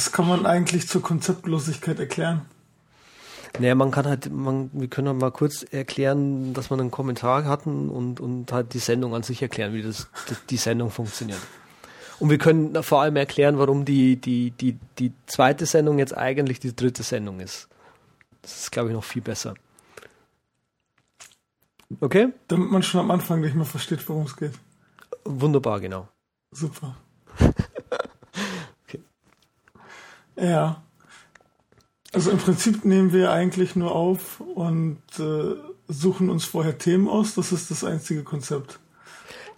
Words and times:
Was 0.00 0.12
kann 0.12 0.26
man 0.26 0.46
eigentlich 0.46 0.88
zur 0.88 1.02
Konzeptlosigkeit 1.02 2.00
erklären? 2.00 2.46
Naja, 3.58 3.74
man 3.74 3.90
kann 3.90 4.06
halt, 4.06 4.32
man, 4.32 4.70
wir 4.72 4.88
können 4.88 5.18
mal 5.18 5.30
kurz 5.30 5.62
erklären, 5.62 6.54
dass 6.54 6.70
wir 6.70 6.78
einen 6.78 6.90
Kommentar 6.90 7.44
hatten 7.44 7.90
und, 7.90 8.18
und 8.18 8.50
halt 8.50 8.72
die 8.72 8.78
Sendung 8.78 9.14
an 9.14 9.24
sich 9.24 9.42
erklären, 9.42 9.74
wie 9.74 9.82
das, 9.82 10.08
die 10.48 10.56
Sendung 10.56 10.90
funktioniert. 10.90 11.40
Und 12.18 12.30
wir 12.30 12.38
können 12.38 12.82
vor 12.82 13.02
allem 13.02 13.16
erklären, 13.16 13.58
warum 13.58 13.84
die, 13.84 14.16
die, 14.16 14.52
die, 14.52 14.78
die 14.98 15.12
zweite 15.26 15.66
Sendung 15.66 15.98
jetzt 15.98 16.16
eigentlich 16.16 16.60
die 16.60 16.74
dritte 16.74 17.02
Sendung 17.02 17.38
ist. 17.38 17.68
Das 18.40 18.58
ist, 18.58 18.72
glaube 18.72 18.88
ich, 18.88 18.94
noch 18.94 19.04
viel 19.04 19.20
besser. 19.20 19.52
Okay? 22.00 22.32
Damit 22.48 22.70
man 22.70 22.82
schon 22.82 23.00
am 23.00 23.10
Anfang 23.10 23.42
nicht 23.42 23.54
mehr 23.54 23.66
versteht, 23.66 24.08
worum 24.08 24.24
es 24.24 24.34
geht. 24.34 24.54
Wunderbar, 25.26 25.78
genau. 25.78 26.08
Super. 26.52 26.96
Ja. 30.40 30.82
Also 32.12 32.30
im 32.30 32.38
Prinzip 32.38 32.84
nehmen 32.84 33.12
wir 33.12 33.30
eigentlich 33.30 33.76
nur 33.76 33.94
auf 33.94 34.40
und 34.40 34.98
äh, 35.18 35.54
suchen 35.86 36.28
uns 36.28 36.44
vorher 36.44 36.78
Themen 36.78 37.08
aus. 37.08 37.34
Das 37.34 37.52
ist 37.52 37.70
das 37.70 37.84
einzige 37.84 38.24
Konzept. 38.24 38.80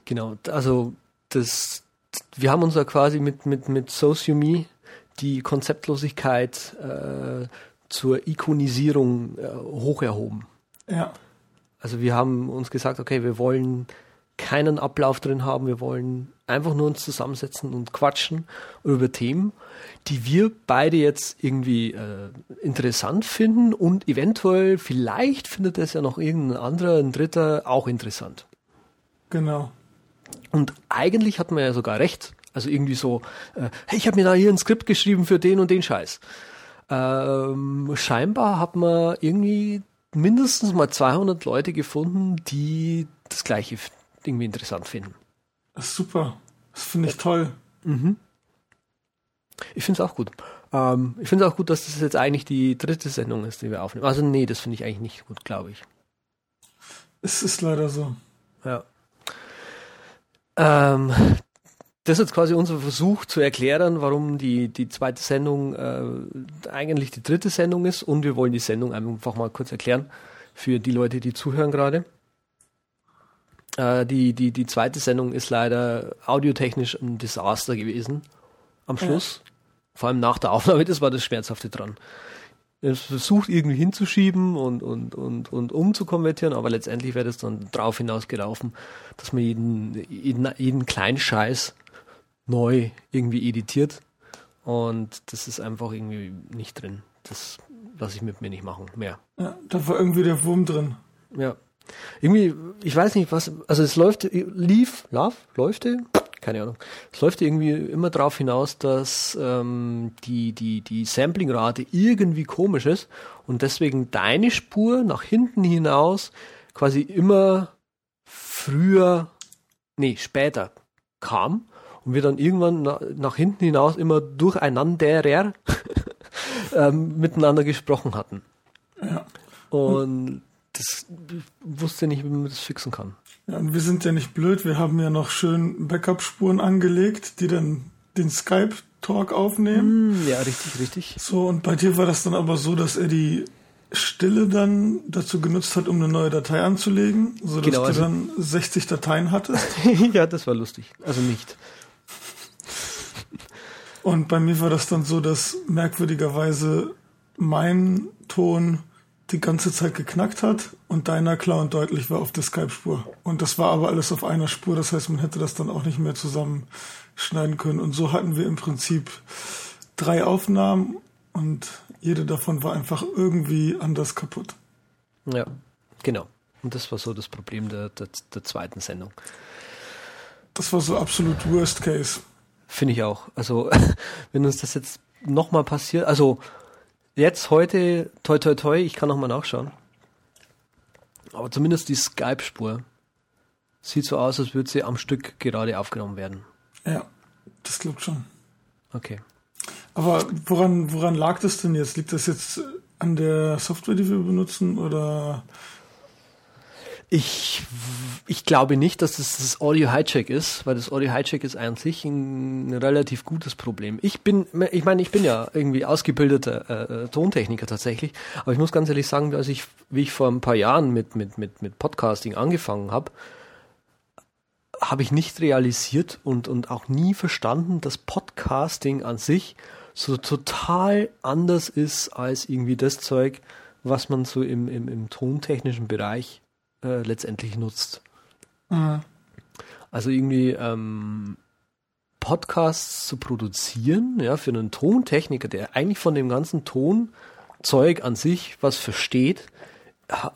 Genau, 0.05 0.37
also 0.49 0.93
das, 1.31 1.83
wir 2.37 2.51
haben 2.51 2.63
uns 2.63 2.75
ja 2.75 2.85
quasi 2.85 3.21
mit, 3.21 3.47
mit, 3.47 3.69
mit 3.69 3.91
Sociomy 3.91 4.67
die 5.21 5.41
Konzeptlosigkeit 5.41 6.77
äh, 6.81 7.47
zur 7.89 8.27
Ikonisierung 8.27 9.39
äh, 9.39 9.49
hoch 9.55 10.03
erhoben. 10.03 10.47
Ja. 10.89 11.13
Also 11.81 12.01
wir 12.01 12.15
haben 12.15 12.49
uns 12.49 12.71
gesagt, 12.71 13.01
okay, 13.01 13.23
wir 13.23 13.39
wollen 13.39 13.87
keinen 14.37 14.79
Ablauf 14.79 15.21
drin 15.21 15.45
haben, 15.45 15.67
wir 15.67 15.81
wollen 15.81 16.33
einfach 16.53 16.75
nur 16.75 16.87
uns 16.87 17.05
zusammensetzen 17.05 17.75
und 17.75 17.93
quatschen 17.93 18.47
über 18.85 19.11
Themen, 19.11 19.53
die 20.07 20.25
wir 20.25 20.51
beide 20.67 20.97
jetzt 20.97 21.43
irgendwie 21.43 21.93
äh, 21.93 22.31
interessant 22.63 23.25
finden 23.25 23.75
und 23.75 24.09
eventuell, 24.09 24.79
vielleicht 24.79 25.49
findet 25.49 25.79
es 25.79 25.93
ja 25.93 26.03
noch 26.03 26.19
irgendein 26.19 26.59
anderer, 26.59 26.99
ein 26.99 27.13
dritter 27.13 27.63
auch 27.65 27.89
interessant. 27.89 28.47
Genau. 29.31 29.73
Und 30.51 30.75
eigentlich 30.89 31.39
hat 31.39 31.51
man 31.51 31.65
ja 31.65 31.73
sogar 31.73 31.99
recht. 31.99 32.35
Also 32.55 32.69
irgendwie 32.69 32.95
so, 32.95 33.23
äh, 33.55 33.71
hey, 33.87 33.99
ich 33.99 34.07
habe 34.07 34.17
mir 34.17 34.25
da 34.25 34.35
hier 34.35 34.51
ein 34.51 34.59
Skript 34.59 34.87
geschrieben 34.87 35.25
für 35.25 35.39
den 35.39 35.59
und 35.59 35.71
den 35.71 35.83
Scheiß. 35.83 36.21
Ähm, 36.91 37.93
scheinbar 37.95 38.59
hat 38.59 38.77
man 38.77 39.17
irgendwie 39.21 39.83
mindestens 40.15 40.75
mal 40.75 40.91
200 40.91 41.45
Leute 41.45 41.73
gefunden, 41.73 42.37
die 42.47 43.07
das 43.29 43.45
Gleiche 43.45 43.79
irgendwie 44.25 44.45
interessant 44.45 44.87
finden. 44.87 45.15
Das 45.75 45.87
ist 45.87 45.97
super. 45.97 46.37
Das 46.73 46.85
finde 46.85 47.09
ich 47.09 47.17
toll. 47.17 47.53
Mhm. 47.85 48.17
Ich 49.75 49.85
finde 49.85 50.03
es 50.03 50.09
auch 50.09 50.15
gut. 50.15 50.31
Ähm, 50.73 51.15
ich 51.21 51.29
finde 51.29 51.45
es 51.45 51.51
auch 51.51 51.57
gut, 51.57 51.71
dass 51.71 51.87
das 51.87 52.01
jetzt 52.01 52.17
eigentlich 52.17 52.45
die 52.45 52.77
dritte 52.77 53.09
Sendung 53.09 53.45
ist, 53.45 53.63
die 53.63 53.71
wir 53.71 53.83
aufnehmen. 53.83 54.07
Also 54.07 54.23
nee, 54.23 54.47
das 54.47 54.61
finde 54.61 54.75
ich 54.75 54.85
eigentlich 54.85 55.01
nicht 55.01 55.27
gut, 55.27 55.45
glaube 55.45 55.71
ich. 55.71 55.83
Es 57.21 57.43
ist 57.43 57.61
leider 57.63 57.89
so. 57.89 58.17
Ja. 58.65 58.85
Ähm, 60.57 61.13
das 62.05 62.19
ist 62.19 62.25
jetzt 62.25 62.35
quasi 62.35 62.55
unser 62.55 62.79
Versuch 62.79 63.25
zu 63.27 63.41
erklären, 63.41 64.01
warum 64.01 64.39
die, 64.39 64.69
die 64.69 64.89
zweite 64.89 65.23
Sendung 65.23 65.75
äh, 65.75 66.69
eigentlich 66.69 67.13
die 67.13 67.23
dritte 67.23 67.49
Sendung 67.49 67.87
ist 67.87 68.03
und 68.03 68.25
wir 68.25 68.35
wollen 68.35 68.53
die 68.53 68.59
Sendung 68.59 68.93
einfach 68.93 69.37
mal 69.37 69.51
kurz 69.51 69.71
erklären 69.71 70.11
für 70.55 70.81
die 70.81 70.91
Leute, 70.91 71.21
die 71.21 71.33
zuhören 71.33 71.71
gerade. 71.71 72.05
Äh, 73.77 74.07
die, 74.07 74.33
die, 74.33 74.51
die 74.51 74.67
zweite 74.67 75.01
Sendung 75.01 75.33
ist 75.33 75.51
leider 75.51 76.15
audiotechnisch 76.27 77.01
ein 77.01 77.19
Desaster 77.19 77.77
gewesen 77.77 78.23
am 78.87 78.99
Schluss. 78.99 79.43
Ja. 79.45 79.53
Vor 79.95 80.09
allem 80.09 80.21
nach 80.21 80.39
der 80.39 80.53
Aufnahme, 80.53 80.85
das 80.85 81.01
war 81.01 81.11
das 81.11 81.25
Schmerzhafte 81.25 81.69
dran. 81.69 81.97
Es 82.81 83.03
versucht 83.03 83.49
irgendwie 83.49 83.77
hinzuschieben 83.77 84.57
und, 84.57 84.83
und, 84.83 85.15
und, 85.15 85.53
und 85.53 85.71
umzukonvertieren, 85.71 86.53
aber 86.53 86.69
letztendlich 86.69 87.15
wäre 87.15 87.25
das 87.25 87.37
dann 87.37 87.69
drauf 87.71 87.99
hinausgelaufen, 87.99 88.75
dass 89.17 89.33
man 89.33 89.43
jeden, 89.43 90.07
jeden, 90.11 90.53
jeden 90.59 90.85
kleinen 90.85 91.19
Scheiß 91.19 91.75
neu 92.47 92.91
irgendwie 93.13 93.49
editiert. 93.49 94.01
Und 94.65 95.23
das 95.33 95.47
ist 95.47 95.61
einfach 95.61 95.93
irgendwie 95.93 96.33
nicht 96.55 96.83
drin. 96.83 97.03
Das 97.23 97.59
lasse 97.99 98.17
ich 98.17 98.23
mit 98.23 98.41
mir 98.41 98.51
nicht 98.51 98.65
machen 98.65 98.87
mehr. 98.97 99.21
Ja, 99.39 99.57
da 99.69 99.87
war 99.87 99.97
irgendwie 99.97 100.25
der 100.25 100.43
Wurm 100.43 100.65
drin. 100.65 100.97
Ja. 101.37 101.57
Irgendwie, 102.21 102.55
ich 102.83 102.95
weiß 102.95 103.15
nicht, 103.15 103.33
was, 103.33 103.53
also 103.69 103.83
es 103.83 103.97
läuft, 103.97 104.25
lief, 104.33 105.07
lauf, 105.11 105.35
läufte, 105.57 105.99
keine 106.41 106.63
Ahnung. 106.63 106.77
Es 107.13 107.21
läuft 107.21 107.41
irgendwie 107.41 107.71
immer 107.71 108.11
darauf 108.11 108.37
hinaus, 108.37 108.77
dass 108.77 109.39
ähm, 109.41 110.13
die, 110.25 110.53
die, 110.53 110.83
die 110.83 111.05
Samplingrate 111.05 111.87
irgendwie 111.93 112.45
komisch 112.45 112.87
ist 112.87 113.09
und 113.47 113.63
deswegen 113.63 114.11
deine 114.11 114.51
Spur 114.51 115.05
nach 115.05 115.23
hinten 115.23 115.65
hinaus 115.65 116.33
quasi 116.75 117.01
immer 117.01 117.73
früher, 118.25 119.29
nee, 119.97 120.17
später 120.19 120.73
kam 121.21 121.67
und 122.05 122.15
wir 122.15 122.23
dann 122.23 122.39
irgendwann 122.39 122.83
na, 122.83 123.01
nach 123.15 123.37
hinten 123.37 123.65
hinaus 123.65 123.97
immer 123.97 124.21
durcheinander 124.21 125.53
ähm, 126.75 127.19
miteinander 127.19 127.63
gesprochen 127.63 128.15
hatten. 128.15 128.43
Ja. 129.01 129.27
Und 129.71 130.43
das 130.83 131.07
wusste 131.61 132.07
nicht, 132.07 132.25
wie 132.25 132.29
man 132.29 132.45
das 132.45 132.59
fixen 132.59 132.93
kann. 132.93 133.15
Ja, 133.47 133.59
und 133.59 133.75
wir 133.75 133.81
sind 133.81 134.05
ja 134.05 134.13
nicht 134.13 134.35
blöd, 134.35 134.65
wir 134.65 134.79
haben 134.79 134.99
ja 135.01 135.11
noch 135.11 135.31
schön 135.31 135.89
Backup-Spuren 135.89 136.61
angelegt, 136.61 137.41
die 137.41 137.49
dann 137.49 137.91
den 138.17 138.31
Skype-Talk 138.31 139.33
aufnehmen. 139.33 140.25
Mm, 140.25 140.29
ja, 140.29 140.41
richtig, 140.41 140.81
richtig. 140.81 141.17
So, 141.19 141.49
und 141.49 141.63
bei 141.63 141.77
dir 141.77 141.97
war 141.97 142.07
das 142.07 142.23
dann 142.23 142.35
aber 142.35 142.57
so, 142.57 142.75
dass 142.75 142.97
er 142.97 143.09
die 143.09 143.45
Stille 143.91 144.49
dann 144.49 145.01
dazu 145.09 145.41
genutzt 145.41 145.77
hat, 145.77 145.89
um 145.89 145.97
eine 145.97 146.09
neue 146.09 146.31
Datei 146.31 146.61
anzulegen, 146.63 147.35
sodass 147.43 147.71
genau, 147.71 147.83
also 147.83 148.01
du 148.01 148.07
dann 148.07 148.31
60 148.39 148.87
Dateien 148.87 149.31
hattest. 149.31 149.67
ja, 150.13 150.27
das 150.27 150.47
war 150.47 150.55
lustig. 150.55 150.87
Also 151.05 151.21
nicht. 151.21 151.57
Und 154.03 154.29
bei 154.29 154.41
mir 154.41 154.59
war 154.61 154.71
das 154.71 154.89
dann 154.89 155.05
so, 155.05 155.21
dass 155.21 155.57
merkwürdigerweise 155.69 156.95
mein 157.37 158.09
Ton 158.29 158.81
die 159.33 159.41
ganze 159.41 159.73
Zeit 159.73 159.95
geknackt 159.95 160.43
hat 160.43 160.71
und 160.89 161.09
deiner 161.09 161.37
klar 161.37 161.61
und 161.61 161.75
deutlich 161.75 162.11
war 162.11 162.21
auf 162.21 162.33
der 162.33 162.43
Skype-Spur. 162.43 163.05
Und 163.23 163.43
das 163.43 163.59
war 163.59 163.73
aber 163.73 163.89
alles 163.89 164.13
auf 164.13 164.25
einer 164.25 164.49
Spur, 164.49 164.77
das 164.77 164.93
heißt, 164.93 165.09
man 165.09 165.19
hätte 165.19 165.39
das 165.39 165.55
dann 165.55 165.71
auch 165.71 165.85
nicht 165.85 165.99
mehr 165.99 166.15
zusammenschneiden 166.15 167.57
können. 167.57 167.81
Und 167.81 167.93
so 167.93 168.13
hatten 168.13 168.37
wir 168.37 168.47
im 168.47 168.57
Prinzip 168.57 169.11
drei 169.97 170.25
Aufnahmen 170.25 170.99
und 171.33 171.69
jede 172.01 172.25
davon 172.25 172.63
war 172.63 172.75
einfach 172.75 173.03
irgendwie 173.03 173.77
anders 173.81 174.15
kaputt. 174.15 174.55
Ja, 175.27 175.47
genau. 176.03 176.27
Und 176.63 176.75
das 176.75 176.93
war 176.93 176.99
so 176.99 177.15
das 177.15 177.29
Problem 177.29 177.69
der, 177.69 177.89
der, 177.89 178.09
der 178.35 178.45
zweiten 178.45 178.81
Sendung. 178.81 179.13
Das 180.55 180.73
war 180.73 180.81
so 180.81 180.99
absolut 180.99 181.51
Worst 181.51 181.83
Case. 181.83 182.21
Finde 182.67 182.93
ich 182.93 183.03
auch. 183.03 183.29
Also, 183.35 183.71
wenn 184.33 184.45
uns 184.45 184.59
das 184.59 184.75
jetzt 184.75 185.01
nochmal 185.25 185.65
passiert, 185.65 186.07
also 186.07 186.39
jetzt 187.17 187.51
heute, 187.51 188.11
toi 188.23 188.39
toi 188.39 188.55
toi, 188.55 188.79
ich 188.79 188.95
kann 188.95 189.09
nochmal 189.09 189.29
nachschauen. 189.29 189.71
Aber 191.33 191.51
zumindest 191.51 191.89
die 191.89 191.95
Skype-Spur 191.95 192.83
sieht 193.81 194.05
so 194.05 194.19
aus, 194.19 194.39
als 194.39 194.55
würde 194.55 194.71
sie 194.71 194.83
am 194.83 194.97
Stück 194.97 195.39
gerade 195.39 195.79
aufgenommen 195.79 196.17
werden. 196.17 196.45
Ja, 196.85 197.05
das 197.63 197.79
glaubt 197.79 198.03
schon. 198.03 198.25
Okay. 198.93 199.21
Aber 199.95 200.25
woran, 200.47 200.93
woran 200.93 201.15
lag 201.15 201.41
das 201.41 201.61
denn 201.61 201.75
jetzt? 201.75 201.97
Liegt 201.97 202.13
das 202.13 202.27
jetzt 202.27 202.61
an 202.99 203.17
der 203.17 203.59
Software, 203.59 203.95
die 203.95 204.09
wir 204.09 204.19
benutzen 204.19 204.79
oder 204.79 205.45
ich, 207.13 207.63
ich 208.27 208.47
glaube 208.47 208.79
nicht, 208.79 209.03
dass 209.03 209.17
das 209.17 209.37
das 209.37 209.61
Audio 209.61 209.93
Hijack 209.93 210.31
ist, 210.31 210.65
weil 210.65 210.77
das 210.77 210.91
Audio 210.91 211.13
Hijack 211.13 211.45
ist 211.45 211.57
an 211.57 211.77
sich 211.77 212.07
ein 212.07 212.73
relativ 212.73 213.27
gutes 213.27 213.55
Problem. 213.55 213.99
Ich 214.01 214.23
bin, 214.23 214.47
ich 214.71 214.87
meine, 214.87 215.03
ich 215.03 215.11
bin 215.11 215.23
ja 215.23 215.47
irgendwie 215.53 215.85
ausgebildeter 215.85 217.03
äh, 217.03 217.09
Tontechniker 217.09 217.67
tatsächlich, 217.67 218.13
aber 218.41 218.53
ich 218.53 218.59
muss 218.59 218.73
ganz 218.73 218.89
ehrlich 218.89 219.07
sagen, 219.07 219.31
dass 219.31 219.49
ich, 219.49 219.65
wie 219.91 220.01
ich 220.03 220.11
vor 220.11 220.29
ein 220.29 220.41
paar 220.41 220.55
Jahren 220.55 220.91
mit 220.91 221.15
mit 221.15 221.37
mit 221.37 221.61
mit 221.61 221.79
Podcasting 221.79 222.35
angefangen 222.35 222.91
habe, 222.91 223.13
habe 224.81 225.03
ich 225.03 225.13
nicht 225.13 225.39
realisiert 225.43 226.19
und 226.25 226.49
und 226.49 226.71
auch 226.71 226.89
nie 226.89 227.13
verstanden, 227.13 227.83
dass 227.83 227.99
Podcasting 227.99 229.03
an 229.03 229.19
sich 229.19 229.55
so 229.93 230.17
total 230.17 231.11
anders 231.21 231.69
ist 231.69 232.09
als 232.09 232.49
irgendwie 232.49 232.77
das 232.77 233.01
Zeug, 233.01 233.43
was 233.83 234.09
man 234.09 234.25
so 234.25 234.41
im 234.41 234.67
im, 234.69 234.89
im 234.89 235.11
tontechnischen 235.11 235.89
Bereich 235.89 236.42
äh, 236.83 237.03
letztendlich 237.03 237.57
nutzt. 237.57 238.03
Mhm. 238.69 239.01
Also 239.91 240.11
irgendwie 240.11 240.51
ähm, 240.51 241.37
Podcasts 242.21 243.07
zu 243.07 243.17
produzieren, 243.17 244.19
ja, 244.21 244.37
für 244.37 244.51
einen 244.51 244.71
Tontechniker, 244.71 245.49
der 245.49 245.77
eigentlich 245.77 245.99
von 245.99 246.15
dem 246.15 246.29
ganzen 246.29 246.65
Tonzeug 246.65 248.05
an 248.05 248.17
sich 248.17 248.57
was 248.61 248.77
versteht, 248.77 249.47
ha, 250.11 250.33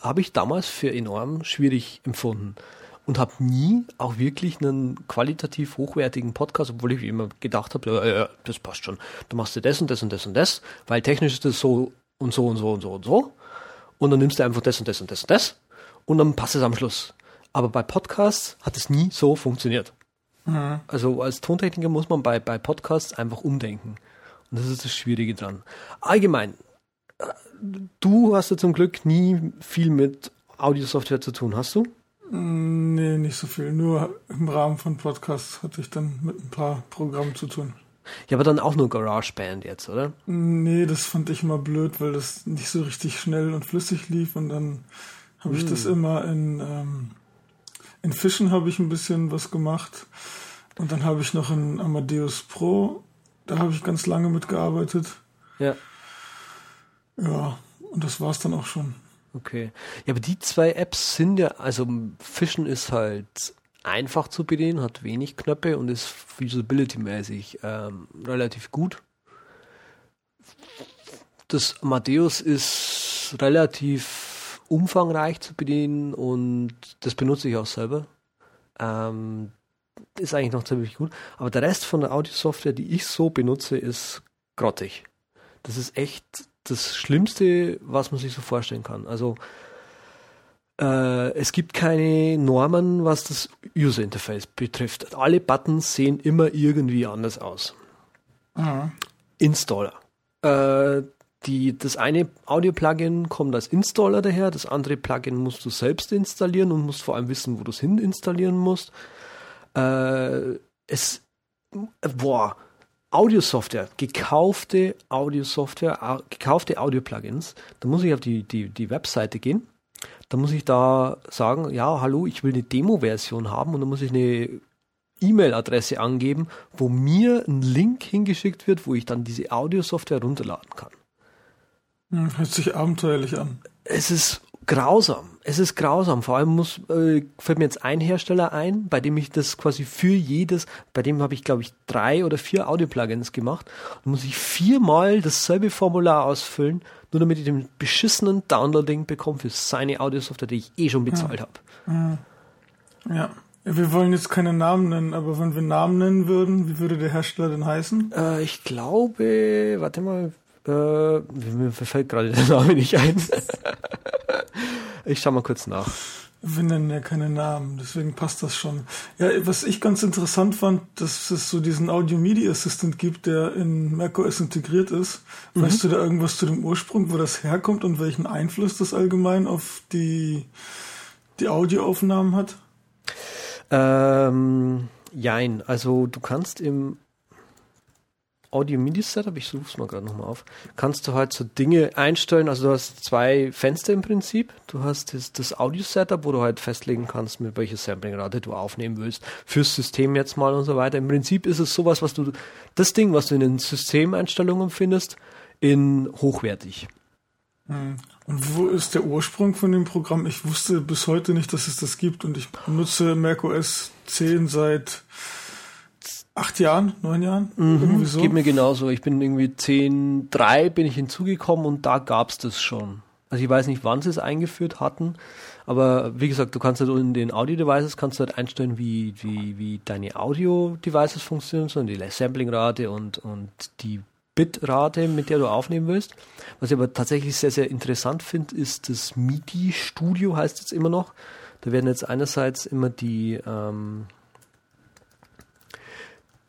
habe 0.00 0.20
ich 0.20 0.32
damals 0.32 0.66
für 0.68 0.92
enorm 0.92 1.44
schwierig 1.44 2.00
empfunden. 2.04 2.54
und 3.04 3.18
habe 3.18 3.32
nie 3.42 3.84
auch 3.98 4.18
wirklich 4.18 4.60
einen 4.60 5.08
qualitativ 5.08 5.76
hochwertigen 5.76 6.34
Podcast, 6.34 6.70
obwohl 6.70 6.92
ich 6.92 7.02
immer 7.02 7.28
gedacht 7.40 7.74
habe, 7.74 7.90
ja, 7.90 8.06
ja, 8.06 8.28
das 8.44 8.60
passt 8.60 8.84
schon. 8.84 8.98
Du 9.28 9.36
machst 9.36 9.56
dir 9.56 9.60
das 9.60 9.80
und 9.80 9.90
das 9.90 10.02
und 10.02 10.12
das 10.12 10.26
und 10.26 10.34
das, 10.34 10.62
weil 10.86 11.02
technisch 11.02 11.32
ist 11.32 11.44
das 11.44 11.58
so 11.58 11.92
und 12.18 12.32
so 12.32 12.46
und 12.46 12.58
so 12.58 12.72
und 12.72 12.80
so 12.82 12.92
und 12.92 13.04
so. 13.04 13.32
Und 13.98 14.10
dann 14.10 14.20
nimmst 14.20 14.38
du 14.38 14.44
einfach 14.44 14.60
das 14.60 14.78
und 14.78 14.86
das 14.86 15.00
und 15.00 15.10
das 15.10 15.22
und 15.22 15.30
das 15.30 15.56
und 16.04 16.18
dann 16.18 16.34
passt 16.34 16.54
es 16.54 16.62
am 16.62 16.74
Schluss. 16.74 17.14
Aber 17.52 17.68
bei 17.68 17.82
Podcasts 17.82 18.56
hat 18.62 18.76
es 18.76 18.90
nie 18.90 19.10
so 19.10 19.36
funktioniert. 19.36 19.92
Mhm. 20.44 20.80
Also 20.86 21.22
als 21.22 21.40
Tontechniker 21.40 21.88
muss 21.88 22.08
man 22.08 22.22
bei, 22.22 22.40
bei 22.40 22.58
Podcasts 22.58 23.12
einfach 23.12 23.42
umdenken. 23.42 23.96
Und 24.50 24.58
das 24.58 24.66
ist 24.66 24.84
das 24.84 24.94
Schwierige 24.94 25.34
dran. 25.34 25.62
Allgemein, 26.00 26.54
du 28.00 28.36
hast 28.36 28.50
ja 28.50 28.56
zum 28.56 28.72
Glück 28.72 29.04
nie 29.04 29.52
viel 29.60 29.90
mit 29.90 30.32
Audiosoftware 30.58 31.20
zu 31.20 31.32
tun, 31.32 31.56
hast 31.56 31.74
du? 31.74 31.86
Nee, 32.30 33.18
nicht 33.18 33.36
so 33.36 33.46
viel. 33.46 33.72
Nur 33.72 34.20
im 34.28 34.48
Rahmen 34.48 34.78
von 34.78 34.96
Podcasts 34.96 35.62
hatte 35.62 35.80
ich 35.80 35.90
dann 35.90 36.18
mit 36.22 36.42
ein 36.42 36.50
paar 36.50 36.82
Programmen 36.88 37.34
zu 37.34 37.46
tun. 37.46 37.74
Ja, 38.28 38.36
aber 38.36 38.44
dann 38.44 38.58
auch 38.58 38.74
nur 38.74 38.88
GarageBand 38.88 39.64
jetzt, 39.64 39.88
oder? 39.88 40.12
Nee, 40.26 40.86
das 40.86 41.04
fand 41.04 41.30
ich 41.30 41.42
immer 41.42 41.58
blöd, 41.58 42.00
weil 42.00 42.12
das 42.12 42.46
nicht 42.46 42.68
so 42.68 42.82
richtig 42.82 43.20
schnell 43.20 43.54
und 43.54 43.64
flüssig 43.64 44.08
lief 44.08 44.34
und 44.34 44.48
dann 44.48 44.84
habe 45.44 45.56
ich 45.56 45.66
das 45.66 45.84
hm. 45.84 45.92
immer 45.92 46.24
in, 46.24 46.60
ähm, 46.60 47.10
in 48.02 48.12
Fischen 48.12 48.50
habe 48.50 48.68
ich 48.68 48.78
ein 48.78 48.88
bisschen 48.88 49.30
was 49.30 49.50
gemacht 49.50 50.06
und 50.78 50.92
dann 50.92 51.04
habe 51.04 51.20
ich 51.20 51.34
noch 51.34 51.50
in 51.50 51.80
Amadeus 51.80 52.42
Pro, 52.42 53.04
da 53.46 53.58
habe 53.58 53.72
ich 53.72 53.82
ganz 53.82 54.06
lange 54.06 54.28
mitgearbeitet. 54.28 55.08
Ja. 55.58 55.76
Ja, 57.16 57.58
und 57.90 58.02
das 58.02 58.20
war's 58.20 58.38
dann 58.38 58.54
auch 58.54 58.66
schon. 58.66 58.94
Okay. 59.34 59.72
Ja, 60.06 60.12
aber 60.12 60.20
die 60.20 60.38
zwei 60.38 60.72
Apps 60.72 61.16
sind 61.16 61.38
ja, 61.38 61.48
also 61.48 61.86
Fischen 62.18 62.66
ist 62.66 62.92
halt 62.92 63.54
einfach 63.82 64.28
zu 64.28 64.44
bedienen, 64.44 64.80
hat 64.80 65.02
wenig 65.02 65.36
Knöpfe 65.36 65.78
und 65.78 65.88
ist 65.88 66.14
usability-mäßig 66.40 67.58
ähm, 67.62 68.08
relativ 68.26 68.70
gut. 68.70 69.02
Das 71.48 71.82
Amadeus 71.82 72.40
ist 72.40 73.36
relativ 73.40 74.21
umfangreich 74.72 75.40
zu 75.40 75.54
bedienen 75.54 76.14
und 76.14 76.74
das 77.00 77.14
benutze 77.14 77.48
ich 77.48 77.56
auch 77.56 77.66
selber. 77.66 78.06
Ähm, 78.80 79.52
ist 80.18 80.34
eigentlich 80.34 80.52
noch 80.52 80.64
ziemlich 80.64 80.96
gut. 80.96 81.10
Aber 81.36 81.50
der 81.50 81.62
Rest 81.62 81.84
von 81.84 82.00
der 82.00 82.12
Audio-Software, 82.12 82.72
die 82.72 82.94
ich 82.94 83.06
so 83.06 83.28
benutze, 83.28 83.76
ist 83.76 84.22
grottig. 84.56 85.04
Das 85.62 85.76
ist 85.76 85.96
echt 85.96 86.24
das 86.64 86.96
Schlimmste, 86.96 87.78
was 87.82 88.10
man 88.12 88.20
sich 88.20 88.32
so 88.32 88.40
vorstellen 88.40 88.82
kann. 88.82 89.06
Also 89.06 89.34
äh, 90.80 91.32
es 91.34 91.52
gibt 91.52 91.74
keine 91.74 92.38
Normen, 92.38 93.04
was 93.04 93.24
das 93.24 93.48
User 93.76 94.02
Interface 94.02 94.46
betrifft. 94.46 95.14
Alle 95.14 95.40
Buttons 95.40 95.94
sehen 95.94 96.18
immer 96.18 96.54
irgendwie 96.54 97.06
anders 97.06 97.38
aus. 97.38 97.74
Mhm. 98.54 98.92
Installer. 99.38 99.94
Äh, 100.42 101.02
die, 101.46 101.76
das 101.76 101.96
eine 101.96 102.28
Audio-Plugin 102.46 103.28
kommt 103.28 103.54
als 103.54 103.66
Installer 103.66 104.22
daher, 104.22 104.50
das 104.50 104.66
andere 104.66 104.96
Plugin 104.96 105.36
musst 105.36 105.64
du 105.64 105.70
selbst 105.70 106.12
installieren 106.12 106.72
und 106.72 106.82
musst 106.82 107.02
vor 107.02 107.16
allem 107.16 107.28
wissen, 107.28 107.58
wo 107.58 107.64
du 107.64 107.70
es 107.70 107.80
hin 107.80 107.98
installieren 107.98 108.56
musst. 108.56 108.92
Äh, 109.74 110.58
es, 110.86 111.22
boah, 112.16 112.56
Audio-Software, 113.10 113.88
gekaufte 113.96 114.96
Audio-Software, 115.08 116.22
gekaufte 116.30 116.78
Audio-Plugins, 116.78 117.54
da 117.80 117.88
muss 117.88 118.04
ich 118.04 118.14
auf 118.14 118.20
die, 118.20 118.42
die, 118.42 118.68
die 118.68 118.90
Webseite 118.90 119.38
gehen, 119.38 119.66
da 120.28 120.38
muss 120.38 120.52
ich 120.52 120.64
da 120.64 121.18
sagen, 121.28 121.70
ja, 121.70 122.00
hallo, 122.00 122.26
ich 122.26 122.42
will 122.42 122.54
eine 122.54 122.62
Demo-Version 122.62 123.50
haben 123.50 123.74
und 123.74 123.80
dann 123.80 123.88
muss 123.88 124.02
ich 124.02 124.10
eine 124.10 124.60
E-Mail-Adresse 125.20 126.00
angeben, 126.00 126.48
wo 126.72 126.88
mir 126.88 127.44
ein 127.46 127.62
Link 127.62 128.02
hingeschickt 128.02 128.66
wird, 128.66 128.86
wo 128.86 128.94
ich 128.94 129.04
dann 129.04 129.24
diese 129.24 129.52
Audio-Software 129.52 130.22
runterladen 130.22 130.70
kann. 130.74 130.90
Hm, 132.12 132.38
hört 132.38 132.48
sich 132.48 132.76
abenteuerlich 132.76 133.38
an. 133.38 133.58
Es 133.84 134.10
ist 134.10 134.42
grausam. 134.66 135.30
Es 135.44 135.58
ist 135.58 135.74
grausam. 135.74 136.22
Vor 136.22 136.36
allem 136.36 136.50
muss, 136.50 136.80
äh, 136.88 137.24
fällt 137.38 137.58
mir 137.58 137.64
jetzt 137.64 137.84
ein 137.84 138.00
Hersteller 138.00 138.52
ein, 138.52 138.88
bei 138.88 139.00
dem 139.00 139.16
ich 139.16 139.30
das 139.30 139.56
quasi 139.56 139.84
für 139.84 140.14
jedes, 140.14 140.66
bei 140.92 141.02
dem 141.02 141.20
habe 141.20 141.34
ich 141.34 141.42
glaube 141.42 141.62
ich 141.62 141.72
drei 141.86 142.24
oder 142.24 142.38
vier 142.38 142.68
Audio-Plugins 142.68 143.32
gemacht. 143.32 143.66
Da 144.04 144.10
muss 144.10 144.24
ich 144.24 144.36
viermal 144.36 145.20
dasselbe 145.20 145.70
Formular 145.70 146.24
ausfüllen, 146.24 146.82
nur 147.10 147.20
damit 147.20 147.38
ich 147.38 147.44
den 147.44 147.68
beschissenen 147.78 148.42
Downloading 148.46 149.06
bekomme 149.06 149.38
für 149.38 149.50
seine 149.50 150.00
Audiosoftware, 150.00 150.48
die 150.48 150.56
ich 150.56 150.72
eh 150.76 150.88
schon 150.90 151.04
bezahlt 151.04 151.40
ja. 151.40 151.46
habe. 151.46 152.18
Ja. 153.08 153.30
Wir 153.64 153.92
wollen 153.92 154.12
jetzt 154.12 154.28
keine 154.28 154.52
Namen 154.52 154.88
nennen, 154.88 155.14
aber 155.14 155.38
wenn 155.38 155.54
wir 155.54 155.62
Namen 155.62 155.98
nennen 155.98 156.26
würden, 156.26 156.68
wie 156.68 156.80
würde 156.80 156.98
der 156.98 157.12
Hersteller 157.12 157.48
denn 157.48 157.64
heißen? 157.64 158.12
Äh, 158.12 158.42
ich 158.42 158.64
glaube, 158.64 159.76
warte 159.78 160.00
mal, 160.00 160.32
äh, 160.66 161.20
mir 161.20 161.72
fällt 161.72 162.08
gerade 162.08 162.30
der 162.30 162.46
Name 162.46 162.74
nicht 162.74 162.96
ein. 162.96 163.16
ich 165.04 165.20
schau 165.20 165.30
mal 165.30 165.42
kurz 165.42 165.66
nach. 165.66 165.88
Wir 166.44 166.64
nennen 166.64 166.90
ja 166.90 166.98
keine 166.98 167.28
Namen, 167.28 167.78
deswegen 167.78 168.14
passt 168.14 168.42
das 168.42 168.56
schon. 168.56 168.84
Ja, 169.18 169.28
was 169.46 169.62
ich 169.62 169.80
ganz 169.80 170.02
interessant 170.02 170.56
fand, 170.56 170.82
dass 170.96 171.30
es 171.30 171.48
so 171.48 171.60
diesen 171.60 171.88
Audio 171.88 172.18
Media 172.18 172.50
Assistant 172.50 172.98
gibt, 172.98 173.26
der 173.26 173.54
in 173.54 173.96
macOS 173.96 174.40
integriert 174.40 174.90
ist. 174.90 175.22
Mhm. 175.54 175.62
Weißt 175.62 175.84
du 175.84 175.88
da 175.88 175.98
irgendwas 175.98 176.38
zu 176.38 176.46
dem 176.46 176.64
Ursprung, 176.64 177.12
wo 177.12 177.16
das 177.16 177.44
herkommt 177.44 177.84
und 177.84 178.00
welchen 178.00 178.26
Einfluss 178.26 178.76
das 178.76 178.92
allgemein 178.92 179.46
auf 179.46 179.82
die, 179.92 180.46
die 181.38 181.48
Audioaufnahmen 181.48 182.34
hat? 182.34 182.56
Ähm, 183.70 184.88
jein, 185.12 185.62
also 185.62 186.08
du 186.08 186.18
kannst 186.18 186.60
im 186.60 186.96
Audio 188.52 188.78
MIDI 188.78 189.02
Setup, 189.02 189.36
ich 189.36 189.48
suche 189.48 189.64
es 189.66 189.78
mal 189.78 189.86
gerade 189.86 190.04
nochmal 190.04 190.28
auf, 190.28 190.44
kannst 190.76 191.08
du 191.08 191.14
halt 191.14 191.32
so 191.32 191.42
Dinge 191.42 191.96
einstellen. 191.96 192.48
Also 192.48 192.68
du 192.68 192.72
hast 192.74 193.02
zwei 193.02 193.50
Fenster 193.50 193.92
im 193.92 194.02
Prinzip. 194.02 194.52
Du 194.66 194.84
hast 194.84 195.14
das, 195.14 195.32
das 195.32 195.58
Audio 195.58 195.82
Setup, 195.82 196.24
wo 196.24 196.32
du 196.32 196.42
halt 196.42 196.60
festlegen 196.60 197.06
kannst, 197.08 197.40
mit 197.40 197.56
welcher 197.56 197.78
Samplingrate 197.78 198.40
du 198.40 198.52
aufnehmen 198.52 198.98
willst. 198.98 199.24
Fürs 199.46 199.74
System 199.74 200.14
jetzt 200.14 200.36
mal 200.36 200.52
und 200.52 200.64
so 200.64 200.76
weiter. 200.76 200.98
Im 200.98 201.08
Prinzip 201.08 201.46
ist 201.46 201.58
es 201.60 201.72
sowas, 201.72 202.02
was 202.02 202.12
du, 202.12 202.32
das 202.74 202.92
Ding, 202.92 203.14
was 203.14 203.26
du 203.26 203.34
in 203.34 203.40
den 203.40 203.58
Systemeinstellungen 203.58 204.68
findest, 204.68 205.16
in 205.60 206.10
hochwertig. 206.20 206.88
Hm. 207.68 207.96
Und 208.26 208.56
wo 208.56 208.68
ist 208.68 208.94
der 208.94 209.04
Ursprung 209.04 209.54
von 209.54 209.72
dem 209.72 209.84
Programm? 209.84 210.26
Ich 210.26 210.44
wusste 210.44 210.80
bis 210.80 211.06
heute 211.06 211.32
nicht, 211.32 211.52
dass 211.52 211.68
es 211.68 211.76
das 211.76 211.96
gibt 211.96 212.24
und 212.24 212.36
ich 212.36 212.50
benutze 212.50 213.14
macOS 213.14 213.90
10 214.06 214.48
seit 214.48 215.02
acht 216.34 216.58
Jahren, 216.60 216.94
neun 217.02 217.22
Jahren. 217.22 217.52
Mhm, 217.56 218.04
so. 218.04 218.20
Geht 218.20 218.32
mir 218.32 218.42
genauso. 218.42 218.88
Ich 218.88 219.02
bin 219.02 219.20
irgendwie 219.20 219.54
zehn, 219.54 220.28
drei 220.30 220.70
bin 220.70 220.86
ich 220.86 220.94
hinzugekommen 220.94 221.66
und 221.66 221.86
da 221.86 221.98
gab's 221.98 222.38
das 222.38 222.60
schon. 222.60 223.02
Also 223.30 223.42
ich 223.42 223.50
weiß 223.50 223.66
nicht, 223.66 223.82
wann 223.82 224.02
sie 224.02 224.10
es 224.10 224.18
eingeführt 224.18 224.78
hatten, 224.78 225.14
aber 225.64 226.20
wie 226.20 226.28
gesagt, 226.28 226.54
du 226.54 226.58
kannst 226.58 226.82
halt 226.82 226.90
in 226.90 227.14
den 227.14 227.32
Audio-Devices 227.32 227.96
kannst 227.96 228.18
du 228.18 228.26
halt 228.26 228.36
einstellen, 228.36 228.76
wie, 228.76 229.14
wie, 229.22 229.56
wie 229.56 229.80
deine 229.84 230.16
Audio-Devices 230.16 231.22
funktionieren, 231.22 231.70
so 231.70 231.82
die 231.82 231.98
Sampling-Rate 232.10 232.90
und, 232.90 233.18
und 233.18 233.48
die 233.80 234.00
Bitrate, 234.34 235.08
mit 235.08 235.30
der 235.30 235.38
du 235.38 235.46
aufnehmen 235.46 235.86
willst. 235.86 236.14
Was 236.60 236.70
ich 236.70 236.76
aber 236.76 236.92
tatsächlich 236.92 237.36
sehr, 237.36 237.50
sehr 237.50 237.70
interessant 237.70 238.22
finde, 238.22 238.54
ist 238.54 238.88
das 238.88 239.16
MIDI-Studio, 239.16 240.36
heißt 240.36 240.60
es 240.60 240.72
immer 240.72 240.88
noch. 240.88 241.12
Da 241.62 241.70
werden 241.72 241.86
jetzt 241.86 242.08
einerseits 242.08 242.66
immer 242.66 242.90
die, 242.90 243.38
ähm, 243.46 244.06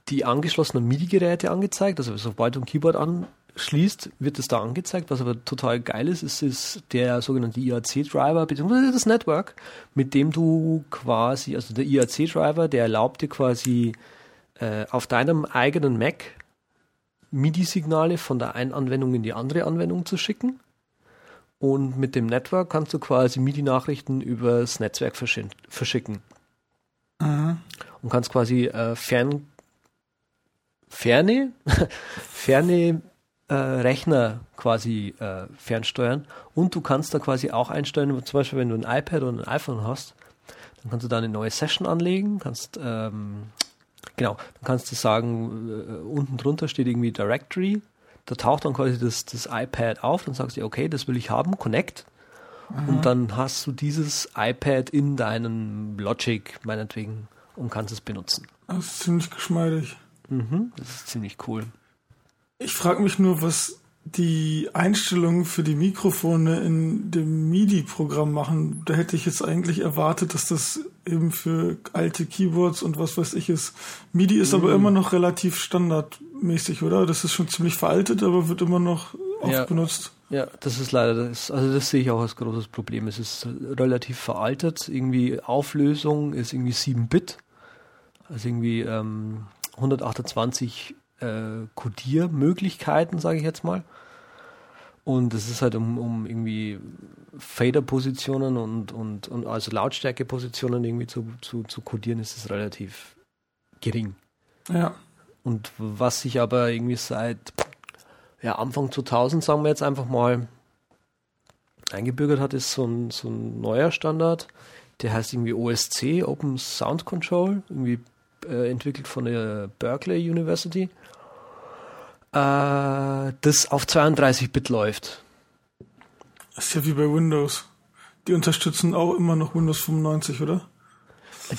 die 0.10 0.26
angeschlossenen 0.26 0.88
MIDI-Geräte 0.88 1.52
angezeigt. 1.52 2.00
Also 2.00 2.16
sobald 2.18 2.56
du 2.56 2.62
ein 2.62 2.66
Keyboard 2.66 2.96
anschließt, 2.96 4.10
wird 4.20 4.40
es 4.40 4.48
da 4.48 4.60
angezeigt. 4.60 5.10
Was 5.10 5.22
aber 5.22 5.44
total 5.46 5.80
geil 5.80 6.08
ist, 6.08 6.24
ist, 6.24 6.42
ist 6.42 6.84
der 6.92 7.22
sogenannte 7.22 7.60
IAC-Driver 7.60 8.46
beziehungsweise 8.46 8.92
das 8.92 9.06
Network, 9.06 9.56
mit 9.94 10.14
dem 10.14 10.32
du 10.32 10.84
quasi, 10.90 11.56
also 11.56 11.74
der 11.74 11.86
IAC-Driver, 11.86 12.68
der 12.68 12.84
erlaubt 12.84 13.22
dir 13.22 13.30
quasi 13.30 13.94
äh, 14.60 14.86
auf 14.90 15.08
deinem 15.08 15.46
eigenen 15.46 15.98
Mac 15.98 16.26
MIDI-Signale 17.32 18.18
von 18.18 18.40
der 18.40 18.56
einen 18.56 18.74
Anwendung 18.74 19.16
in 19.16 19.24
die 19.24 19.34
andere 19.34 19.64
Anwendung 19.64 20.06
zu 20.06 20.18
schicken. 20.18 20.60
Und 21.60 21.98
mit 21.98 22.14
dem 22.14 22.26
Network 22.26 22.70
kannst 22.70 22.94
du 22.94 23.00
quasi 23.00 23.40
MIDI-Nachrichten 23.40 24.20
übers 24.20 24.82
Netzwerk 24.82 25.16
verschicken. 25.16 26.20
Mhm. 27.22 27.58
Und 28.02 28.10
kannst 28.10 28.32
quasi 28.32 28.66
äh, 28.66 28.98
fern 28.98 29.48
ferne, 30.94 31.52
ferne 32.30 33.02
äh, 33.48 33.54
Rechner 33.54 34.42
quasi 34.56 35.14
äh, 35.20 35.48
fernsteuern 35.58 36.26
und 36.56 36.76
du 36.76 36.82
kannst 36.82 37.14
da 37.14 37.20
quasi 37.20 37.52
auch 37.52 37.70
einstellen, 37.70 38.24
zum 38.26 38.40
Beispiel 38.40 38.60
wenn 38.60 38.70
du 38.70 38.76
ein 38.76 39.00
iPad 39.00 39.24
oder 39.24 39.44
ein 39.44 39.48
iPhone 39.48 39.86
hast, 39.86 40.16
dann 40.82 40.92
kannst 40.92 41.04
du 41.04 41.08
da 41.08 41.18
eine 41.18 41.30
neue 41.30 41.50
Session 41.50 41.88
anlegen, 41.88 42.40
kannst 42.40 42.80
ähm, 42.82 43.44
genau, 44.16 44.36
dann 44.36 44.64
kannst 44.64 44.92
du 44.92 44.96
sagen, 44.96 45.70
äh, 45.70 45.94
unten 46.06 46.38
drunter 46.38 46.68
steht 46.68 46.88
irgendwie 46.88 47.12
Directory, 47.12 47.82
da 48.26 48.36
taucht 48.36 48.66
dann 48.66 48.74
quasi 48.74 48.98
das, 48.98 49.26
das 49.26 49.50
iPad 49.52 50.04
auf, 50.04 50.26
dann 50.26 50.34
sagst 50.34 50.58
du, 50.58 50.64
okay, 50.64 50.88
das 50.88 51.08
will 51.08 51.18
ich 51.18 51.30
haben, 51.30 51.58
Connect 51.58 52.06
Mhm. 52.70 52.90
Und 52.90 53.06
dann 53.06 53.38
hast 53.38 53.66
du 53.68 53.72
dieses 53.72 54.30
iPad 54.36 54.90
in 54.90 55.16
deinem 55.16 55.98
Logic, 55.98 56.60
meinetwegen, 56.64 57.28
und 57.56 57.70
kannst 57.70 57.94
es 57.94 58.02
benutzen. 58.02 58.48
Das 58.68 58.86
ist 58.86 59.00
ziemlich 59.00 59.30
geschmeidig. 59.30 59.96
Mhm, 60.30 60.72
das 60.78 60.90
ist 60.90 61.08
ziemlich 61.08 61.38
cool. 61.48 61.66
Ich 62.60 62.74
frage 62.74 63.02
mich 63.02 63.20
nur, 63.20 63.42
was 63.42 63.80
die 64.06 64.70
Einstellungen 64.74 65.46
für 65.46 65.64
die 65.64 65.76
Mikrofone 65.76 66.60
in 66.60 67.10
dem 67.10 67.50
MIDI-Programm 67.50 68.34
machen. 68.34 68.82
Da 68.86 68.96
hätte 68.96 69.16
ich 69.16 69.26
jetzt 69.26 69.44
eigentlich 69.44 69.80
erwartet, 69.80 70.34
dass 70.34 70.48
das 70.48 70.82
eben 71.06 71.32
für 71.32 71.78
alte 71.94 72.26
Keyboards 72.26 72.84
und 72.84 72.98
was 72.98 73.18
weiß 73.18 73.34
ich 73.34 73.50
ist. 73.50 73.74
MIDI 74.12 74.40
ist 74.40 74.54
mhm. 74.54 74.60
aber 74.60 74.74
immer 74.74 74.92
noch 74.92 75.14
relativ 75.14 75.58
standardmäßig, 75.58 76.84
oder? 76.84 77.06
Das 77.06 77.24
ist 77.24 77.32
schon 77.32 77.48
ziemlich 77.48 77.76
veraltet, 77.76 78.24
aber 78.24 78.50
wird 78.50 78.62
immer 78.62 78.80
noch 78.80 79.16
oft 79.42 79.54
ja. 79.54 79.66
benutzt. 79.66 80.12
Ja, 80.30 80.48
das 80.60 80.80
ist 80.80 80.92
leider, 80.92 81.30
das, 81.30 81.52
also 81.52 81.72
das 81.72 81.90
sehe 81.90 82.02
ich 82.02 82.12
auch 82.12 82.22
als 82.22 82.36
großes 82.36 82.68
Problem. 82.68 83.08
Es 83.08 83.20
ist 83.20 83.48
relativ 83.62 84.18
veraltet. 84.18 84.90
Irgendwie 84.90 85.40
Auflösung 85.40 86.34
ist 86.34 86.52
irgendwie 86.54 86.74
7-Bit. 86.74 87.38
Also 88.30 88.48
irgendwie 88.50 88.82
ähm, 88.82 89.44
128 89.76 90.96
äh, 91.20 91.68
Codiermöglichkeiten, 91.76 93.20
sage 93.20 93.38
ich 93.38 93.44
jetzt 93.44 93.64
mal. 93.64 93.84
Und 95.06 95.34
es 95.34 95.50
ist 95.50 95.62
halt 95.62 95.76
um, 95.76 95.98
um 95.98 96.26
irgendwie 96.26 96.80
Fader-Positionen 97.38 98.56
und, 98.58 98.92
und, 98.94 99.28
und 99.28 99.46
also 99.46 99.72
Lautstärke-Positionen 99.72 100.84
irgendwie 100.84 101.08
zu, 101.08 101.28
zu, 101.42 101.64
zu 101.64 101.82
codieren, 101.82 102.20
ist 102.20 102.38
es 102.38 102.50
relativ 102.50 103.16
gering. 103.82 104.16
Ja. 104.72 104.96
Und 105.44 105.72
was 105.78 106.22
sich 106.22 106.40
aber 106.40 106.70
irgendwie 106.72 106.96
seit 106.96 107.54
ja, 108.42 108.56
Anfang 108.56 108.92
2000, 108.92 109.44
sagen 109.44 109.64
wir 109.64 109.70
jetzt 109.70 109.84
einfach 109.84 110.06
mal, 110.06 110.48
eingebürgert 111.92 112.40
hat, 112.40 112.54
ist 112.54 112.72
so 112.72 112.86
ein, 112.86 113.12
so 113.12 113.30
ein 113.30 113.60
neuer 113.60 113.92
Standard. 113.92 114.48
Der 115.02 115.14
heißt 115.14 115.34
irgendwie 115.34 115.54
OSC, 115.54 116.24
Open 116.24 116.58
Sound 116.58 117.04
Control, 117.04 117.62
irgendwie 117.70 118.00
äh, 118.50 118.70
entwickelt 118.70 119.08
von 119.08 119.26
der 119.26 119.70
Berkeley 119.80 120.30
University 120.30 120.90
äh, 122.34 123.34
das 123.42 123.72
auf 123.72 123.86
32-Bit 123.86 124.70
läuft. 124.70 125.24
Das 126.56 126.66
ist 126.68 126.74
ja 126.74 126.86
wie 126.86 126.94
bei 126.94 127.04
Windows. 127.04 127.66
Die 128.28 128.34
unterstützen 128.34 128.96
auch 128.96 129.16
immer 129.16 129.36
noch 129.36 129.56
Windows 129.56 129.82
95, 129.82 130.42
oder? 130.42 130.68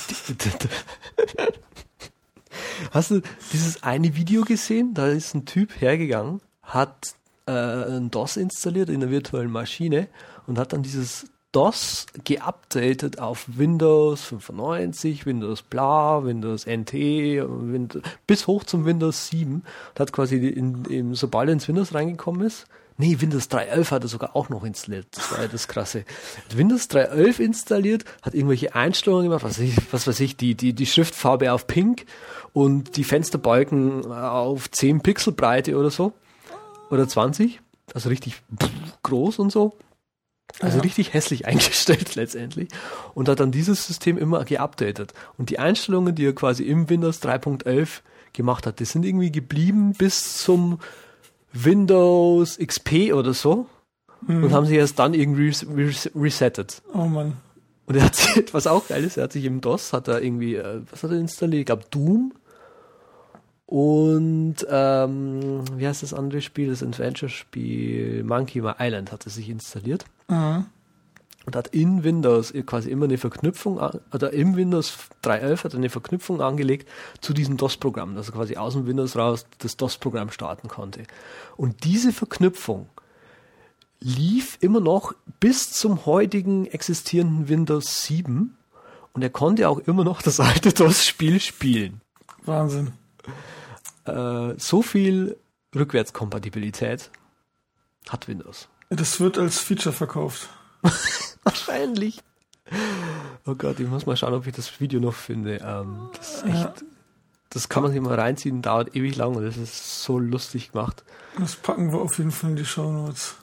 Hast 2.90 3.10
du 3.10 3.20
dieses 3.52 3.82
eine 3.82 4.16
Video 4.16 4.42
gesehen? 4.42 4.94
Da 4.94 5.08
ist 5.08 5.34
ein 5.34 5.44
Typ 5.46 5.80
hergegangen, 5.80 6.40
hat 6.62 7.14
äh, 7.46 7.52
ein 7.52 8.10
DOS 8.10 8.36
installiert 8.36 8.88
in 8.88 9.02
einer 9.02 9.10
virtuellen 9.10 9.50
Maschine 9.50 10.08
und 10.46 10.58
hat 10.58 10.72
dann 10.72 10.82
dieses 10.82 11.26
DOS 11.54 12.06
geupdatet 12.24 13.20
auf 13.20 13.46
Windows 13.46 14.24
95, 14.24 15.24
Windows 15.24 15.62
Bla, 15.62 16.24
Windows 16.24 16.66
NT, 16.66 16.92
Windows, 16.92 18.02
bis 18.26 18.48
hoch 18.48 18.64
zum 18.64 18.84
Windows 18.84 19.28
7 19.28 19.54
und 19.54 20.00
hat 20.00 20.12
quasi, 20.12 20.36
in, 20.36 20.84
in, 20.86 21.14
sobald 21.14 21.48
er 21.48 21.52
ins 21.52 21.68
Windows 21.68 21.94
reingekommen 21.94 22.44
ist, 22.44 22.66
nee, 22.98 23.16
Windows 23.20 23.48
3.11 23.50 23.90
hat 23.92 24.02
er 24.02 24.08
sogar 24.08 24.34
auch 24.34 24.48
noch 24.48 24.64
installiert, 24.64 25.06
das 25.12 25.30
war 25.30 25.42
ja 25.42 25.48
das 25.48 25.68
Krasse. 25.68 26.00
Hat 26.44 26.58
Windows 26.58 26.90
3.11 26.90 27.38
installiert, 27.38 28.04
hat 28.22 28.34
irgendwelche 28.34 28.74
Einstellungen 28.74 29.28
gemacht, 29.28 29.44
was, 29.44 29.58
ich, 29.60 29.76
was 29.92 30.08
weiß 30.08 30.18
ich, 30.20 30.36
die, 30.36 30.56
die, 30.56 30.72
die 30.72 30.86
Schriftfarbe 30.86 31.52
auf 31.52 31.68
Pink 31.68 32.04
und 32.52 32.96
die 32.96 33.04
Fensterbalken 33.04 34.10
auf 34.10 34.68
10 34.72 35.02
Pixel 35.02 35.32
Breite 35.32 35.76
oder 35.78 35.90
so, 35.90 36.14
oder 36.90 37.06
20, 37.06 37.60
also 37.94 38.08
richtig 38.08 38.42
groß 39.04 39.38
und 39.38 39.52
so 39.52 39.76
also 40.60 40.78
ja. 40.78 40.82
richtig 40.82 41.12
hässlich 41.12 41.46
eingestellt 41.46 42.14
letztendlich. 42.14 42.68
Und 43.14 43.28
hat 43.28 43.40
dann 43.40 43.52
dieses 43.52 43.86
System 43.86 44.18
immer 44.18 44.44
geupdatet. 44.44 45.12
Und 45.38 45.50
die 45.50 45.58
Einstellungen, 45.58 46.14
die 46.14 46.26
er 46.26 46.34
quasi 46.34 46.64
im 46.64 46.88
Windows 46.88 47.22
3.11 47.22 48.00
gemacht 48.32 48.66
hat, 48.66 48.80
die 48.80 48.84
sind 48.84 49.04
irgendwie 49.04 49.32
geblieben 49.32 49.92
bis 49.92 50.38
zum 50.38 50.78
Windows 51.52 52.58
XP 52.58 53.12
oder 53.12 53.34
so. 53.34 53.66
Mhm. 54.26 54.44
Und 54.44 54.52
haben 54.52 54.66
sie 54.66 54.76
erst 54.76 54.98
dann 54.98 55.14
irgendwie 55.14 55.48
res 55.48 56.10
resettet. 56.14 56.82
Oh 56.92 57.04
Mann. 57.04 57.34
Und 57.86 57.96
er 57.96 58.04
hat 58.04 58.14
sich, 58.14 58.44
was 58.52 58.66
auch 58.66 58.88
geil 58.88 59.04
ist, 59.04 59.16
er 59.16 59.24
hat 59.24 59.32
sich 59.32 59.44
im 59.44 59.60
DOS, 59.60 59.92
hat 59.92 60.08
er 60.08 60.22
irgendwie, 60.22 60.54
äh, 60.54 60.80
was 60.90 61.02
hat 61.02 61.10
er 61.10 61.18
installiert? 61.18 61.60
Ich 61.60 61.66
glaube 61.66 61.84
Doom 61.90 62.32
und 63.66 64.56
ähm, 64.68 65.64
wie 65.76 65.86
heißt 65.86 66.02
das 66.02 66.14
andere 66.14 66.42
Spiel, 66.42 66.68
das 66.68 66.82
Adventure-Spiel 66.82 68.22
Monkey 68.24 68.62
Island 68.78 69.10
hat 69.10 69.26
er 69.26 69.30
sich 69.30 69.48
installiert. 69.48 70.04
Mhm. 70.28 70.66
Und 71.46 71.56
hat 71.56 71.68
in 71.68 72.04
Windows 72.04 72.54
quasi 72.64 72.90
immer 72.90 73.04
eine 73.04 73.18
Verknüpfung, 73.18 73.76
oder 73.78 74.32
im 74.32 74.56
Windows 74.56 74.96
3.11 75.24 75.64
hat 75.64 75.74
er 75.74 75.78
eine 75.78 75.90
Verknüpfung 75.90 76.40
angelegt 76.40 76.88
zu 77.20 77.34
diesem 77.34 77.58
DOS-Programm, 77.58 78.14
dass 78.14 78.28
er 78.30 78.34
quasi 78.34 78.56
aus 78.56 78.72
dem 78.72 78.86
Windows 78.86 79.14
raus 79.14 79.44
das 79.58 79.76
DOS-Programm 79.76 80.30
starten 80.30 80.68
konnte. 80.68 81.02
Und 81.58 81.84
diese 81.84 82.14
Verknüpfung 82.14 82.88
lief 84.00 84.56
immer 84.60 84.80
noch 84.80 85.14
bis 85.38 85.70
zum 85.70 86.06
heutigen 86.06 86.66
existierenden 86.66 87.48
Windows 87.48 88.02
7 88.04 88.56
und 89.12 89.22
er 89.22 89.30
konnte 89.30 89.68
auch 89.68 89.80
immer 89.80 90.04
noch 90.04 90.22
das 90.22 90.40
alte 90.40 90.72
DOS-Spiel 90.72 91.40
spielen. 91.40 92.00
Wahnsinn 92.46 92.94
äh, 94.04 94.54
so 94.58 94.82
viel 94.82 95.36
Rückwärtskompatibilität 95.74 97.10
hat 98.08 98.28
Windows. 98.28 98.68
Das 98.90 99.20
wird 99.20 99.38
als 99.38 99.58
Feature 99.58 99.94
verkauft. 99.94 100.48
Wahrscheinlich. 101.44 102.20
Oh 103.46 103.54
Gott, 103.54 103.78
ich 103.80 103.88
muss 103.88 104.06
mal 104.06 104.16
schauen, 104.16 104.34
ob 104.34 104.46
ich 104.46 104.54
das 104.54 104.80
Video 104.80 105.00
noch 105.00 105.14
finde. 105.14 105.60
Ähm, 105.64 106.08
das, 106.16 106.42
echt, 106.44 106.54
ja. 106.54 106.74
das 107.50 107.68
kann 107.68 107.82
man 107.82 107.92
sich 107.92 108.00
mal 108.00 108.18
reinziehen, 108.18 108.62
dauert 108.62 108.96
ewig 108.96 109.16
lang 109.16 109.34
und 109.34 109.44
das 109.44 109.56
ist 109.56 110.02
so 110.02 110.18
lustig 110.18 110.72
gemacht. 110.72 111.04
Das 111.38 111.56
packen 111.56 111.92
wir 111.92 112.00
auf 112.00 112.18
jeden 112.18 112.30
Fall 112.30 112.50
in 112.50 112.56
die 112.56 112.64
Show 112.64 112.90
Notes. 112.90 113.34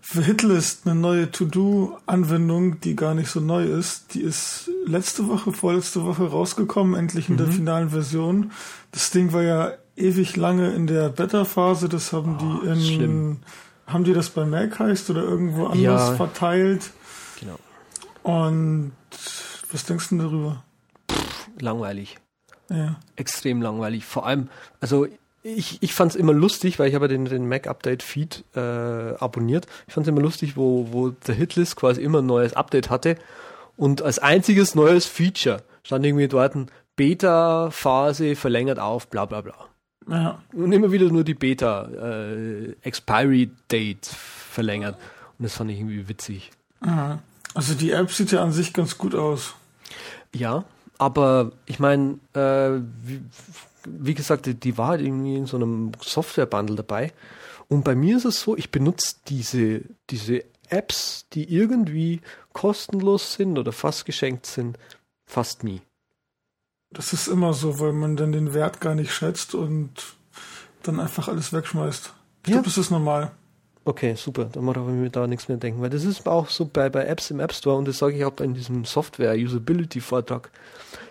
Für 0.00 0.22
Hitlist 0.22 0.86
eine 0.86 0.94
neue 0.94 1.30
To-Do-Anwendung, 1.30 2.78
die 2.80 2.94
gar 2.94 3.14
nicht 3.14 3.30
so 3.30 3.40
neu 3.40 3.64
ist. 3.64 4.12
Die 4.12 4.20
ist 4.20 4.70
letzte 4.84 5.28
Woche, 5.28 5.50
vorletzte 5.52 6.04
Woche 6.04 6.24
rausgekommen, 6.28 6.94
endlich 6.94 7.30
in 7.30 7.34
mhm. 7.34 7.38
der 7.38 7.46
finalen 7.48 7.90
Version. 7.90 8.52
Das 8.92 9.10
Ding 9.10 9.32
war 9.32 9.42
ja 9.42 9.72
ewig 9.96 10.36
lange 10.36 10.72
in 10.74 10.86
der 10.86 11.08
Beta-Phase. 11.08 11.88
Das 11.88 12.12
haben 12.12 12.36
oh, 12.36 12.38
die 12.62 12.68
in, 12.68 12.80
schlimm. 12.82 13.40
Haben 13.86 14.04
die 14.04 14.12
das 14.12 14.30
bei 14.30 14.44
Mac 14.44 14.78
heißt 14.78 15.10
oder 15.10 15.22
irgendwo 15.22 15.66
anders 15.66 16.10
ja. 16.10 16.14
verteilt. 16.14 16.90
Genau. 17.40 17.58
Und 18.22 18.92
was 19.70 19.84
denkst 19.84 20.08
du 20.10 20.18
darüber? 20.18 20.64
Pff, 21.10 21.48
langweilig. 21.60 22.16
Ja. 22.70 22.96
Extrem 23.16 23.60
langweilig. 23.60 24.04
Vor 24.04 24.26
allem, 24.26 24.48
also 24.80 25.06
ich, 25.42 25.82
ich 25.82 25.92
fand 25.92 26.12
es 26.12 26.16
immer 26.16 26.32
lustig, 26.32 26.78
weil 26.78 26.88
ich 26.88 26.94
habe 26.94 27.06
den, 27.08 27.26
den 27.26 27.46
Mac-Update-Feed 27.46 28.44
äh, 28.56 28.60
abonniert. 28.60 29.66
Ich 29.86 29.92
fand 29.94 30.06
es 30.06 30.08
immer 30.08 30.22
lustig, 30.22 30.56
wo, 30.56 30.88
wo 30.90 31.10
der 31.10 31.34
Hitlist 31.34 31.76
quasi 31.76 32.00
immer 32.00 32.22
ein 32.22 32.26
neues 32.26 32.54
Update 32.54 32.88
hatte. 32.88 33.16
Und 33.76 34.00
als 34.00 34.18
einziges 34.18 34.74
neues 34.74 35.04
Feature 35.04 35.62
stand 35.82 36.06
irgendwie 36.06 36.28
dort 36.28 36.54
ein 36.54 36.70
Beta-Phase 36.96 38.36
verlängert 38.36 38.78
auf, 38.78 39.08
bla 39.08 39.26
bla 39.26 39.42
bla. 39.42 39.54
Ja. 40.08 40.42
Und 40.52 40.72
immer 40.72 40.90
wieder 40.92 41.10
nur 41.10 41.24
die 41.24 41.34
Beta-Expiry-Date 41.34 44.06
äh, 44.06 44.14
verlängert. 44.50 44.96
Und 45.38 45.44
das 45.44 45.54
fand 45.54 45.70
ich 45.70 45.78
irgendwie 45.78 46.08
witzig. 46.08 46.50
Also 47.54 47.74
die 47.74 47.92
App 47.92 48.10
sieht 48.10 48.32
ja 48.32 48.42
an 48.42 48.52
sich 48.52 48.72
ganz 48.72 48.98
gut 48.98 49.14
aus. 49.14 49.54
Ja, 50.34 50.64
aber 50.98 51.52
ich 51.66 51.78
meine, 51.78 52.18
äh, 52.34 52.80
wie, 53.02 53.22
wie 53.86 54.14
gesagt, 54.14 54.46
die, 54.46 54.54
die 54.54 54.76
war 54.76 54.88
halt 54.88 55.00
irgendwie 55.00 55.36
in 55.36 55.46
so 55.46 55.56
einem 55.56 55.92
Software-Bundle 56.00 56.76
dabei. 56.76 57.12
Und 57.68 57.84
bei 57.84 57.94
mir 57.94 58.16
ist 58.16 58.24
es 58.24 58.40
so, 58.40 58.56
ich 58.56 58.70
benutze 58.70 59.16
diese, 59.28 59.82
diese 60.10 60.44
Apps, 60.68 61.26
die 61.32 61.52
irgendwie 61.52 62.20
kostenlos 62.52 63.34
sind 63.34 63.58
oder 63.58 63.72
fast 63.72 64.04
geschenkt 64.04 64.46
sind, 64.46 64.78
fast 65.26 65.64
nie. 65.64 65.80
Das 66.94 67.12
ist 67.12 67.26
immer 67.26 67.52
so, 67.52 67.80
weil 67.80 67.92
man 67.92 68.16
dann 68.16 68.32
den 68.32 68.54
Wert 68.54 68.80
gar 68.80 68.94
nicht 68.94 69.12
schätzt 69.12 69.54
und 69.54 69.90
dann 70.82 71.00
einfach 71.00 71.28
alles 71.28 71.52
wegschmeißt. 71.52 72.12
Ich 72.44 72.48
ja. 72.48 72.54
glaube, 72.54 72.66
das 72.66 72.78
ist 72.78 72.90
normal. 72.90 73.32
Okay, 73.84 74.14
super. 74.14 74.46
Dann 74.46 74.64
muss 74.64 74.76
ich 74.76 74.82
mir 74.82 75.10
da 75.10 75.26
nichts 75.26 75.48
mehr 75.48 75.58
denken. 75.58 75.82
Weil 75.82 75.90
das 75.90 76.04
ist 76.04 76.26
auch 76.26 76.48
so 76.48 76.64
bei, 76.64 76.88
bei 76.88 77.04
Apps 77.04 77.30
im 77.30 77.40
App 77.40 77.52
Store 77.52 77.76
und 77.76 77.86
das 77.86 77.98
sage 77.98 78.16
ich 78.16 78.24
auch 78.24 78.38
in 78.40 78.54
diesem 78.54 78.84
Software-Usability-Vortrag. 78.84 80.50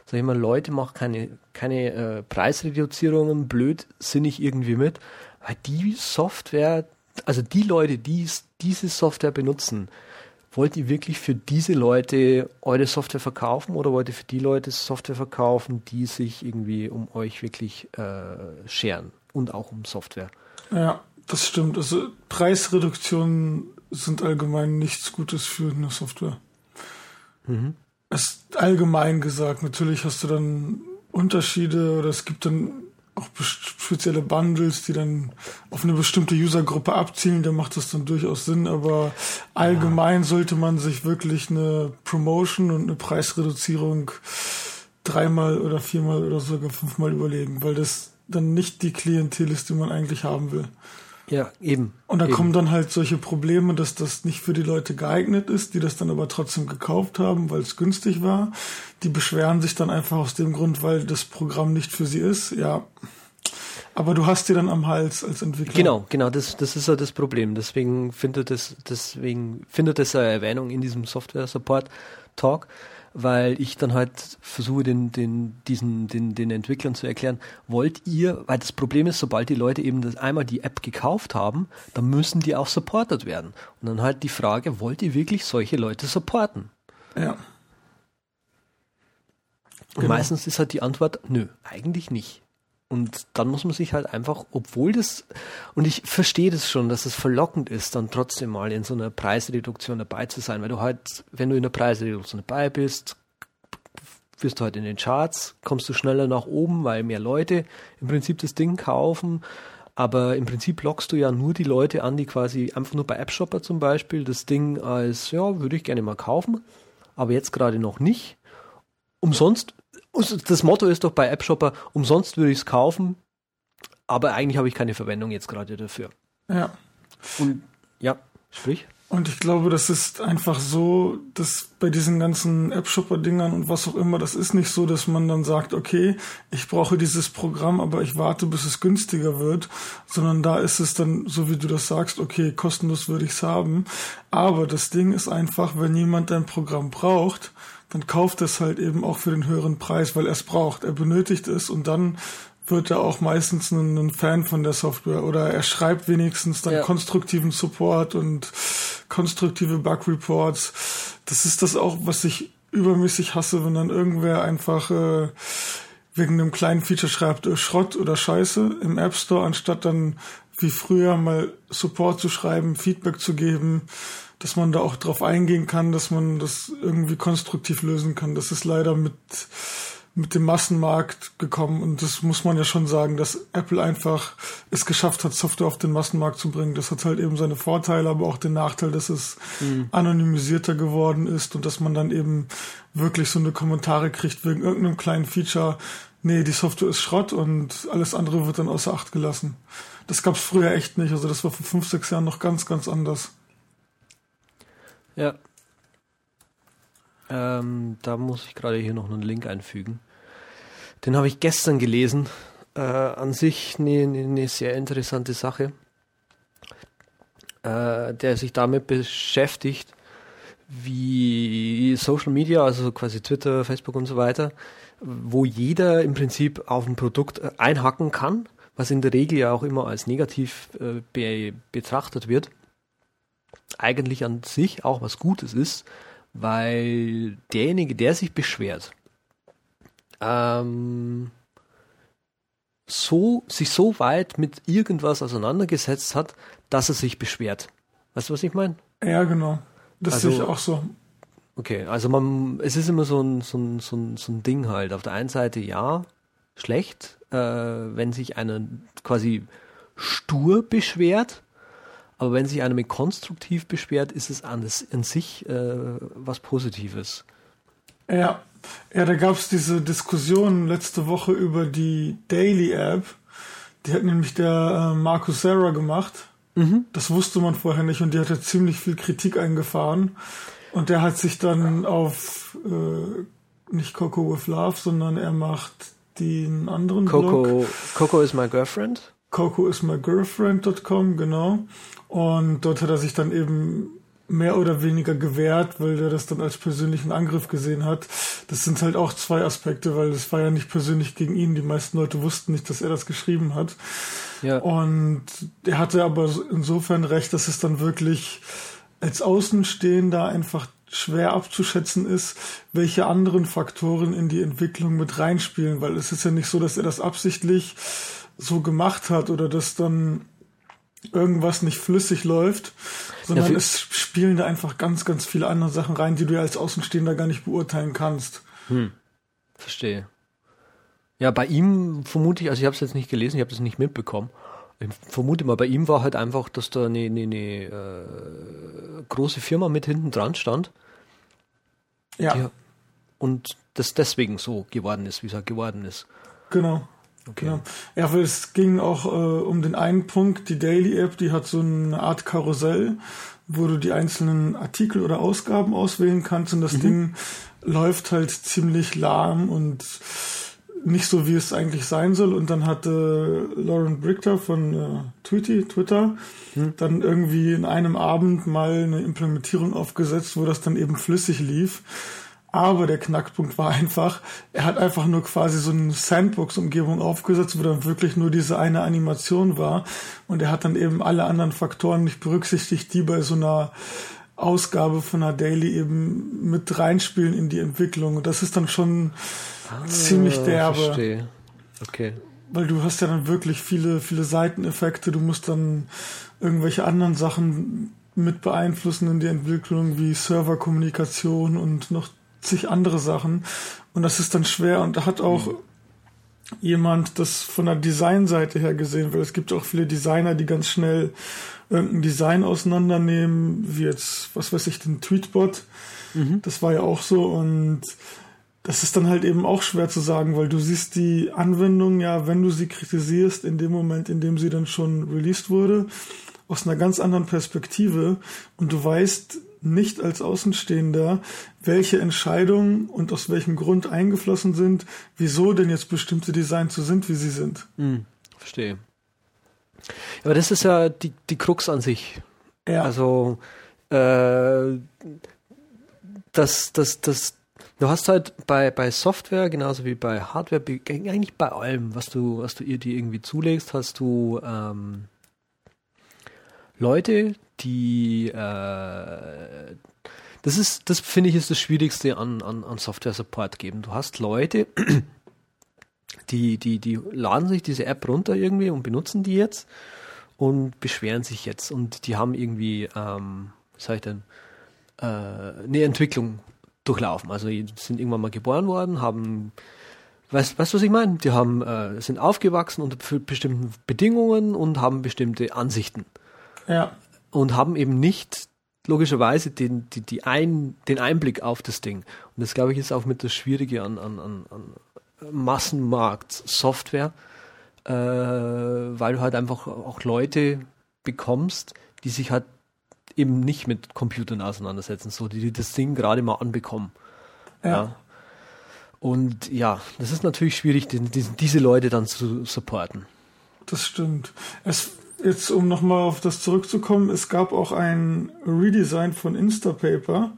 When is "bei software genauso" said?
448.71-449.85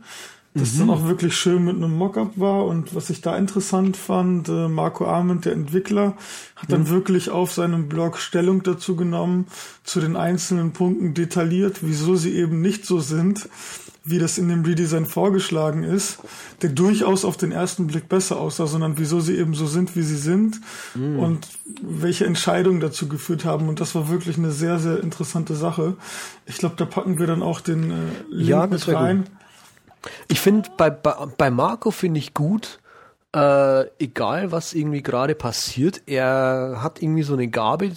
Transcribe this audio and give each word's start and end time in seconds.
das 0.54 0.74
mhm. 0.74 0.80
dann 0.80 0.90
auch 0.92 1.04
wirklich 1.06 1.36
schön 1.36 1.66
mit 1.66 1.76
einem 1.76 1.98
Mockup 1.98 2.40
war 2.40 2.66
und 2.66 2.96
was 2.96 3.10
ich 3.10 3.22
da 3.22 3.36
interessant 3.38 3.98
fand, 3.98 4.48
äh, 4.48 4.68
Marco 4.70 5.06
Arment, 5.06 5.46
der 5.46 5.54
Entwickler, 5.54 6.16
hat 6.56 6.72
dann 6.72 6.84
mhm. 6.84 6.90
wirklich 6.90 7.30
auf 7.30 7.52
seinem 7.52 7.90
Blog 7.90 8.18
Stellung 8.18 8.64
dazu 8.64 8.96
genommen, 8.96 9.48
zu 9.84 10.00
den 10.00 10.16
einzelnen 10.16 10.72
Punkten 10.72 11.14
detailliert, 11.14 11.80
wieso 11.82 12.16
sie 12.16 12.36
eben 12.36 12.62
nicht 12.62 12.86
so 12.86 13.00
sind 13.00 13.50
wie 14.06 14.20
das 14.20 14.38
in 14.38 14.48
dem 14.50 14.64
Redesign 14.64 15.08
vorgeschlagen 15.08 15.84
ist, 15.84 16.20
der 16.62 16.70
durchaus 16.70 17.26
auf 17.26 17.38
den 17.38 17.52
ersten 17.52 17.88
Blick 17.88 18.08
besser 18.08 18.40
aussah, 18.40 18.68
sondern 18.68 19.00
wieso 19.00 19.20
sie 19.20 19.36
eben 19.36 19.56
so 19.56 19.66
sind, 19.66 19.96
wie 19.96 20.04
sie 20.04 20.18
sind 20.18 20.62
mm. 20.94 21.18
und 21.18 21.48
welche 21.82 22.26
Entscheidungen 22.26 22.80
dazu 22.80 23.08
geführt 23.08 23.46
haben. 23.46 23.68
Und 23.68 23.82
das 23.82 23.96
war 23.96 24.08
wirklich 24.08 24.38
eine 24.38 24.52
sehr, 24.52 24.78
sehr 24.78 25.02
interessante 25.02 25.56
Sache. 25.56 25.96
Ich 26.46 26.58
glaube, 26.58 26.76
da 26.78 26.86
packen 26.86 27.18
wir 27.18 27.26
dann 27.26 27.42
auch 27.42 27.62
den 27.62 27.90
äh, 27.90 27.96
Link 28.30 28.50
ja, 28.50 28.68
mit 28.68 28.88
rein. 28.88 29.24
Gut. 29.24 29.32
Ich 30.28 30.40
finde, 30.40 30.70
bei, 30.78 30.92
bei, 30.92 31.14
bei 31.38 31.50
Marco 31.50 31.90
finde 31.90 32.20
ich 32.20 32.36
gut, 32.36 32.80
äh, 33.36 33.86
egal 33.98 34.52
was 34.52 34.74
irgendwie 34.74 35.02
gerade 35.02 35.34
passiert, 35.34 36.04
er 36.06 36.78
hat 36.84 37.02
irgendwie 37.02 37.24
so 37.24 37.34
eine 37.34 37.48
Gabe 37.48 37.92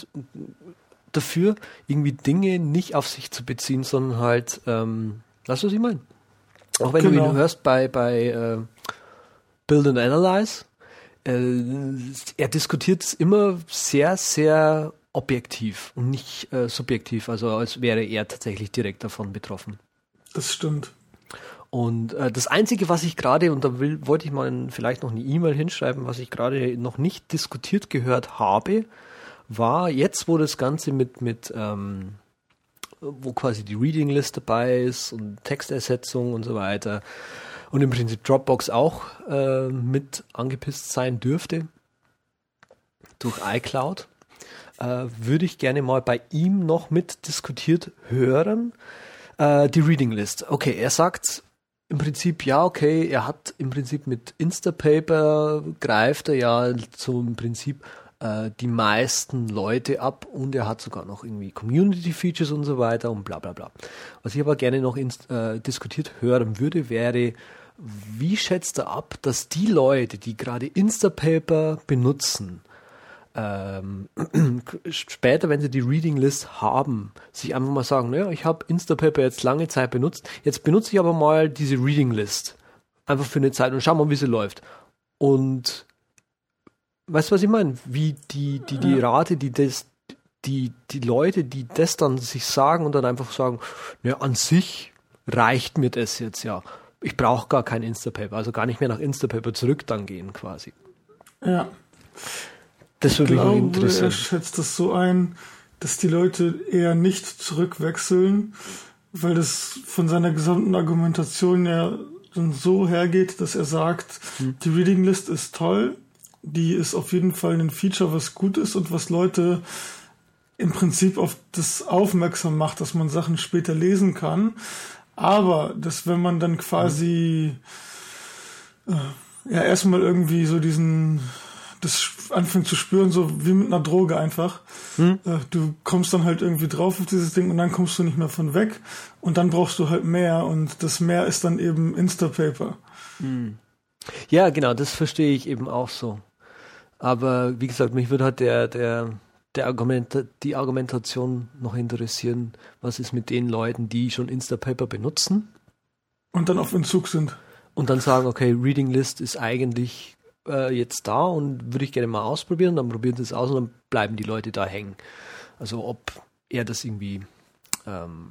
dafür, 1.13 1.55
irgendwie 1.87 2.13
Dinge 2.13 2.59
nicht 2.59 2.95
auf 2.95 3.07
sich 3.07 3.31
zu 3.31 3.45
beziehen, 3.45 3.85
sondern 3.85 4.19
halt 4.19 4.63
ähm, 4.67 5.21
Weißt 5.49 5.63
du, 5.63 5.67
was 5.67 5.73
ich 5.73 5.81
meine? 5.81 6.01
Auch 6.81 6.93
wenn 6.93 7.03
genau. 7.03 7.25
du 7.25 7.31
ihn 7.31 7.37
hörst 7.37 7.63
bei, 7.63 7.89
bei 7.89 8.27
äh, 8.27 8.59
Build 9.67 9.87
and 9.89 9.99
Analyze, 9.99 10.65
äh, 11.25 11.33
er 12.37 12.49
diskutiert 12.49 13.03
es 13.03 13.15
immer 13.15 13.59
sehr, 13.67 14.17
sehr 14.17 14.93
objektiv 15.13 15.93
und 15.97 16.11
nicht 16.11 16.53
äh, 16.53 16.69
subjektiv, 16.69 17.29
also 17.29 17.51
als 17.51 17.81
wäre 17.81 18.05
er 18.05 18.29
tatsächlich 18.29 18.71
direkt 18.71 19.03
davon 19.03 19.33
betroffen. 19.33 19.79
Das 20.35 20.53
stimmt. 20.53 20.93
Und 21.71 22.15
äh, 22.15 22.31
das 22.31 22.47
Einzige, 22.47 22.89
was 22.89 23.03
ich 23.03 23.17
gerade, 23.17 23.53
und 23.53 23.65
da 23.65 23.79
will, 23.79 24.07
wollte 24.07 24.27
ich 24.27 24.33
mal 24.33 24.69
vielleicht 24.71 25.03
noch 25.03 25.11
eine 25.11 25.21
E-Mail 25.21 25.55
hinschreiben, 25.55 26.07
was 26.07 26.19
ich 26.19 26.31
gerade 26.31 26.77
noch 26.79 26.99
nicht 26.99 27.33
diskutiert 27.33 27.91
gehört 27.91 28.39
habe, 28.39 28.85
war 29.49 29.91
jetzt, 29.91 30.29
wo 30.29 30.39
das 30.39 30.57
Ganze 30.57 30.93
mit, 30.93 31.21
mit 31.21 31.53
ähm, 31.57 32.15
wo 33.01 33.33
quasi 33.33 33.65
die 33.65 33.75
Reading 33.75 34.09
List 34.09 34.37
dabei 34.37 34.81
ist 34.81 35.13
und 35.13 35.43
Textersetzung 35.45 36.33
und 36.33 36.45
so 36.45 36.55
weiter. 36.55 37.03
Und 37.71 37.83
im 37.83 37.91
Prinzip 37.91 38.25
Dropbox 38.25 38.71
auch 38.71 39.03
äh, 39.29 39.69
mit 39.69 40.25
angepisst 40.33 40.93
sein 40.93 41.21
dürfte 41.21 41.69
durch 43.19 43.37
iCloud. 43.45 44.09
Äh, 44.79 45.07
würde 45.19 45.45
ich 45.45 45.59
gerne 45.59 45.83
mal 45.83 46.03
bei 46.03 46.21
ihm 46.31 46.65
noch 46.65 46.91
mit 46.91 47.27
diskutiert 47.27 47.91
hören. 48.09 48.73
Äh, 49.37 49.69
die 49.69 49.81
Reading 49.81 50.13
List. 50.13 50.49
Okay, 50.49 50.77
er 50.77 50.91
sagt 50.91 51.43
im 51.89 51.99
Prinzip, 51.99 52.45
ja, 52.45 52.65
okay, 52.65 53.09
er 53.09 53.27
hat 53.27 53.55
im 53.59 53.71
Prinzip 53.71 54.07
mit 54.07 54.35
Instapaper 54.39 55.65
greift 55.81 56.29
er 56.29 56.35
ja 56.35 56.67
im 56.67 57.35
Prinzip 57.35 57.85
äh, 58.21 58.51
die 58.61 58.67
meisten 58.67 59.49
Leute 59.49 60.01
ab 60.01 60.27
und 60.27 60.55
er 60.55 60.67
hat 60.67 60.81
sogar 60.81 61.05
noch 61.05 61.25
irgendwie 61.25 61.53
Community 61.53 62.13
Features 62.13 62.51
und 62.51 62.65
so 62.65 62.79
weiter 62.79 63.11
und 63.11 63.25
bla 63.25 63.39
bla 63.39 63.53
bla. 63.53 63.71
Was 64.23 64.35
ich 64.35 64.41
aber 64.41 64.57
gerne 64.57 64.81
noch 64.81 64.97
äh, 64.97 65.61
diskutiert 65.61 66.13
hören 66.21 66.59
würde, 66.59 66.91
wäre, 66.91 67.33
wie 67.77 68.37
schätzt 68.37 68.79
er 68.79 68.89
ab, 68.89 69.15
dass 69.23 69.49
die 69.49 69.67
Leute, 69.67 70.19
die 70.19 70.37
gerade 70.37 70.67
Instapaper 70.67 71.79
benutzen, 71.87 72.63
ähm, 73.37 74.09
später, 74.91 75.49
wenn 75.49 75.61
sie 75.61 75.71
die 75.71 75.81
Reading 75.81 76.17
List 76.17 76.61
haben, 76.61 77.13
sich 77.31 77.55
einfach 77.55 77.71
mal 77.71 77.85
sagen, 77.85 78.11
naja, 78.11 78.31
ich 78.31 78.45
habe 78.45 78.67
Instapaper 78.67 79.23
jetzt 79.23 79.45
lange 79.45 79.69
Zeit 79.69 79.93
benutzt, 79.93 80.29
jetzt 80.43 80.65
benutze 80.65 80.93
ich 80.93 80.99
aber 80.99 81.13
mal 81.13 81.49
diese 81.49 81.77
Reading 81.77 82.11
List. 82.11 82.57
Einfach 83.07 83.27
für 83.27 83.39
eine 83.39 83.53
Zeit 83.53 83.73
und 83.73 83.81
schau 83.81 83.95
mal, 83.95 84.11
wie 84.11 84.17
sie 84.17 84.27
läuft. 84.27 84.61
Und 85.19 85.87
weißt 87.09 87.31
du, 87.31 87.35
was 87.35 87.43
ich 87.43 87.49
meine? 87.49 87.75
Wie 87.85 88.15
die, 88.31 88.61
die, 88.61 88.79
die 88.79 88.99
Rate, 89.01 89.37
die 89.37 89.51
das, 89.51 89.87
die, 90.45 90.73
die 90.91 91.01
Leute, 91.01 91.45
die 91.45 91.67
das 91.67 91.97
dann 91.97 92.19
sich 92.19 92.45
sagen 92.45 92.87
und 92.87 92.95
dann 92.95 93.05
einfach 93.05 93.33
sagen, 93.33 93.61
ja, 94.03 94.19
an 94.19 94.35
sich 94.35 94.93
reicht 95.27 95.79
mir 95.79 95.91
das 95.91 96.19
jetzt 96.19 96.43
ja. 96.45 96.63
Ich 97.01 97.17
brauche 97.17 97.49
gar 97.49 97.63
kein 97.63 97.83
Instapaper, 97.83 98.37
also 98.37 98.53
gar 98.53 98.67
nicht 98.67 98.81
mehr 98.81 98.89
nach 98.89 98.99
Instapaper 98.99 99.55
zurück 99.55 99.87
dann 99.87 100.07
gehen 100.07 100.33
quasi. 100.33 100.73
Ja. 101.45 101.69
Das 103.01 103.19
würde 103.19 103.35
mich 103.35 103.43
glaube, 103.43 103.59
interessieren. 103.59 104.07
Er 104.07 104.11
schätzt 104.11 104.59
das 104.59 104.77
so 104.77 104.93
ein, 104.93 105.37
dass 105.81 105.99
die 105.99 106.09
Leute 106.09 106.61
eher 106.71 106.95
nicht 106.95 107.27
zurückwechseln, 107.27 108.55
weil 109.13 109.35
das 109.35 109.79
von 109.87 110.09
seiner 110.09 110.33
gesamten 110.33 110.75
Argumentation 110.75 111.67
ja 111.67 111.99
dann 112.35 112.53
so 112.53 112.89
hergeht, 112.89 113.41
dass 113.41 113.55
er 113.55 113.65
sagt, 113.65 114.21
Hm. 114.39 114.57
die 114.63 114.71
Reading 114.71 115.05
List 115.05 115.29
ist 115.29 115.55
toll, 115.55 115.97
die 116.53 116.75
ist 116.75 116.95
auf 116.95 117.13
jeden 117.13 117.33
Fall 117.33 117.59
ein 117.61 117.71
Feature, 117.71 118.13
was 118.13 118.35
gut 118.35 118.59
ist 118.59 118.77
und 118.77 118.91
was 118.91 119.11
Leute 119.11 119.63
im 120.57 120.73
Prinzip 120.73 121.19
auf 121.19 121.37
das 121.53 121.87
aufmerksam 121.87 122.57
macht, 122.57 122.81
dass 122.81 122.95
man 122.95 123.09
Sachen 123.09 123.39
später 123.39 123.75
lesen 123.75 124.15
kann. 124.15 124.55
Aber 125.15 125.75
dass 125.77 126.07
wenn 126.07 126.21
man 126.21 126.41
dann 126.41 126.59
quasi 126.59 127.57
äh, 128.87 129.53
ja 129.53 129.63
erstmal 129.63 130.01
irgendwie 130.01 130.47
so 130.47 130.59
diesen 130.59 131.21
das 131.81 132.11
anfängt 132.31 132.67
zu 132.67 132.77
spüren, 132.77 133.11
so 133.11 133.45
wie 133.45 133.53
mit 133.53 133.69
einer 133.69 133.81
Droge 133.81 134.19
einfach. 134.19 134.61
Äh, 135.25 135.39
du 135.51 135.75
kommst 135.85 136.13
dann 136.13 136.25
halt 136.25 136.43
irgendwie 136.43 136.69
drauf 136.69 137.01
auf 137.01 137.07
dieses 137.07 137.35
Ding 137.35 137.51
und 137.51 137.57
dann 137.57 137.73
kommst 137.73 137.99
du 137.99 138.03
nicht 138.03 138.19
mehr 138.19 138.29
von 138.29 138.55
weg 138.55 138.81
und 139.21 139.39
dann 139.39 139.51
brauchst 139.51 139.79
du 139.79 139.89
halt 139.89 140.05
mehr 140.05 140.45
und 140.45 140.83
das 140.83 141.01
mehr 141.01 141.27
ist 141.27 141.45
dann 141.45 141.59
eben 141.59 141.97
Instapaper. 141.97 142.79
Ja, 144.29 144.51
genau, 144.51 144.75
das 144.75 144.95
verstehe 144.95 145.35
ich 145.35 145.49
eben 145.49 145.69
auch 145.69 145.89
so. 145.89 146.21
Aber 146.99 147.61
wie 147.61 147.67
gesagt, 147.67 147.95
mich 147.95 148.11
würde 148.11 148.25
halt 148.25 148.41
der, 148.41 148.69
der, 148.69 149.11
der 149.55 149.67
Argument, 149.67 150.27
die 150.43 150.57
Argumentation 150.57 151.49
noch 151.61 151.75
interessieren, 151.75 152.53
was 152.81 152.99
ist 152.99 153.13
mit 153.13 153.31
den 153.31 153.49
Leuten, 153.49 153.89
die 153.89 154.11
schon 154.11 154.29
Instapaper 154.29 154.87
benutzen 154.87 155.49
Und 156.33 156.49
dann 156.49 156.59
auf 156.59 156.73
Entzug 156.73 157.09
sind. 157.09 157.37
und 157.75 157.91
dann 157.91 158.01
sagen, 158.01 158.27
okay, 158.27 158.53
Reading 158.53 158.91
List 158.91 159.21
ist 159.21 159.37
eigentlich 159.37 160.17
äh, 160.49 160.75
jetzt 160.75 161.07
da 161.07 161.23
und 161.23 161.73
würde 161.73 161.85
ich 161.85 161.93
gerne 161.93 162.09
mal 162.09 162.23
ausprobieren, 162.23 162.77
dann 162.77 162.89
probieren 162.89 163.17
sie 163.17 163.23
es 163.23 163.33
aus 163.33 163.51
und 163.51 163.57
dann 163.57 163.75
bleiben 163.91 164.17
die 164.17 164.25
Leute 164.25 164.51
da 164.51 164.67
hängen. 164.67 164.97
Also 165.59 165.85
ob 165.85 166.13
er 166.49 166.65
das 166.65 166.85
irgendwie 166.85 167.23
ähm, 167.87 168.31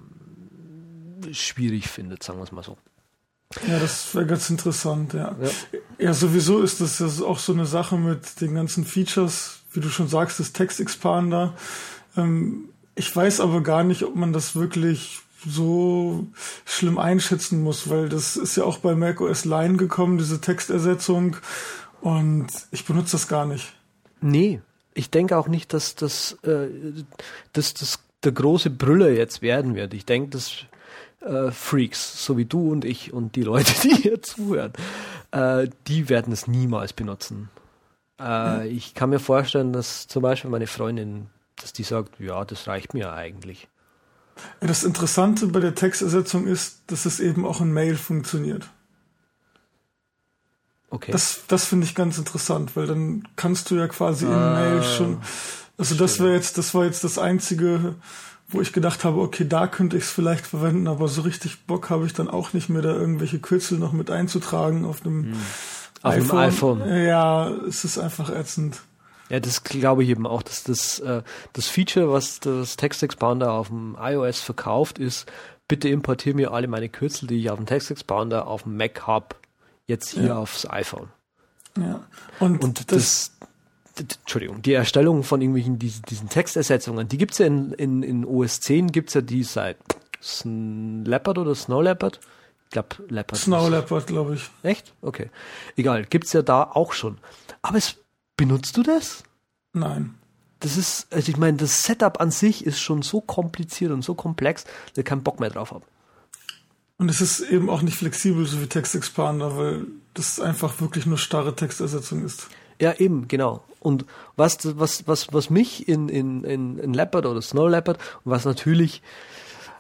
schwierig 1.32 1.88
findet, 1.88 2.24
sagen 2.24 2.40
wir 2.40 2.44
es 2.44 2.52
mal 2.52 2.64
so. 2.64 2.78
Ja, 3.68 3.80
das 3.80 4.14
wäre 4.14 4.26
ganz 4.26 4.50
interessant, 4.50 5.14
ja. 5.14 5.36
Ja. 5.42 5.50
Ja, 6.00 6.14
sowieso 6.14 6.62
ist 6.62 6.82
das 6.82 7.00
ja 7.00 7.08
auch 7.26 7.40
so 7.40 7.54
eine 7.54 7.66
Sache 7.66 7.98
mit 7.98 8.40
den 8.42 8.54
ganzen 8.54 8.86
Features, 8.86 9.60
wie 9.72 9.80
du 9.80 9.90
schon 9.90 10.08
sagst, 10.08 10.40
das 10.40 10.54
Text 10.54 10.80
Expander. 10.80 11.56
Ähm, 12.16 12.70
ich 12.96 13.16
weiß 13.16 13.40
aber 13.40 13.62
gar 13.62 13.84
nicht, 13.84 14.04
ob 14.04 14.16
man 14.16 14.34
das 14.34 14.56
wirklich 14.56 15.20
so 15.46 16.28
schlimm 16.66 16.98
einschätzen 16.98 17.64
muss, 17.64 17.90
weil 17.90 18.10
das 18.10 18.38
ist 18.38 18.58
ja 18.58 18.64
auch 18.64 18.80
bei 18.80 18.96
macOS 18.96 19.46
Line 19.46 19.78
gekommen, 19.78 20.18
diese 20.18 20.42
Textersetzung. 20.42 21.38
Und 22.02 22.48
ich 22.72 22.86
benutze 22.86 23.14
das 23.14 23.28
gar 23.28 23.46
nicht. 23.46 23.74
Nee, 24.22 24.62
ich 24.94 25.10
denke 25.10 25.38
auch 25.38 25.48
nicht, 25.48 25.74
dass 25.74 25.96
das, 25.96 26.38
äh, 26.44 26.68
dass 27.54 27.74
das 27.74 28.00
der 28.24 28.32
große 28.32 28.72
Brüller 28.72 29.10
jetzt 29.10 29.42
werden 29.42 29.76
wird. 29.76 29.94
Ich 29.94 30.06
denke, 30.06 30.30
dass 30.32 30.52
äh, 31.22 31.52
Freaks, 31.52 32.24
so 32.26 32.38
wie 32.38 32.46
du 32.46 32.72
und 32.72 32.86
ich 32.86 33.14
und 33.14 33.36
die 33.36 33.44
Leute, 33.44 33.74
die 33.84 33.96
hier 33.96 34.22
zuhören, 34.22 34.74
äh, 35.32 35.68
die 35.88 36.10
werden 36.10 36.32
es 36.34 36.48
niemals 36.48 36.94
benutzen. 36.94 37.50
Äh, 38.20 38.68
Ich 38.68 38.94
kann 38.94 39.10
mir 39.10 39.20
vorstellen, 39.20 39.74
dass 39.74 40.08
zum 40.08 40.22
Beispiel 40.22 40.50
meine 40.50 40.68
Freundin, 40.68 41.28
dass 41.56 41.74
die 41.74 41.84
sagt, 41.84 42.20
ja, 42.20 42.46
das 42.46 42.68
reicht 42.68 42.94
mir 42.94 43.14
eigentlich. 43.14 43.68
Das 44.60 44.84
Interessante 44.84 45.48
bei 45.48 45.60
der 45.60 45.74
Textersetzung 45.74 46.46
ist, 46.46 46.82
dass 46.88 47.06
es 47.06 47.20
eben 47.20 47.46
auch 47.46 47.60
in 47.62 47.74
Mail 47.74 47.96
funktioniert. 47.96 48.70
Okay. 50.90 51.12
Das, 51.12 51.42
das 51.48 51.66
finde 51.66 51.86
ich 51.86 51.96
ganz 51.96 52.18
interessant, 52.18 52.76
weil 52.76 52.88
dann 52.88 53.28
kannst 53.36 53.70
du 53.72 53.76
ja 53.76 53.88
quasi 53.88 54.26
in 54.26 54.32
Ah, 54.32 54.54
Mail 54.54 54.84
schon. 54.84 55.18
Also 55.78 55.96
das 55.96 56.20
wäre 56.20 56.34
jetzt, 56.34 56.58
das 56.58 56.74
war 56.74 56.86
jetzt 56.86 57.04
das 57.04 57.18
einzige, 57.18 57.96
wo 58.50 58.62
ich 58.62 58.72
gedacht 58.74 59.04
habe, 59.04 59.20
okay, 59.20 59.46
da 59.48 59.68
könnte 59.68 59.98
ich 59.98 60.04
es 60.04 60.12
vielleicht 60.12 60.46
verwenden, 60.48 60.88
aber 60.88 61.08
so 61.08 61.22
richtig 61.22 61.66
Bock 61.66 61.90
habe 61.90 62.06
ich 62.06 62.14
dann 62.14 62.30
auch 62.30 62.54
nicht 62.54 62.70
mehr, 62.70 62.82
da 62.82 62.94
irgendwelche 62.94 63.40
Kürzel 63.40 63.78
noch 63.78 63.92
mit 63.92 64.10
einzutragen 64.10 64.86
auf 64.86 65.06
einem 65.06 65.26
Hm. 65.26 65.34
Auf 66.04 66.14
einem 66.14 66.32
iPhone. 66.32 66.88
Ja, 67.04 67.50
es 67.50 67.84
ist 67.84 67.98
einfach 67.98 68.30
ätzend. 68.30 68.82
Ja, 69.30 69.40
das 69.42 69.64
glaube 69.64 70.04
ich 70.04 70.10
eben 70.10 70.26
auch, 70.28 70.42
dass 70.44 70.64
das, 70.64 71.00
äh, 71.00 71.24
das 71.54 71.68
Feature, 71.68 72.12
was 72.12 72.40
das 72.40 72.78
Text 72.78 73.04
Expander 73.04 73.52
auf 73.52 73.68
dem 73.68 73.98
iOS 74.00 74.40
verkauft, 74.40 75.00
ist, 75.00 75.26
bitte 75.68 75.90
importiere 75.90 76.36
mir 76.36 76.52
alle 76.54 76.68
meine 76.68 76.88
Kürzel, 76.88 77.28
die 77.28 77.40
ich 77.42 77.50
auf 77.50 77.58
dem 77.58 77.66
Text 77.66 77.92
Expander 77.92 78.48
auf 78.48 78.64
dem 78.64 78.78
Mac 78.78 79.06
habe, 79.08 79.36
jetzt 79.88 80.12
hier 80.12 80.28
Ja. 80.28 80.38
aufs 80.38 80.70
iPhone. 80.70 81.10
Ja. 81.78 82.02
Und, 82.40 82.64
Und 82.64 82.92
das, 82.92 83.32
das, 83.40 83.47
Entschuldigung, 84.00 84.62
die 84.62 84.74
Erstellung 84.74 85.24
von 85.24 85.42
irgendwelchen 85.42 85.80
diesen, 85.80 86.04
diesen 86.04 86.30
Textersetzungen, 86.30 87.08
die 87.08 87.18
gibt's 87.18 87.38
ja 87.38 87.46
in, 87.46 87.72
in, 87.74 88.04
in 88.04 88.26
OS 88.26 88.62
10, 88.62 88.92
gibt's 88.92 89.14
ja 89.14 89.22
die 89.22 89.44
seit 89.44 89.78
Leopard 90.44 91.38
oder 91.38 91.56
Snow 91.56 91.82
Leopard? 91.82 92.20
Ich 92.66 92.72
glaube 92.72 92.90
Leopard. 93.08 93.40
Snow 93.40 93.70
Leopard, 93.70 94.08
glaube 94.08 94.36
ich. 94.36 94.50
Echt? 94.64 94.94
Okay. 95.02 95.30
Egal, 95.76 96.06
gibt's 96.06 96.34
ja 96.34 96.42
da 96.42 96.64
auch 96.64 96.94
schon. 96.94 97.18
Aber 97.62 97.78
es, 97.78 97.98
benutzt 98.36 98.76
du 98.78 98.84
das? 98.84 99.24
Nein. 99.74 100.16
Das 100.60 100.76
ist, 100.76 101.08
also 101.14 101.30
ich 101.30 101.38
meine, 101.38 101.58
das 101.58 101.84
Setup 101.84 102.20
an 102.20 102.32
sich 102.32 102.66
ist 102.66 102.80
schon 102.80 103.04
so 103.04 103.22
kompliziert 103.22 103.92
und 103.92 104.04
so 104.04 104.16
komplex, 104.16 104.64
dass 104.64 104.98
ich 104.98 105.06
keinen 105.06 105.24
Bock 105.24 105.40
mehr 105.40 105.50
drauf 105.50 105.72
habe. 105.72 105.86
Und 106.98 107.10
es 107.10 107.22
ist 107.22 107.42
eben 107.42 107.70
auch 107.70 107.84
nicht 107.84 107.96
flexibel, 107.96 108.46
so 108.46 108.60
wie 108.60 108.68
Text 108.68 108.96
Expander, 108.96 109.56
weil 109.56 109.86
das 110.16 110.40
einfach 110.40 110.82
wirklich 110.82 111.06
nur 111.06 111.20
starre 111.20 111.56
Textersetzung 111.56 112.26
ist. 112.26 112.48
Ja, 112.82 112.94
eben, 112.94 113.28
genau. 113.28 113.64
Und 113.88 114.06
was, 114.36 114.58
was, 114.78 115.08
was, 115.08 115.32
was 115.32 115.50
mich 115.50 115.88
in, 115.88 116.10
in, 116.10 116.44
in, 116.44 116.78
in 116.78 116.94
Leopard 116.94 117.26
oder 117.26 117.42
Snow 117.42 117.70
Leopard 117.70 117.98
und 118.26 118.32
was 118.32 118.44
natürlich 118.44 119.02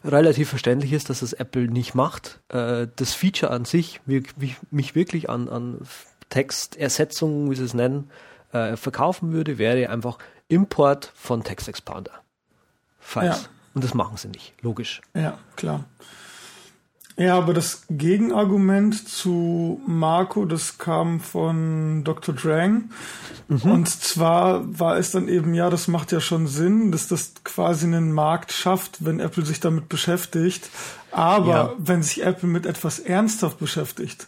relativ 0.05 0.47
verständlich 0.47 0.93
ist, 0.93 1.09
dass 1.09 1.19
das 1.19 1.33
Apple 1.33 1.67
nicht 1.67 1.93
macht, 1.93 2.39
äh, 2.47 2.87
das 2.95 3.13
Feature 3.13 3.51
an 3.51 3.65
sich 3.65 3.99
wir, 4.05 4.23
mich, 4.37 4.55
mich 4.71 4.95
wirklich 4.95 5.29
an, 5.29 5.49
an 5.49 5.81
Textersetzungen, 6.29 7.51
wie 7.51 7.55
sie 7.55 7.65
es 7.65 7.73
nennen, 7.73 8.09
äh, 8.53 8.77
verkaufen 8.77 9.33
würde, 9.33 9.57
wäre 9.57 9.89
einfach 9.89 10.19
Import 10.47 11.11
von 11.13 11.43
Text 11.43 11.67
Expander. 11.67 12.13
Files. 13.01 13.41
Ja. 13.43 13.49
Und 13.73 13.83
das 13.83 13.93
machen 13.93 14.15
sie 14.15 14.29
nicht, 14.29 14.53
logisch. 14.61 15.01
Ja, 15.13 15.37
klar. 15.57 15.83
Ja, 17.19 17.35
aber 17.35 17.55
das 17.55 17.81
Gegenargument 17.89 19.07
zu 19.09 19.81
Marco, 19.87 20.45
das 20.45 20.77
kam 20.77 21.19
von 21.19 22.03
Dr. 22.03 22.35
Drang. 22.35 22.91
Und 23.49 23.89
zwar 23.89 24.61
war 24.79 24.97
es 24.97 25.11
dann 25.11 25.27
eben, 25.27 25.53
ja, 25.55 25.69
das 25.71 25.87
macht 25.87 26.11
ja 26.11 26.19
schon 26.19 26.45
Sinn, 26.47 26.91
dass 26.91 27.07
das 27.07 27.31
quasi 27.43 27.85
einen 27.87 28.11
Markt 28.11 28.51
schafft, 28.51 29.03
wenn 29.05 29.19
Apple 29.19 29.45
sich 29.45 29.59
damit 29.59 29.89
beschäftigt. 29.89 30.69
Aber 31.11 31.47
Ja. 31.47 31.73
wenn 31.79 32.03
sich 32.03 32.23
Apple 32.23 32.49
mit 32.49 32.65
etwas 32.67 32.99
ernsthaft 32.99 33.57
beschäftigt, 33.57 34.27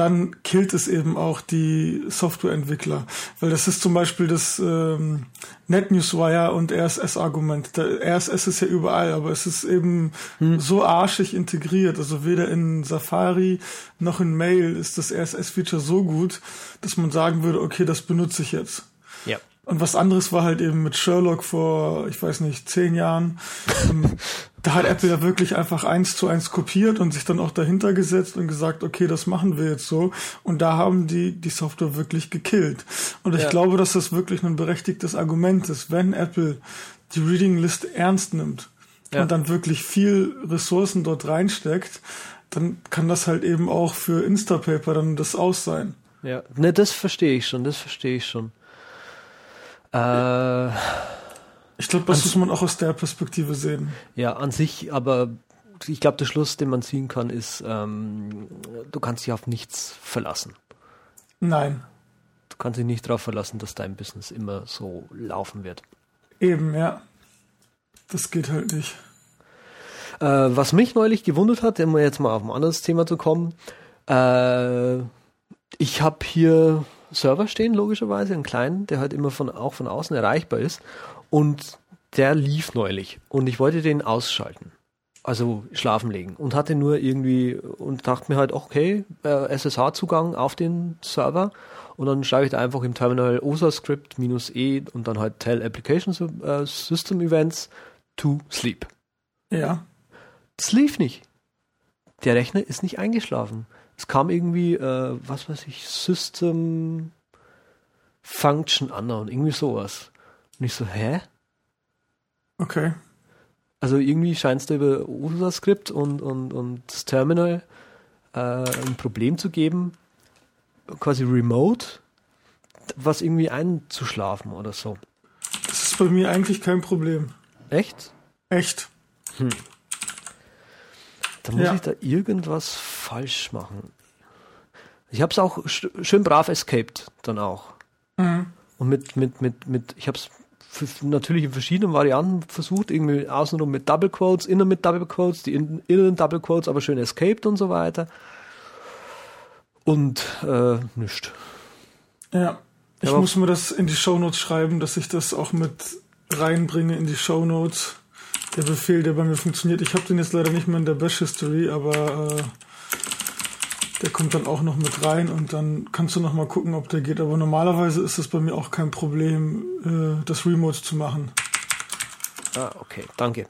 dann 0.00 0.42
killt 0.44 0.72
es 0.72 0.88
eben 0.88 1.18
auch 1.18 1.42
die 1.42 2.02
Softwareentwickler. 2.08 3.06
Weil 3.38 3.50
das 3.50 3.68
ist 3.68 3.82
zum 3.82 3.92
Beispiel 3.92 4.28
das 4.28 4.58
ähm, 4.58 5.26
NetNewsWire 5.68 6.52
und 6.52 6.72
RSS-Argument. 6.72 7.76
RSS 7.76 8.46
ist 8.46 8.60
ja 8.60 8.66
überall, 8.66 9.12
aber 9.12 9.30
es 9.30 9.46
ist 9.46 9.64
eben 9.64 10.12
so 10.56 10.82
arschig 10.82 11.34
integriert. 11.34 11.98
Also 11.98 12.24
weder 12.24 12.48
in 12.48 12.82
Safari 12.82 13.60
noch 13.98 14.20
in 14.20 14.34
Mail 14.34 14.74
ist 14.74 14.96
das 14.96 15.12
RSS-Feature 15.12 15.82
so 15.82 16.02
gut, 16.02 16.40
dass 16.80 16.96
man 16.96 17.10
sagen 17.10 17.42
würde, 17.42 17.60
okay, 17.60 17.84
das 17.84 18.00
benutze 18.00 18.40
ich 18.40 18.52
jetzt. 18.52 18.84
Ja. 19.26 19.38
Und 19.70 19.80
was 19.80 19.94
anderes 19.94 20.32
war 20.32 20.42
halt 20.42 20.60
eben 20.60 20.82
mit 20.82 20.96
Sherlock 20.96 21.44
vor, 21.44 22.08
ich 22.08 22.20
weiß 22.20 22.40
nicht, 22.40 22.68
zehn 22.68 22.94
Jahren. 22.96 23.38
Ähm, 23.88 24.16
Da 24.62 24.74
hat 24.74 24.84
Apple 24.84 25.08
ja 25.08 25.22
wirklich 25.22 25.56
einfach 25.56 25.84
eins 25.84 26.16
zu 26.16 26.28
eins 26.28 26.50
kopiert 26.50 27.00
und 27.00 27.14
sich 27.14 27.24
dann 27.24 27.40
auch 27.40 27.50
dahinter 27.50 27.94
gesetzt 27.94 28.36
und 28.36 28.46
gesagt, 28.46 28.84
okay, 28.84 29.06
das 29.06 29.26
machen 29.26 29.56
wir 29.56 29.70
jetzt 29.70 29.86
so. 29.86 30.12
Und 30.42 30.60
da 30.60 30.76
haben 30.76 31.06
die 31.06 31.32
die 31.32 31.48
Software 31.48 31.96
wirklich 31.96 32.28
gekillt. 32.28 32.84
Und 33.22 33.34
ich 33.34 33.44
ja. 33.44 33.48
glaube, 33.48 33.78
dass 33.78 33.94
das 33.94 34.12
wirklich 34.12 34.42
ein 34.42 34.56
berechtigtes 34.56 35.14
Argument 35.14 35.66
ist, 35.70 35.90
wenn 35.90 36.12
Apple 36.12 36.58
die 37.14 37.20
Reading 37.20 37.56
List 37.56 37.86
ernst 37.94 38.34
nimmt 38.34 38.68
ja. 39.14 39.22
und 39.22 39.30
dann 39.30 39.48
wirklich 39.48 39.82
viel 39.82 40.36
Ressourcen 40.46 41.04
dort 41.04 41.26
reinsteckt, 41.26 42.02
dann 42.50 42.76
kann 42.90 43.08
das 43.08 43.26
halt 43.26 43.44
eben 43.44 43.70
auch 43.70 43.94
für 43.94 44.22
Instapaper 44.24 44.92
dann 44.92 45.16
das 45.16 45.34
aus 45.34 45.64
sein. 45.64 45.94
Ja, 46.22 46.42
ne, 46.54 46.74
das 46.74 46.90
verstehe 46.90 47.38
ich 47.38 47.48
schon, 47.48 47.64
das 47.64 47.78
verstehe 47.78 48.16
ich 48.16 48.26
schon. 48.26 48.52
Äh, 49.92 50.68
ich 51.78 51.88
glaube, 51.88 52.04
das 52.06 52.24
muss 52.24 52.36
man 52.36 52.50
auch 52.50 52.62
aus 52.62 52.76
der 52.76 52.92
Perspektive 52.92 53.54
sehen. 53.54 53.92
Ja, 54.14 54.34
an 54.34 54.50
sich, 54.50 54.92
aber 54.92 55.30
ich 55.86 56.00
glaube, 56.00 56.18
der 56.18 56.26
Schluss, 56.26 56.56
den 56.56 56.68
man 56.68 56.82
ziehen 56.82 57.08
kann, 57.08 57.30
ist, 57.30 57.62
ähm, 57.66 58.48
du 58.90 59.00
kannst 59.00 59.26
dich 59.26 59.32
auf 59.32 59.46
nichts 59.46 59.94
verlassen. 60.02 60.54
Nein. 61.40 61.82
Du 62.50 62.56
kannst 62.58 62.78
dich 62.78 62.84
nicht 62.84 63.08
darauf 63.08 63.22
verlassen, 63.22 63.58
dass 63.58 63.74
dein 63.74 63.96
Business 63.96 64.30
immer 64.30 64.66
so 64.66 65.04
laufen 65.10 65.64
wird. 65.64 65.82
Eben, 66.38 66.74
ja. 66.74 67.00
Das 68.08 68.30
geht 68.30 68.50
halt 68.50 68.72
nicht. 68.72 68.94
Äh, 70.20 70.26
was 70.26 70.72
mich 70.72 70.94
neulich 70.94 71.24
gewundert 71.24 71.62
hat, 71.62 71.80
um 71.80 71.96
jetzt 71.96 72.20
mal 72.20 72.34
auf 72.34 72.42
ein 72.42 72.50
anderes 72.50 72.82
Thema 72.82 73.06
zu 73.06 73.16
kommen, 73.16 73.54
äh, 74.06 74.98
ich 75.78 76.02
habe 76.02 76.18
hier 76.24 76.84
Server 77.10 77.46
stehen, 77.46 77.74
logischerweise, 77.74 78.34
einen 78.34 78.42
kleinen, 78.42 78.86
der 78.86 78.98
halt 78.98 79.12
immer 79.12 79.30
von, 79.30 79.50
auch 79.50 79.74
von 79.74 79.88
außen 79.88 80.16
erreichbar 80.16 80.60
ist. 80.60 80.80
Und 81.30 81.78
der 82.16 82.34
lief 82.34 82.74
neulich 82.74 83.20
und 83.28 83.48
ich 83.48 83.60
wollte 83.60 83.82
den 83.82 84.02
ausschalten. 84.02 84.72
Also 85.22 85.64
schlafen 85.72 86.10
legen 86.10 86.34
und 86.36 86.54
hatte 86.54 86.74
nur 86.74 86.98
irgendwie 86.98 87.54
und 87.54 88.06
dachte 88.06 88.32
mir 88.32 88.38
halt, 88.38 88.52
okay, 88.52 89.04
äh, 89.22 89.54
SSH-Zugang 89.54 90.34
auf 90.34 90.56
den 90.56 90.98
Server 91.02 91.52
und 91.96 92.06
dann 92.06 92.24
schreibe 92.24 92.46
ich 92.46 92.50
da 92.50 92.58
einfach 92.58 92.82
im 92.82 92.94
Terminal 92.94 93.38
OSA-Script 93.40 94.18
minus 94.18 94.48
E 94.48 94.82
und 94.94 95.06
dann 95.06 95.18
halt 95.18 95.38
Tell 95.38 95.62
Application 95.62 96.40
äh, 96.42 96.64
System 96.64 97.20
Events 97.20 97.68
to 98.16 98.38
sleep. 98.50 98.86
Ja. 99.52 99.84
Das 100.56 100.72
lief 100.72 100.98
nicht. 100.98 101.22
Der 102.24 102.34
Rechner 102.34 102.66
ist 102.66 102.82
nicht 102.82 102.98
eingeschlafen. 102.98 103.66
Es 104.00 104.06
kam 104.06 104.30
irgendwie, 104.30 104.76
äh, 104.76 105.18
was 105.26 105.50
weiß 105.50 105.66
ich, 105.66 105.86
System 105.86 107.12
Function 108.22 108.90
Unknown, 108.90 109.28
irgendwie 109.28 109.50
sowas. 109.50 110.10
Und 110.58 110.64
ich 110.64 110.72
so, 110.72 110.86
hä? 110.86 111.20
Okay. 112.56 112.94
Also 113.78 113.98
irgendwie 113.98 114.34
scheint 114.34 114.62
es 114.62 114.66
da 114.66 114.76
über 114.76 115.06
OSA-Skript 115.06 115.90
und, 115.90 116.22
und, 116.22 116.54
und 116.54 116.82
das 116.86 117.04
Terminal 117.04 117.62
äh, 118.32 118.38
ein 118.38 118.94
Problem 118.96 119.36
zu 119.36 119.50
geben, 119.50 119.92
quasi 120.98 121.24
remote, 121.24 121.84
was 122.96 123.20
irgendwie 123.20 123.50
einzuschlafen 123.50 124.52
oder 124.52 124.72
so. 124.72 124.96
Das 125.66 125.82
ist 125.82 125.98
bei 125.98 126.06
mir 126.06 126.30
eigentlich 126.30 126.62
kein 126.62 126.80
Problem. 126.80 127.34
Echt? 127.68 128.14
Echt. 128.48 128.88
Hm. 129.36 129.50
Da 131.42 131.52
muss 131.52 131.62
ja. 131.62 131.74
ich 131.74 131.80
da 131.80 131.92
irgendwas 132.00 132.74
falsch 132.74 133.52
machen. 133.52 133.92
Ich 135.10 135.22
habe 135.22 135.32
es 135.32 135.38
auch 135.38 135.58
schön 135.66 136.22
brav 136.22 136.48
escaped 136.48 137.10
dann 137.22 137.38
auch. 137.38 137.64
Mhm. 138.16 138.46
Und 138.78 138.88
mit, 138.88 139.16
mit, 139.16 139.42
mit, 139.42 139.66
mit, 139.66 139.94
ich 139.96 140.08
habe 140.08 140.16
es 140.16 140.30
natürlich 141.02 141.44
in 141.44 141.52
verschiedenen 141.52 141.92
Varianten 141.92 142.42
versucht, 142.42 142.90
irgendwie 142.90 143.28
außenrum 143.28 143.70
mit 143.70 143.88
Double 143.88 144.08
Quotes, 144.08 144.46
innen 144.46 144.68
mit 144.68 144.84
Double 144.84 145.04
Quotes, 145.06 145.42
die 145.42 145.54
innen 145.54 146.16
Double 146.16 146.40
Quotes 146.40 146.68
aber 146.68 146.80
schön 146.80 146.98
escaped 146.98 147.46
und 147.46 147.56
so 147.56 147.68
weiter. 147.68 148.06
Und 149.84 150.24
äh, 150.46 150.78
nichts. 150.94 151.32
Ja, 152.32 152.58
ich 153.00 153.10
ja, 153.10 153.18
muss 153.18 153.34
mir 153.36 153.46
das 153.46 153.72
in 153.72 153.86
die 153.86 153.94
Show 153.94 154.18
Notes 154.18 154.38
schreiben, 154.38 154.78
dass 154.78 154.96
ich 154.96 155.08
das 155.08 155.34
auch 155.34 155.52
mit 155.52 155.96
reinbringe 156.32 156.96
in 156.96 157.06
die 157.06 157.16
Show 157.16 157.44
Notes. 157.44 157.96
Der 158.56 158.62
Befehl, 158.62 159.02
der 159.02 159.12
bei 159.12 159.24
mir 159.24 159.36
funktioniert. 159.36 159.80
Ich 159.80 159.94
habe 159.94 160.02
den 160.04 160.18
jetzt 160.18 160.32
leider 160.32 160.50
nicht 160.50 160.66
mehr 160.66 160.78
in 160.78 160.84
der 160.84 160.94
Bash 160.94 161.18
History, 161.18 161.70
aber 161.70 162.28
äh, 162.30 162.42
der 164.02 164.10
kommt 164.10 164.34
dann 164.34 164.46
auch 164.46 164.62
noch 164.62 164.76
mit 164.76 165.04
rein 165.04 165.28
und 165.28 165.52
dann 165.52 165.92
kannst 165.92 166.16
du 166.16 166.20
noch 166.20 166.32
mal 166.32 166.46
gucken, 166.46 166.74
ob 166.74 166.88
der 166.88 167.00
geht. 167.00 167.20
Aber 167.20 167.36
normalerweise 167.36 168.02
ist 168.02 168.18
es 168.18 168.28
bei 168.28 168.40
mir 168.40 168.54
auch 168.54 168.70
kein 168.70 168.90
Problem, 168.90 169.64
äh, 169.84 170.24
das 170.24 170.46
Remote 170.46 170.82
zu 170.82 170.96
machen. 170.96 171.30
Ah, 172.56 172.70
okay, 172.80 173.04
danke. 173.16 173.46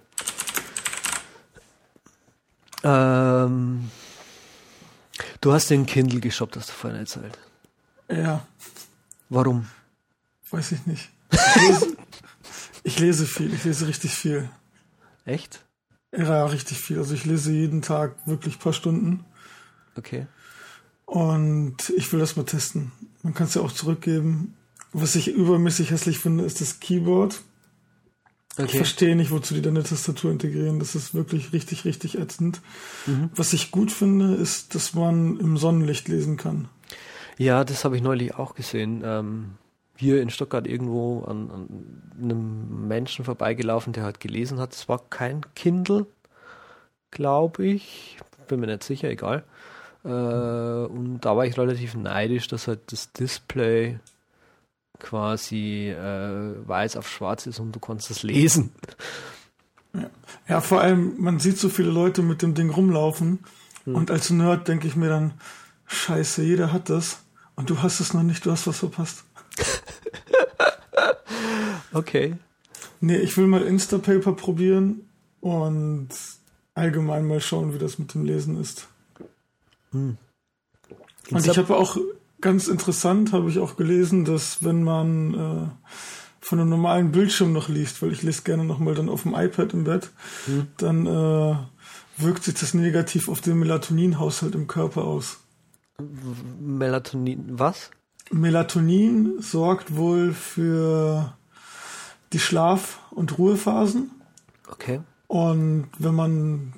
Ähm, 2.83 3.91
du 5.41 5.53
hast 5.53 5.71
den 5.71 5.87
Kindle 5.87 6.21
geshoppt, 6.21 6.57
hast 6.57 6.71
du 6.71 6.73
vorhin 6.73 6.99
erzählt. 6.99 7.39
Ja. 8.11 8.47
Warum? 9.29 9.69
Weiß 10.51 10.73
ich 10.73 10.85
nicht. 10.87 11.09
Ich 11.31 11.39
lese, 11.57 11.97
ich 12.83 12.99
lese 12.99 13.27
viel, 13.27 13.55
ich 13.55 13.65
lese 13.65 13.87
richtig 13.87 14.13
viel. 14.13 14.51
Echt? 15.31 15.65
Ja, 16.17 16.45
richtig 16.47 16.79
viel. 16.79 16.99
Also 16.99 17.15
ich 17.15 17.25
lese 17.25 17.53
jeden 17.53 17.83
Tag 17.83 18.17
wirklich 18.27 18.57
ein 18.57 18.59
paar 18.59 18.73
Stunden. 18.73 19.25
Okay. 19.97 20.27
Und 21.07 21.77
ich 21.97 22.13
will 22.13 22.19
das 22.19 22.35
mal 22.35 22.45
testen. 22.45 22.91
Man 23.23 23.33
kann 23.33 23.47
es 23.47 23.55
ja 23.55 23.63
auch 23.63 23.71
zurückgeben. 23.71 24.57
Was 24.93 25.15
ich 25.15 25.29
übermäßig 25.29 25.93
hässlich 25.93 26.19
finde, 26.19 26.45
ist 26.45 26.61
das 26.61 26.81
Keyboard. 26.81 27.43
Okay. 28.55 28.65
Ich 28.65 28.77
verstehe 28.77 29.15
nicht, 29.15 29.31
wozu 29.31 29.55
die 29.55 29.63
deine 29.63 29.85
Tastatur 29.85 30.33
integrieren. 30.33 30.81
Das 30.81 30.97
ist 30.97 31.15
wirklich 31.15 31.53
richtig, 31.53 31.85
richtig 31.85 32.19
ätzend. 32.19 32.61
Mhm. 33.07 33.31
Was 33.37 33.53
ich 33.53 33.71
gut 33.71 33.93
finde, 33.93 34.35
ist, 34.35 34.75
dass 34.75 34.95
man 34.95 35.39
im 35.39 35.57
Sonnenlicht 35.57 36.09
lesen 36.09 36.37
kann. 36.37 36.69
Ja, 37.39 37.63
das 37.63 37.85
habe 37.85 37.95
ich 37.97 38.03
neulich 38.03 38.35
auch 38.35 38.57
gesehen. 38.57 39.03
Ähm, 39.05 39.53
hier 40.01 40.23
in 40.23 40.31
Stuttgart 40.31 40.67
irgendwo 40.67 41.23
an, 41.25 41.51
an, 41.51 42.13
einem 42.21 42.89
Menschen 42.89 43.25
vorbeigelaufen, 43.25 43.93
der 43.93 44.05
halt 44.05 44.19
gelesen 44.19 44.59
hat. 44.59 44.73
Es 44.73 44.89
war 44.89 45.03
kein 45.11 45.43
Kindle, 45.55 46.07
glaube 47.11 47.67
ich. 47.67 48.19
Bin 48.49 48.61
mir 48.61 48.67
nicht 48.67 48.83
sicher, 48.83 49.11
egal. 49.11 49.45
Äh, 50.05 50.09
und 50.09 51.21
da 51.21 51.37
war 51.37 51.45
ich 51.45 51.59
relativ 51.59 51.95
neidisch, 51.95 52.49
dass 52.49 52.67
halt 52.67 52.81
das 52.93 53.13
Display 53.13 54.01
quasi 54.99 55.91
äh, 55.91 56.67
weiß 56.67 56.97
auf 56.97 57.09
schwarz 57.09 57.47
ist 57.47 57.61
und 57.61 57.73
du 57.73 57.81
konntest 57.81 58.11
es 58.11 58.23
lesen. 58.23 58.73
Ja. 59.93 60.11
ja, 60.49 60.61
vor 60.61 60.81
allem, 60.81 61.15
man 61.19 61.41
sieht 61.41 61.59
so 61.59 61.69
viele 61.69 61.91
Leute 61.91 62.23
mit 62.23 62.43
dem 62.43 62.55
Ding 62.55 62.71
rumlaufen 62.71 63.41
hm. 63.85 63.95
und 63.95 64.11
als 64.11 64.31
Nerd 64.31 64.69
denke 64.69 64.87
ich 64.87 64.97
mir 64.97 65.09
dann, 65.09 65.35
scheiße, 65.87 66.43
jeder 66.43 66.73
hat 66.73 66.91
das 66.91 67.23
und 67.57 67.71
du 67.71 67.83
hast 67.83 68.01
es 68.01 68.15
noch 68.15 68.23
nicht, 68.23 68.47
du 68.47 68.53
hast 68.53 68.67
was 68.67 68.79
verpasst. 68.79 69.25
okay. 71.93 72.37
Nee, 73.01 73.17
ich 73.17 73.37
will 73.37 73.47
mal 73.47 73.63
Instapaper 73.63 74.33
probieren 74.33 75.09
und 75.41 76.09
allgemein 76.75 77.27
mal 77.27 77.41
schauen, 77.41 77.75
wie 77.75 77.79
das 77.79 77.99
mit 77.99 78.15
dem 78.15 78.25
Lesen 78.25 78.61
ist. 78.61 78.89
Hm. 79.93 80.17
Und 81.31 81.47
ich 81.47 81.59
habe 81.59 81.77
auch 81.77 81.97
ganz 82.41 82.69
interessant, 82.69 83.33
habe 83.33 83.51
ich 83.51 83.59
auch 83.59 83.77
gelesen, 83.77 84.25
dass 84.25 84.65
wenn 84.65 84.83
man 84.83 85.35
äh, 85.35 85.91
von 86.41 86.59
einem 86.59 86.71
normalen 86.71 87.13
Bildschirm 87.13 87.53
noch 87.53 87.69
liest, 87.69 88.03
weil 88.03 88.13
ich 88.13 88.23
lese 88.23 88.43
gerne 88.43 88.65
nochmal 88.65 88.95
dann 88.95 89.09
auf 89.09 89.23
dem 89.23 89.35
iPad 89.35 89.73
im 89.75 89.85
Bett, 89.85 90.11
hm. 90.47 90.67
dann 90.79 91.07
äh, 91.07 91.57
wirkt 92.17 92.45
sich 92.45 92.55
das 92.55 92.75
negativ 92.75 93.29
auf 93.29 93.41
den 93.41 93.59
Melatoninhaushalt 93.59 94.55
im 94.55 94.67
Körper 94.67 95.05
aus. 95.05 95.39
Melatonin, 96.61 97.45
was? 97.59 97.91
Melatonin 98.31 99.41
sorgt 99.41 99.97
wohl 99.97 100.33
für 100.33 101.37
die 102.33 102.39
Schlaf- 102.39 103.01
und 103.11 103.39
Ruhephasen. 103.39 104.11
Okay. 104.69 105.01
Und 105.27 105.89
wenn 105.99 106.15
man 106.15 106.73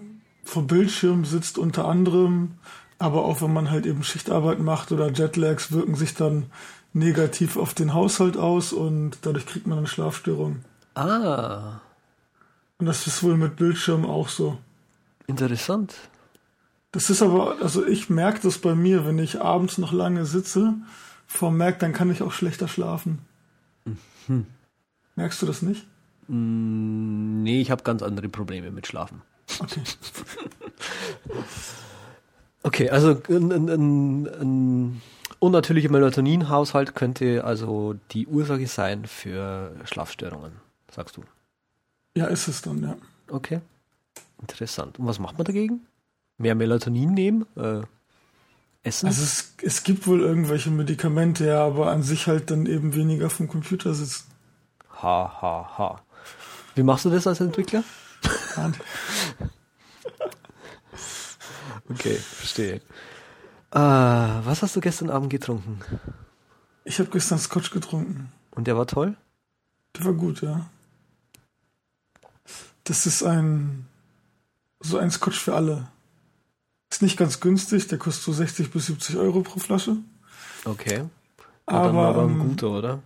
vor 0.44 0.66
Bildschirm 0.66 1.24
sitzt, 1.24 1.58
unter 1.58 1.86
anderem 1.86 2.58
aber 3.02 3.24
auch 3.24 3.42
wenn 3.42 3.52
man 3.52 3.68
halt 3.68 3.84
eben 3.84 4.04
Schichtarbeit 4.04 4.60
macht 4.60 4.92
oder 4.92 5.10
Jetlags, 5.10 5.72
wirken 5.72 5.96
sich 5.96 6.14
dann 6.14 6.46
negativ 6.92 7.56
auf 7.56 7.74
den 7.74 7.94
Haushalt 7.94 8.36
aus 8.36 8.72
und 8.72 9.18
dadurch 9.22 9.44
kriegt 9.44 9.66
man 9.66 9.78
eine 9.78 9.88
Schlafstörung. 9.88 10.60
Ah. 10.94 11.80
Und 12.78 12.86
das 12.86 13.08
ist 13.08 13.24
wohl 13.24 13.36
mit 13.36 13.56
Bildschirm 13.56 14.06
auch 14.06 14.28
so. 14.28 14.56
Interessant. 15.26 15.96
Das 16.92 17.10
ist 17.10 17.22
aber, 17.22 17.56
also 17.60 17.84
ich 17.84 18.08
merke 18.08 18.38
das 18.42 18.58
bei 18.58 18.76
mir, 18.76 19.04
wenn 19.04 19.18
ich 19.18 19.40
abends 19.40 19.78
noch 19.78 19.92
lange 19.92 20.24
sitze, 20.24 20.74
vor 21.26 21.50
Merk, 21.50 21.80
dann 21.80 21.92
kann 21.92 22.10
ich 22.10 22.22
auch 22.22 22.32
schlechter 22.32 22.68
schlafen. 22.68 23.18
Mhm. 24.28 24.46
Merkst 25.16 25.42
du 25.42 25.46
das 25.46 25.62
nicht? 25.62 25.86
Mm, 26.28 27.42
nee, 27.42 27.60
ich 27.60 27.70
habe 27.70 27.82
ganz 27.82 28.02
andere 28.02 28.28
Probleme 28.28 28.70
mit 28.70 28.86
Schlafen. 28.86 29.22
Okay. 29.60 29.82
Okay, 32.64 32.90
also 32.90 33.20
ein, 33.28 33.50
ein, 33.50 34.26
ein 34.28 35.02
unnatürlicher 35.40 35.90
Melatoninhaushalt 35.90 36.94
könnte 36.94 37.44
also 37.44 37.96
die 38.12 38.26
Ursache 38.26 38.66
sein 38.68 39.06
für 39.06 39.74
Schlafstörungen, 39.84 40.52
sagst 40.90 41.16
du? 41.16 41.24
Ja, 42.16 42.26
ist 42.26 42.46
es 42.46 42.62
dann, 42.62 42.82
ja. 42.82 42.96
Okay. 43.28 43.60
Interessant. 44.40 44.98
Und 44.98 45.06
was 45.06 45.18
macht 45.18 45.38
man 45.38 45.44
dagegen? 45.44 45.86
Mehr 46.38 46.54
Melatonin 46.54 47.14
nehmen? 47.14 47.46
Äh, 47.56 47.82
essen? 48.82 49.06
Also 49.06 49.22
es, 49.22 49.54
es 49.62 49.82
gibt 49.82 50.06
wohl 50.06 50.20
irgendwelche 50.20 50.70
Medikamente, 50.70 51.46
ja, 51.46 51.64
aber 51.64 51.90
an 51.90 52.02
sich 52.02 52.26
halt 52.26 52.50
dann 52.50 52.66
eben 52.66 52.94
weniger 52.94 53.30
vom 53.30 53.48
Computer 53.48 53.94
sitzen. 53.94 54.31
Ha, 55.02 55.38
ha, 55.42 55.78
ha. 55.78 56.00
Wie 56.74 56.82
machst 56.82 57.04
du 57.04 57.10
das 57.10 57.26
als 57.26 57.40
Entwickler? 57.40 57.82
okay, 61.90 62.14
verstehe. 62.14 62.76
Äh, 63.70 63.78
was 63.78 64.62
hast 64.62 64.76
du 64.76 64.80
gestern 64.80 65.10
Abend 65.10 65.30
getrunken? 65.30 65.80
Ich 66.84 66.98
habe 66.98 67.10
gestern 67.10 67.38
Scotch 67.38 67.70
getrunken. 67.70 68.32
Und 68.52 68.66
der 68.66 68.76
war 68.76 68.86
toll? 68.86 69.16
Der 69.96 70.04
war 70.04 70.12
gut, 70.12 70.42
ja. 70.42 70.66
Das 72.84 73.06
ist 73.06 73.22
ein 73.22 73.86
so 74.80 74.98
ein 74.98 75.10
Scotch 75.10 75.38
für 75.38 75.54
alle. 75.54 75.88
Ist 76.90 77.02
nicht 77.02 77.16
ganz 77.16 77.40
günstig, 77.40 77.88
der 77.88 77.98
kostet 77.98 78.24
so 78.24 78.32
60 78.32 78.70
bis 78.70 78.86
70 78.86 79.16
Euro 79.16 79.40
pro 79.40 79.58
Flasche. 79.58 79.96
Okay. 80.64 81.04
Aber, 81.66 81.88
aber, 81.88 82.08
aber 82.08 82.22
ein 82.24 82.38
guter, 82.38 82.70
oder? 82.70 83.02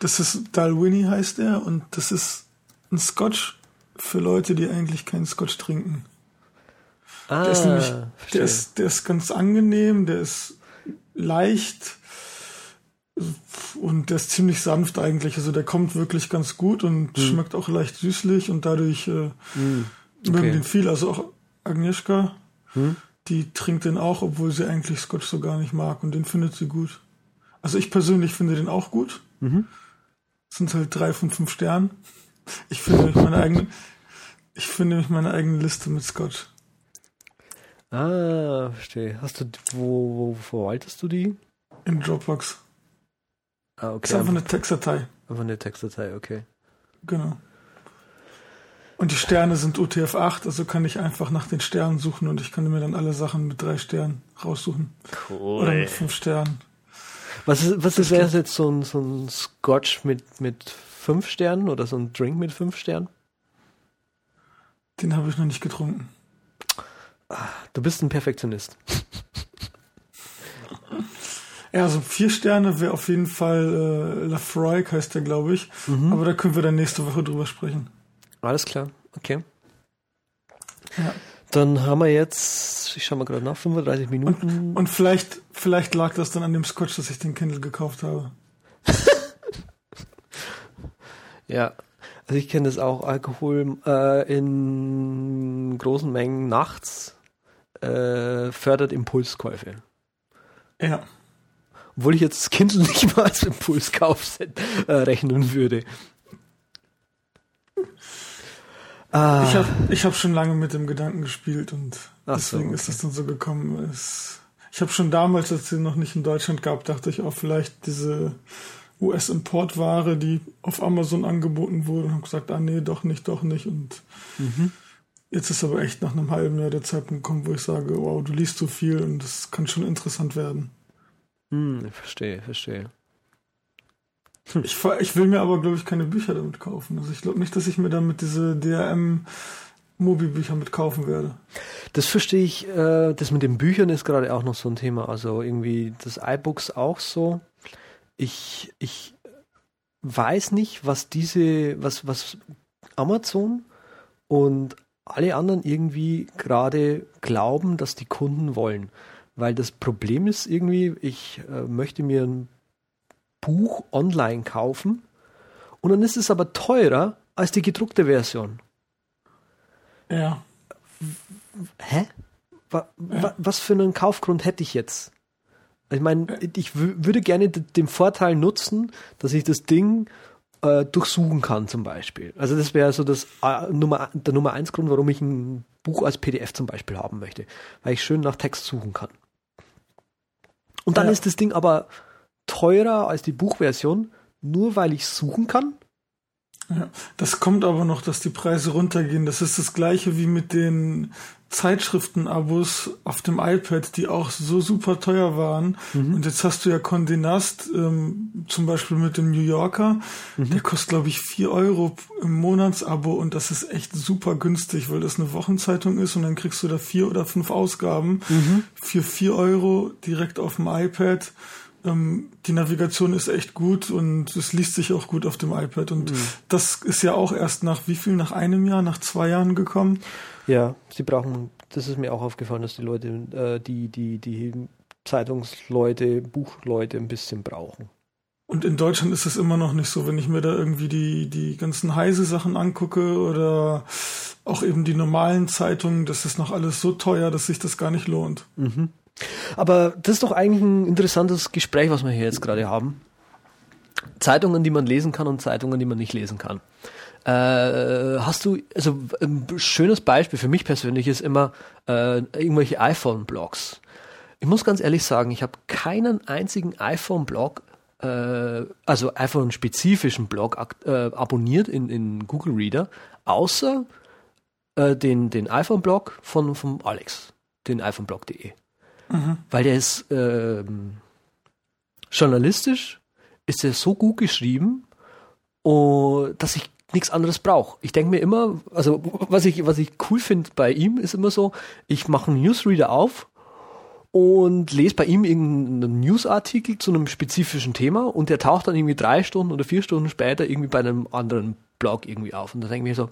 Das 0.00 0.18
ist 0.18 0.44
Dalwhinnie 0.52 1.06
heißt 1.06 1.38
er 1.38 1.64
und 1.64 1.84
das 1.92 2.10
ist 2.10 2.46
ein 2.90 2.98
Scotch 2.98 3.58
für 3.96 4.18
Leute, 4.18 4.54
die 4.54 4.68
eigentlich 4.68 5.04
keinen 5.04 5.26
Scotch 5.26 5.56
trinken. 5.58 6.04
Ah, 7.28 7.44
der 7.44 7.52
ist 7.52 7.64
nämlich, 7.64 7.92
der 8.32 8.42
ist, 8.42 8.78
der 8.78 8.86
ist 8.86 9.04
ganz 9.04 9.30
angenehm, 9.30 10.06
der 10.06 10.20
ist 10.20 10.54
leicht 11.14 11.98
und 13.80 14.10
der 14.10 14.16
ist 14.16 14.30
ziemlich 14.30 14.62
sanft 14.62 14.98
eigentlich. 14.98 15.36
Also 15.36 15.52
der 15.52 15.64
kommt 15.64 15.94
wirklich 15.94 16.30
ganz 16.30 16.56
gut 16.56 16.82
und 16.82 17.16
hm. 17.16 17.22
schmeckt 17.22 17.54
auch 17.54 17.68
leicht 17.68 17.96
süßlich 17.96 18.50
und 18.50 18.64
dadurch 18.64 19.06
äh, 19.06 19.30
hm. 19.52 19.84
okay. 20.26 20.30
mögen 20.30 20.52
den 20.52 20.64
viel. 20.64 20.88
Also 20.88 21.10
auch 21.10 21.24
Agnieszka, 21.62 22.34
hm. 22.72 22.96
die 23.28 23.52
trinkt 23.52 23.84
den 23.84 23.98
auch, 23.98 24.22
obwohl 24.22 24.50
sie 24.50 24.66
eigentlich 24.66 24.98
Scotch 24.98 25.26
so 25.26 25.40
gar 25.40 25.58
nicht 25.58 25.74
mag 25.74 26.02
und 26.02 26.12
den 26.14 26.24
findet 26.24 26.54
sie 26.54 26.66
gut. 26.66 27.00
Also 27.62 27.76
ich 27.76 27.90
persönlich 27.90 28.32
finde 28.32 28.56
den 28.56 28.68
auch 28.68 28.90
gut. 28.90 29.20
Mhm. 29.40 29.66
Sind 30.50 30.74
halt 30.74 30.94
drei 30.94 31.12
von 31.12 31.30
fünf 31.30 31.50
Sternen. 31.50 31.90
Ich 32.68 32.82
finde 32.82 33.04
nämlich 33.04 33.16
meine 33.16 33.36
eigene, 33.36 33.66
ich 34.54 34.66
finde 34.66 34.96
nämlich 34.96 35.10
meine 35.10 35.32
eigene 35.32 35.58
Liste 35.58 35.88
mit 35.90 36.02
Scotch. 36.02 36.48
Ah, 37.90 38.70
verstehe. 38.70 39.20
Hast 39.20 39.40
du, 39.40 39.46
wo, 39.72 40.16
wo 40.16 40.34
verwaltest 40.34 41.02
du 41.02 41.08
die? 41.08 41.36
In 41.84 42.00
Dropbox. 42.00 42.58
Ah, 43.76 43.92
okay. 43.92 44.08
ist 44.08 44.14
einfach 44.14 44.30
eine 44.30 44.44
Textdatei. 44.44 45.06
Einfach 45.28 45.42
eine 45.42 45.58
Textdatei, 45.58 46.14
okay. 46.14 46.42
Genau. 47.06 47.36
Und 48.96 49.12
die 49.12 49.16
Sterne 49.16 49.56
sind 49.56 49.78
UTF-8, 49.78 50.44
also 50.44 50.66
kann 50.66 50.84
ich 50.84 50.98
einfach 50.98 51.30
nach 51.30 51.46
den 51.46 51.60
Sternen 51.60 51.98
suchen 51.98 52.28
und 52.28 52.40
ich 52.42 52.52
kann 52.52 52.70
mir 52.70 52.80
dann 52.80 52.94
alle 52.94 53.14
Sachen 53.14 53.46
mit 53.48 53.62
drei 53.62 53.78
Sternen 53.78 54.20
raussuchen. 54.44 54.92
Cool. 55.30 55.62
Oder 55.62 55.72
mit 55.72 55.88
fünf 55.88 56.12
Sternen. 56.12 56.58
Was 57.50 57.64
ist, 57.64 57.82
was 57.82 57.98
ist 57.98 58.12
jetzt 58.12 58.54
so 58.54 58.70
ein, 58.70 58.84
so 58.84 59.00
ein 59.00 59.28
Scotch 59.28 60.04
mit, 60.04 60.40
mit 60.40 60.70
fünf 60.70 61.28
Sternen 61.28 61.68
oder 61.68 61.84
so 61.84 61.96
ein 61.96 62.12
Drink 62.12 62.38
mit 62.38 62.52
fünf 62.52 62.76
Sternen? 62.76 63.08
Den 65.02 65.16
habe 65.16 65.28
ich 65.28 65.36
noch 65.36 65.46
nicht 65.46 65.60
getrunken. 65.60 66.08
Du 67.72 67.82
bist 67.82 68.02
ein 68.02 68.08
Perfektionist. 68.08 68.76
Ja, 71.72 71.84
also 71.84 72.00
vier 72.00 72.30
Sterne 72.30 72.80
wäre 72.80 72.92
auf 72.92 73.06
jeden 73.06 73.28
Fall 73.28 74.24
äh, 74.24 74.26
Lafroy, 74.26 74.84
heißt 74.84 75.14
der, 75.14 75.22
glaube 75.22 75.54
ich. 75.54 75.70
Mhm. 75.86 76.12
Aber 76.12 76.24
da 76.24 76.32
können 76.32 76.56
wir 76.56 76.62
dann 76.62 76.74
nächste 76.74 77.06
Woche 77.06 77.22
drüber 77.22 77.46
sprechen. 77.46 77.88
Alles 78.40 78.64
klar, 78.64 78.90
okay. 79.16 79.44
Ja. 80.98 81.14
Dann 81.50 81.82
haben 81.82 82.00
wir 82.00 82.12
jetzt, 82.12 82.96
ich 82.96 83.04
schau 83.04 83.16
mal 83.16 83.24
gerade 83.24 83.44
nach, 83.44 83.56
35 83.56 84.08
Minuten. 84.10 84.48
Und, 84.48 84.76
und, 84.76 84.88
vielleicht, 84.88 85.40
vielleicht 85.52 85.94
lag 85.94 86.14
das 86.14 86.30
dann 86.30 86.42
an 86.42 86.52
dem 86.52 86.64
Scotch, 86.64 86.96
dass 86.96 87.10
ich 87.10 87.18
den 87.18 87.34
Kindle 87.34 87.60
gekauft 87.60 88.02
habe. 88.02 88.30
ja, 91.48 91.72
also 92.26 92.38
ich 92.38 92.48
kenne 92.48 92.68
das 92.68 92.78
auch, 92.78 93.02
Alkohol 93.02 93.78
äh, 93.84 94.32
in 94.32 95.76
großen 95.76 96.10
Mengen 96.12 96.48
nachts 96.48 97.16
äh, 97.80 98.52
fördert 98.52 98.92
Impulskäufe. 98.92 99.82
Ja. 100.80 101.02
Obwohl 101.96 102.14
ich 102.14 102.20
jetzt 102.20 102.40
das 102.40 102.50
Kindle 102.50 102.78
nicht 102.82 103.16
mal 103.16 103.24
als 103.24 103.42
Impulskauf 103.42 104.38
äh, 104.86 104.92
rechnen 104.92 105.52
würde. 105.52 105.82
Ah. 109.12 109.44
Ich 109.48 109.54
habe 109.54 109.68
ich 109.88 110.04
hab 110.04 110.14
schon 110.14 110.32
lange 110.34 110.54
mit 110.54 110.72
dem 110.72 110.86
Gedanken 110.86 111.22
gespielt 111.22 111.72
und 111.72 111.98
Ach 112.26 112.36
deswegen 112.36 112.62
so, 112.62 112.68
okay. 112.68 112.74
ist 112.74 112.88
es 112.88 112.98
dann 112.98 113.10
so 113.10 113.24
gekommen. 113.24 113.88
Es, 113.90 114.40
ich 114.72 114.80
habe 114.80 114.92
schon 114.92 115.10
damals, 115.10 115.50
als 115.50 115.72
es 115.72 115.78
noch 115.80 115.96
nicht 115.96 116.14
in 116.16 116.22
Deutschland 116.22 116.62
gab, 116.62 116.84
dachte 116.84 117.10
ich 117.10 117.20
auch 117.20 117.32
vielleicht 117.34 117.86
diese 117.86 118.34
US-Importware, 119.00 120.16
die 120.16 120.40
auf 120.62 120.82
Amazon 120.82 121.24
angeboten 121.24 121.86
wurde, 121.86 122.06
und 122.06 122.12
habe 122.12 122.22
gesagt, 122.22 122.50
ah 122.50 122.60
nee, 122.60 122.80
doch 122.80 123.02
nicht, 123.04 123.26
doch 123.28 123.42
nicht. 123.42 123.66
Und 123.66 124.02
Mhm. 124.38 124.70
jetzt 125.30 125.50
ist 125.50 125.64
aber 125.64 125.82
echt 125.82 126.02
nach 126.02 126.12
einem 126.12 126.30
halben 126.30 126.58
Jahr 126.60 126.70
der 126.70 126.82
Zeitpunkt 126.82 127.24
gekommen, 127.24 127.46
wo 127.46 127.52
ich 127.52 127.62
sage, 127.62 127.96
wow, 127.96 128.22
du 128.22 128.32
liest 128.32 128.58
so 128.58 128.66
viel 128.66 129.00
und 129.02 129.18
das 129.22 129.50
kann 129.50 129.66
schon 129.66 129.86
interessant 129.86 130.36
werden. 130.36 130.70
Hm, 131.50 131.84
ich 131.86 131.94
verstehe, 131.94 132.42
verstehe. 132.42 132.90
Ich, 134.62 134.74
ver- 134.74 135.00
ich 135.00 135.14
will 135.16 135.26
mir 135.26 135.40
aber, 135.40 135.60
glaube 135.60 135.76
ich, 135.76 135.84
keine 135.84 136.04
Bücher 136.04 136.34
damit 136.34 136.58
kaufen. 136.58 136.98
Also 136.98 137.12
ich 137.12 137.20
glaube 137.20 137.38
nicht, 137.38 137.54
dass 137.54 137.66
ich 137.66 137.78
mir 137.78 137.88
damit 137.90 138.20
diese 138.20 138.56
DRM 138.56 139.26
Mobi-Bücher 139.98 140.56
mit 140.56 140.72
kaufen 140.72 141.06
werde. 141.06 141.34
Das 141.92 142.06
verstehe 142.06 142.42
ich, 142.42 142.66
äh, 142.68 143.12
das 143.12 143.30
mit 143.30 143.42
den 143.42 143.58
Büchern 143.58 143.90
ist 143.90 144.04
gerade 144.04 144.32
auch 144.34 144.42
noch 144.42 144.54
so 144.54 144.68
ein 144.68 144.76
Thema. 144.76 145.08
Also 145.08 145.42
irgendwie 145.42 145.92
das 146.02 146.18
iBooks 146.22 146.70
auch 146.70 147.00
so. 147.00 147.40
Ich, 148.16 148.72
ich 148.78 149.14
weiß 150.02 150.52
nicht, 150.52 150.86
was 150.86 151.08
diese, 151.10 151.80
was, 151.82 152.06
was 152.06 152.38
Amazon 152.96 153.64
und 154.26 154.74
alle 155.04 155.34
anderen 155.36 155.62
irgendwie 155.62 156.26
gerade 156.38 157.06
glauben, 157.20 157.76
dass 157.76 157.94
die 157.94 158.06
Kunden 158.06 158.56
wollen. 158.56 158.90
Weil 159.36 159.54
das 159.54 159.70
Problem 159.70 160.26
ist 160.26 160.46
irgendwie, 160.46 160.94
ich 161.00 161.40
äh, 161.50 161.62
möchte 161.62 162.02
mir 162.02 162.22
ein 162.24 162.48
Buch 163.40 163.84
online 163.92 164.42
kaufen 164.42 165.02
und 165.80 165.90
dann 165.90 166.02
ist 166.02 166.16
es 166.16 166.30
aber 166.30 166.52
teurer 166.52 167.16
als 167.36 167.52
die 167.52 167.62
gedruckte 167.62 168.04
Version. 168.06 168.60
Ja. 170.10 170.42
Hä? 171.80 172.06
Wa, 172.70 172.88
Ja. 173.10 173.22
wa, 173.22 173.34
was 173.38 173.58
für 173.58 173.72
einen 173.72 173.94
Kaufgrund 173.94 174.44
hätte 174.44 174.62
ich 174.62 174.74
jetzt? 174.74 175.12
Ich 175.92 176.00
meine, 176.00 176.38
ich 176.56 176.70
wü- 176.70 177.04
würde 177.04 177.20
gerne 177.20 177.48
den 177.48 177.86
Vorteil 177.88 178.36
nutzen, 178.36 178.92
dass 179.18 179.32
ich 179.32 179.42
das 179.44 179.64
Ding 179.64 180.08
äh, 180.62 180.84
durchsuchen 180.84 181.40
kann 181.40 181.66
zum 181.68 181.82
Beispiel. 181.82 182.32
Also 182.36 182.56
das 182.56 182.74
wäre 182.74 182.92
so 182.92 183.02
das 183.02 183.26
äh, 183.42 183.66
Nummer, 183.72 184.10
der 184.12 184.34
Nummer 184.34 184.52
eins 184.52 184.72
Grund, 184.72 184.90
warum 184.90 185.08
ich 185.08 185.20
ein 185.20 185.64
Buch 185.82 186.02
als 186.02 186.18
PDF 186.18 186.52
zum 186.52 186.66
Beispiel 186.66 186.96
haben 186.98 187.18
möchte, 187.18 187.46
weil 187.82 187.94
ich 187.94 188.04
schön 188.04 188.20
nach 188.20 188.36
Text 188.36 188.66
suchen 188.66 188.92
kann. 188.92 189.08
Und 190.84 190.96
dann 190.98 191.06
Ja. 191.06 191.12
ist 191.12 191.26
das 191.26 191.36
Ding 191.36 191.52
aber 191.52 191.88
teurer 192.50 193.06
als 193.08 193.22
die 193.22 193.32
Buchversion, 193.32 194.10
nur 194.42 194.74
weil 194.74 194.92
ich 194.92 195.06
suchen 195.06 195.46
kann. 195.46 195.74
Ja, 196.68 196.88
das 197.16 197.40
kommt 197.40 197.64
aber 197.64 197.84
noch, 197.84 198.02
dass 198.02 198.20
die 198.20 198.30
Preise 198.30 198.70
runtergehen. 198.70 199.26
Das 199.26 199.42
ist 199.42 199.58
das 199.58 199.72
gleiche 199.72 200.16
wie 200.16 200.26
mit 200.26 200.52
den 200.52 201.12
Zeitschriften-Abos 201.48 202.90
auf 203.02 203.22
dem 203.22 203.40
iPad, 203.40 203.96
die 203.96 204.06
auch 204.06 204.30
so 204.30 204.60
super 204.60 205.00
teuer 205.00 205.36
waren. 205.36 205.76
Und 206.14 206.24
jetzt 206.24 206.44
hast 206.44 206.64
du 206.64 206.70
ja 206.70 206.76
Condé 206.76 207.16
Nast, 207.16 207.68
ähm, 207.74 208.44
zum 208.46 208.66
Beispiel 208.66 208.96
mit 208.96 209.16
dem 209.16 209.32
New 209.32 209.40
Yorker. 209.40 209.98
Der 210.36 210.60
kostet, 210.60 210.90
glaube 210.90 211.08
ich, 211.08 211.20
4 211.20 211.50
Euro 211.50 211.96
im 212.22 212.34
Monatsabo 212.34 213.14
und 213.14 213.34
das 213.34 213.50
ist 213.50 213.68
echt 213.72 213.92
super 213.96 214.36
günstig, 214.36 214.90
weil 214.90 215.00
das 215.00 215.18
eine 215.18 215.32
Wochenzeitung 215.32 215.98
ist 215.98 216.14
und 216.14 216.22
dann 216.22 216.36
kriegst 216.36 216.62
du 216.62 216.68
da 216.68 216.78
vier 216.78 217.08
oder 217.08 217.26
fünf 217.26 217.50
Ausgaben 217.50 218.20
für 218.74 219.02
4 219.02 219.34
Euro 219.34 219.90
direkt 220.06 220.38
auf 220.38 220.54
dem 220.54 220.68
iPad. 220.68 221.32
Ähm, 221.84 222.30
die 222.46 222.52
Navigation 222.52 223.12
ist 223.12 223.28
echt 223.28 223.54
gut 223.54 223.90
und 223.90 224.36
es 224.36 224.52
liest 224.52 224.74
sich 224.74 224.92
auch 224.92 225.06
gut 225.06 225.26
auf 225.26 225.36
dem 225.36 225.52
iPad. 225.52 225.92
Und 225.92 226.12
das 226.48 226.76
ist 226.82 227.02
ja 227.02 227.14
auch 227.14 227.32
erst 227.32 227.62
nach 227.64 227.86
wie 227.86 227.94
viel? 227.94 228.14
Nach 228.14 228.32
einem 228.32 228.66
Jahr, 228.66 228.82
nach 228.82 228.98
zwei 228.98 229.28
Jahren 229.28 229.54
gekommen. 229.54 230.00
Ja, 230.46 230.74
sie 230.90 231.02
brauchen, 231.02 231.50
das 231.70 231.88
ist 231.88 231.98
mir 231.98 232.12
auch 232.12 232.22
aufgefallen, 232.22 232.62
dass 232.62 232.76
die 232.76 232.82
Leute, 232.82 233.08
äh, 233.32 233.60
die, 233.60 233.88
die, 233.88 234.18
die 234.18 234.52
Zeitungsleute, 235.04 236.20
Buchleute 236.22 236.96
ein 236.96 237.08
bisschen 237.08 237.42
brauchen. 237.42 237.88
Und 238.46 238.64
in 238.64 238.76
Deutschland 238.76 239.12
ist 239.12 239.26
es 239.26 239.36
immer 239.36 239.56
noch 239.56 239.72
nicht 239.72 239.88
so, 239.88 240.08
wenn 240.08 240.18
ich 240.18 240.26
mir 240.26 240.40
da 240.40 240.52
irgendwie 240.52 240.88
die, 240.88 241.30
die 241.30 241.56
ganzen 241.56 241.94
heise 241.94 242.24
Sachen 242.24 242.56
angucke 242.56 243.16
oder 243.16 243.84
auch 244.44 244.64
eben 244.64 244.82
die 244.82 244.94
normalen 244.94 245.46
Zeitungen, 245.46 246.04
das 246.04 246.24
ist 246.24 246.36
noch 246.36 246.50
alles 246.50 246.80
so 246.80 246.90
teuer, 246.90 247.30
dass 247.30 247.46
sich 247.46 247.60
das 247.60 247.76
gar 247.76 247.92
nicht 247.92 248.08
lohnt. 248.08 248.46
Aber 249.56 249.94
das 250.02 250.14
ist 250.14 250.22
doch 250.22 250.32
eigentlich 250.32 250.62
ein 250.62 250.86
interessantes 250.86 251.52
Gespräch, 251.52 251.90
was 251.90 252.04
wir 252.04 252.10
hier 252.10 252.24
jetzt 252.24 252.40
gerade 252.40 252.68
haben. 252.68 253.00
Zeitungen, 254.18 254.62
die 254.62 254.70
man 254.70 254.86
lesen 254.86 255.12
kann 255.12 255.26
und 255.26 255.40
Zeitungen, 255.40 255.78
die 255.78 255.84
man 255.84 255.98
nicht 255.98 256.12
lesen 256.12 256.38
kann. 256.38 256.60
Äh, 257.24 258.20
hast 258.20 258.44
du, 258.44 258.58
also 258.74 258.98
ein 259.20 259.46
schönes 259.56 260.00
Beispiel 260.00 260.38
für 260.38 260.48
mich 260.48 260.64
persönlich 260.64 261.06
ist 261.06 261.20
immer 261.20 261.52
äh, 261.86 262.18
irgendwelche 262.18 262.80
iPhone-Blogs. 262.80 263.80
Ich 264.40 264.48
muss 264.48 264.64
ganz 264.64 264.80
ehrlich 264.80 265.04
sagen, 265.04 265.30
ich 265.30 265.42
habe 265.42 265.52
keinen 265.66 266.26
einzigen 266.26 266.78
iPhone-Blog, 266.78 267.62
äh, 268.00 268.62
also 268.86 269.14
iPhone-spezifischen 269.14 270.28
Blog 270.28 270.56
äh, 270.86 270.90
abonniert 270.90 271.68
in, 271.68 271.90
in 271.90 272.26
Google 272.26 272.54
Reader, 272.54 272.88
außer 273.26 273.84
äh, 274.76 274.96
den, 274.96 275.28
den 275.28 275.50
iPhone-Blog 275.50 276.18
von, 276.22 276.54
von 276.54 276.80
Alex, 276.84 277.34
den 277.68 277.82
iPhoneblog.de. 277.82 278.52
Mhm. 279.10 279.38
Weil 279.50 279.64
der 279.64 279.74
ist 279.74 280.06
ähm, 280.10 280.98
journalistisch, 282.10 283.00
ist 283.46 283.64
er 283.64 283.72
so 283.72 283.94
gut 283.94 284.18
geschrieben, 284.18 284.84
oh, 285.62 286.28
dass 286.38 286.56
ich 286.56 286.70
nichts 286.92 287.10
anderes 287.10 287.38
brauche. 287.38 287.78
Ich 287.82 287.92
denke 287.92 288.10
mir 288.10 288.18
immer, 288.18 288.60
also 288.72 289.02
was 289.28 289.44
ich, 289.44 289.64
was 289.66 289.78
ich 289.78 289.92
cool 290.10 290.18
finde 290.18 290.50
bei 290.54 290.72
ihm, 290.72 290.98
ist 290.98 291.14
immer 291.14 291.30
so, 291.30 291.52
ich 291.86 292.08
mache 292.08 292.30
einen 292.30 292.42
Newsreader 292.42 292.90
auf 292.90 293.28
und 294.12 294.72
lese 294.72 294.96
bei 294.96 295.04
ihm 295.04 295.24
irgendeinen 295.24 296.00
Newsartikel 296.00 296.78
zu 296.78 296.92
einem 296.92 297.06
spezifischen 297.06 297.74
Thema 297.74 298.06
und 298.14 298.28
der 298.28 298.38
taucht 298.38 298.66
dann 298.66 298.74
irgendwie 298.74 298.96
drei 298.96 299.22
Stunden 299.22 299.52
oder 299.52 299.64
vier 299.64 299.82
Stunden 299.82 300.08
später 300.08 300.48
irgendwie 300.48 300.68
bei 300.68 300.80
einem 300.80 301.06
anderen 301.12 301.56
Blog 301.78 302.08
irgendwie 302.08 302.34
auf. 302.34 302.54
Und 302.54 302.62
da 302.62 302.68
denke 302.68 302.88
ich 302.88 302.96
mir 302.96 303.02
so, 303.02 303.10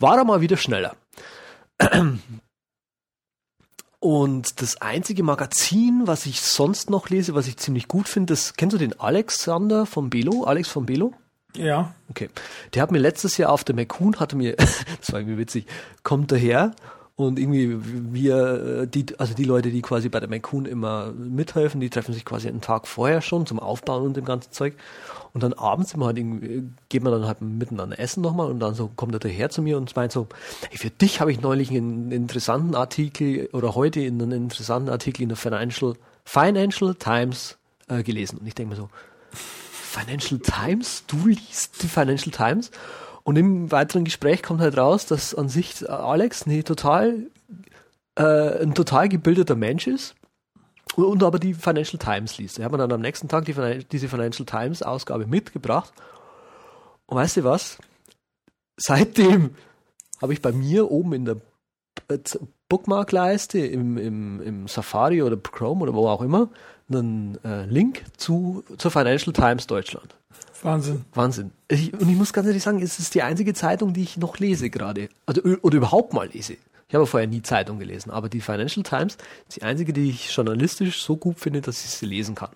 war 0.00 0.18
er 0.18 0.24
mal 0.24 0.40
wieder 0.40 0.56
schneller. 0.56 0.96
Und 4.06 4.62
das 4.62 4.80
einzige 4.80 5.24
Magazin, 5.24 6.02
was 6.04 6.26
ich 6.26 6.40
sonst 6.40 6.90
noch 6.90 7.08
lese, 7.08 7.34
was 7.34 7.48
ich 7.48 7.56
ziemlich 7.56 7.88
gut 7.88 8.06
finde, 8.06 8.34
das 8.34 8.54
kennst 8.54 8.72
du 8.72 8.78
den 8.78 9.00
Alexander 9.00 9.84
von 9.84 10.10
Belo? 10.10 10.44
Alex 10.44 10.68
von 10.68 10.86
Belo? 10.86 11.12
Ja. 11.56 11.92
Okay. 12.08 12.30
Der 12.72 12.82
hat 12.82 12.92
mir 12.92 13.00
letztes 13.00 13.36
Jahr 13.36 13.50
auf 13.50 13.64
der 13.64 13.74
McCoon, 13.74 14.20
hatte 14.20 14.36
mir, 14.36 14.54
das 15.00 15.10
war 15.10 15.18
irgendwie 15.18 15.38
witzig, 15.38 15.66
kommt 16.04 16.30
daher 16.30 16.70
und 17.16 17.40
irgendwie 17.40 17.80
wir, 17.82 18.82
äh, 18.82 18.86
die, 18.86 19.06
also 19.18 19.34
die 19.34 19.42
Leute, 19.42 19.70
die 19.70 19.82
quasi 19.82 20.08
bei 20.08 20.20
der 20.20 20.28
McCoon 20.28 20.66
immer 20.66 21.10
mithelfen, 21.10 21.80
die 21.80 21.90
treffen 21.90 22.14
sich 22.14 22.24
quasi 22.24 22.46
einen 22.46 22.60
Tag 22.60 22.86
vorher 22.86 23.22
schon 23.22 23.44
zum 23.44 23.58
Aufbauen 23.58 24.04
und 24.04 24.16
dem 24.16 24.24
ganzen 24.24 24.52
Zeug. 24.52 24.76
Und 25.36 25.42
dann 25.42 25.52
abends 25.52 25.92
immer 25.92 26.06
halt 26.06 26.16
irgendwie, 26.16 26.62
geht 26.88 27.02
man 27.02 27.12
dann 27.12 27.26
halt 27.26 27.42
miteinander 27.42 27.98
essen 27.98 28.22
nochmal 28.22 28.50
und 28.50 28.58
dann 28.58 28.72
so 28.72 28.88
kommt 28.96 29.12
er 29.12 29.18
daher 29.18 29.50
zu 29.50 29.60
mir 29.60 29.76
und 29.76 29.94
meint 29.94 30.10
so, 30.10 30.28
hey, 30.70 30.78
für 30.78 30.88
dich 30.88 31.20
habe 31.20 31.30
ich 31.30 31.42
neulich 31.42 31.70
einen 31.70 32.10
interessanten 32.10 32.74
Artikel 32.74 33.50
oder 33.52 33.74
heute 33.74 34.00
einen 34.00 34.32
interessanten 34.32 34.88
Artikel 34.88 35.20
in 35.20 35.28
der 35.28 35.36
Financial, 35.36 35.92
Financial 36.24 36.94
Times 36.94 37.58
äh, 37.88 38.02
gelesen. 38.02 38.38
Und 38.38 38.46
ich 38.46 38.54
denke 38.54 38.70
mir 38.70 38.76
so, 38.76 38.88
Financial 39.30 40.40
Times? 40.40 41.04
Du 41.06 41.26
liest 41.26 41.82
die 41.82 41.88
Financial 41.88 42.30
Times? 42.30 42.70
Und 43.22 43.36
im 43.36 43.70
weiteren 43.70 44.06
Gespräch 44.06 44.42
kommt 44.42 44.62
halt 44.62 44.78
raus, 44.78 45.04
dass 45.04 45.34
an 45.34 45.50
sich 45.50 45.86
Alex 45.86 46.46
nee, 46.46 46.62
total, 46.62 47.26
äh, 48.14 48.62
ein 48.62 48.72
total 48.72 49.10
gebildeter 49.10 49.54
Mensch 49.54 49.86
ist 49.86 50.14
und, 50.96 51.04
und, 51.04 51.22
aber 51.22 51.38
die 51.38 51.54
Financial 51.54 51.98
Times 51.98 52.38
liest. 52.38 52.58
Er 52.58 52.64
hat 52.64 52.72
mir 52.72 52.78
dann 52.78 52.92
am 52.92 53.00
nächsten 53.00 53.28
Tag 53.28 53.44
die, 53.44 53.54
diese 53.90 54.08
Financial 54.08 54.46
Times 54.46 54.82
Ausgabe 54.82 55.26
mitgebracht. 55.26 55.92
Und 57.06 57.16
weißt 57.16 57.38
du 57.38 57.44
was? 57.44 57.78
Seitdem 58.76 59.54
habe 60.20 60.32
ich 60.32 60.42
bei 60.42 60.52
mir 60.52 60.90
oben 60.90 61.12
in 61.12 61.24
der 61.24 61.36
Bookmark-Leiste 62.68 63.58
im, 63.58 63.96
im, 63.96 64.40
im 64.42 64.68
Safari 64.68 65.22
oder 65.22 65.36
Chrome 65.36 65.82
oder 65.82 65.94
wo 65.94 66.08
auch 66.08 66.22
immer 66.22 66.50
einen 66.88 67.38
äh, 67.44 67.64
Link 67.64 68.04
zu, 68.16 68.64
zur 68.78 68.90
Financial 68.90 69.32
Times 69.32 69.66
Deutschland. 69.66 70.14
Wahnsinn. 70.62 71.04
Wahnsinn. 71.14 71.52
Ich, 71.68 71.92
und 71.92 72.08
ich 72.08 72.16
muss 72.16 72.32
ganz 72.32 72.46
ehrlich 72.46 72.62
sagen, 72.62 72.80
es 72.80 72.98
ist 72.98 73.14
die 73.14 73.22
einzige 73.22 73.54
Zeitung, 73.54 73.92
die 73.92 74.02
ich 74.02 74.16
noch 74.16 74.38
lese 74.38 74.70
gerade. 74.70 75.08
Also, 75.26 75.42
oder 75.42 75.76
überhaupt 75.76 76.12
mal 76.12 76.28
lese. 76.28 76.56
Ich 76.88 76.94
habe 76.94 77.06
vorher 77.06 77.28
nie 77.28 77.42
Zeitung 77.42 77.78
gelesen, 77.78 78.10
aber 78.10 78.28
die 78.28 78.40
Financial 78.40 78.84
Times 78.84 79.16
ist 79.48 79.56
die 79.56 79.62
einzige, 79.62 79.92
die 79.92 80.10
ich 80.10 80.34
journalistisch 80.34 81.02
so 81.02 81.16
gut 81.16 81.38
finde, 81.38 81.60
dass 81.60 81.84
ich 81.84 81.90
sie 81.90 82.06
lesen 82.06 82.34
kann. 82.34 82.50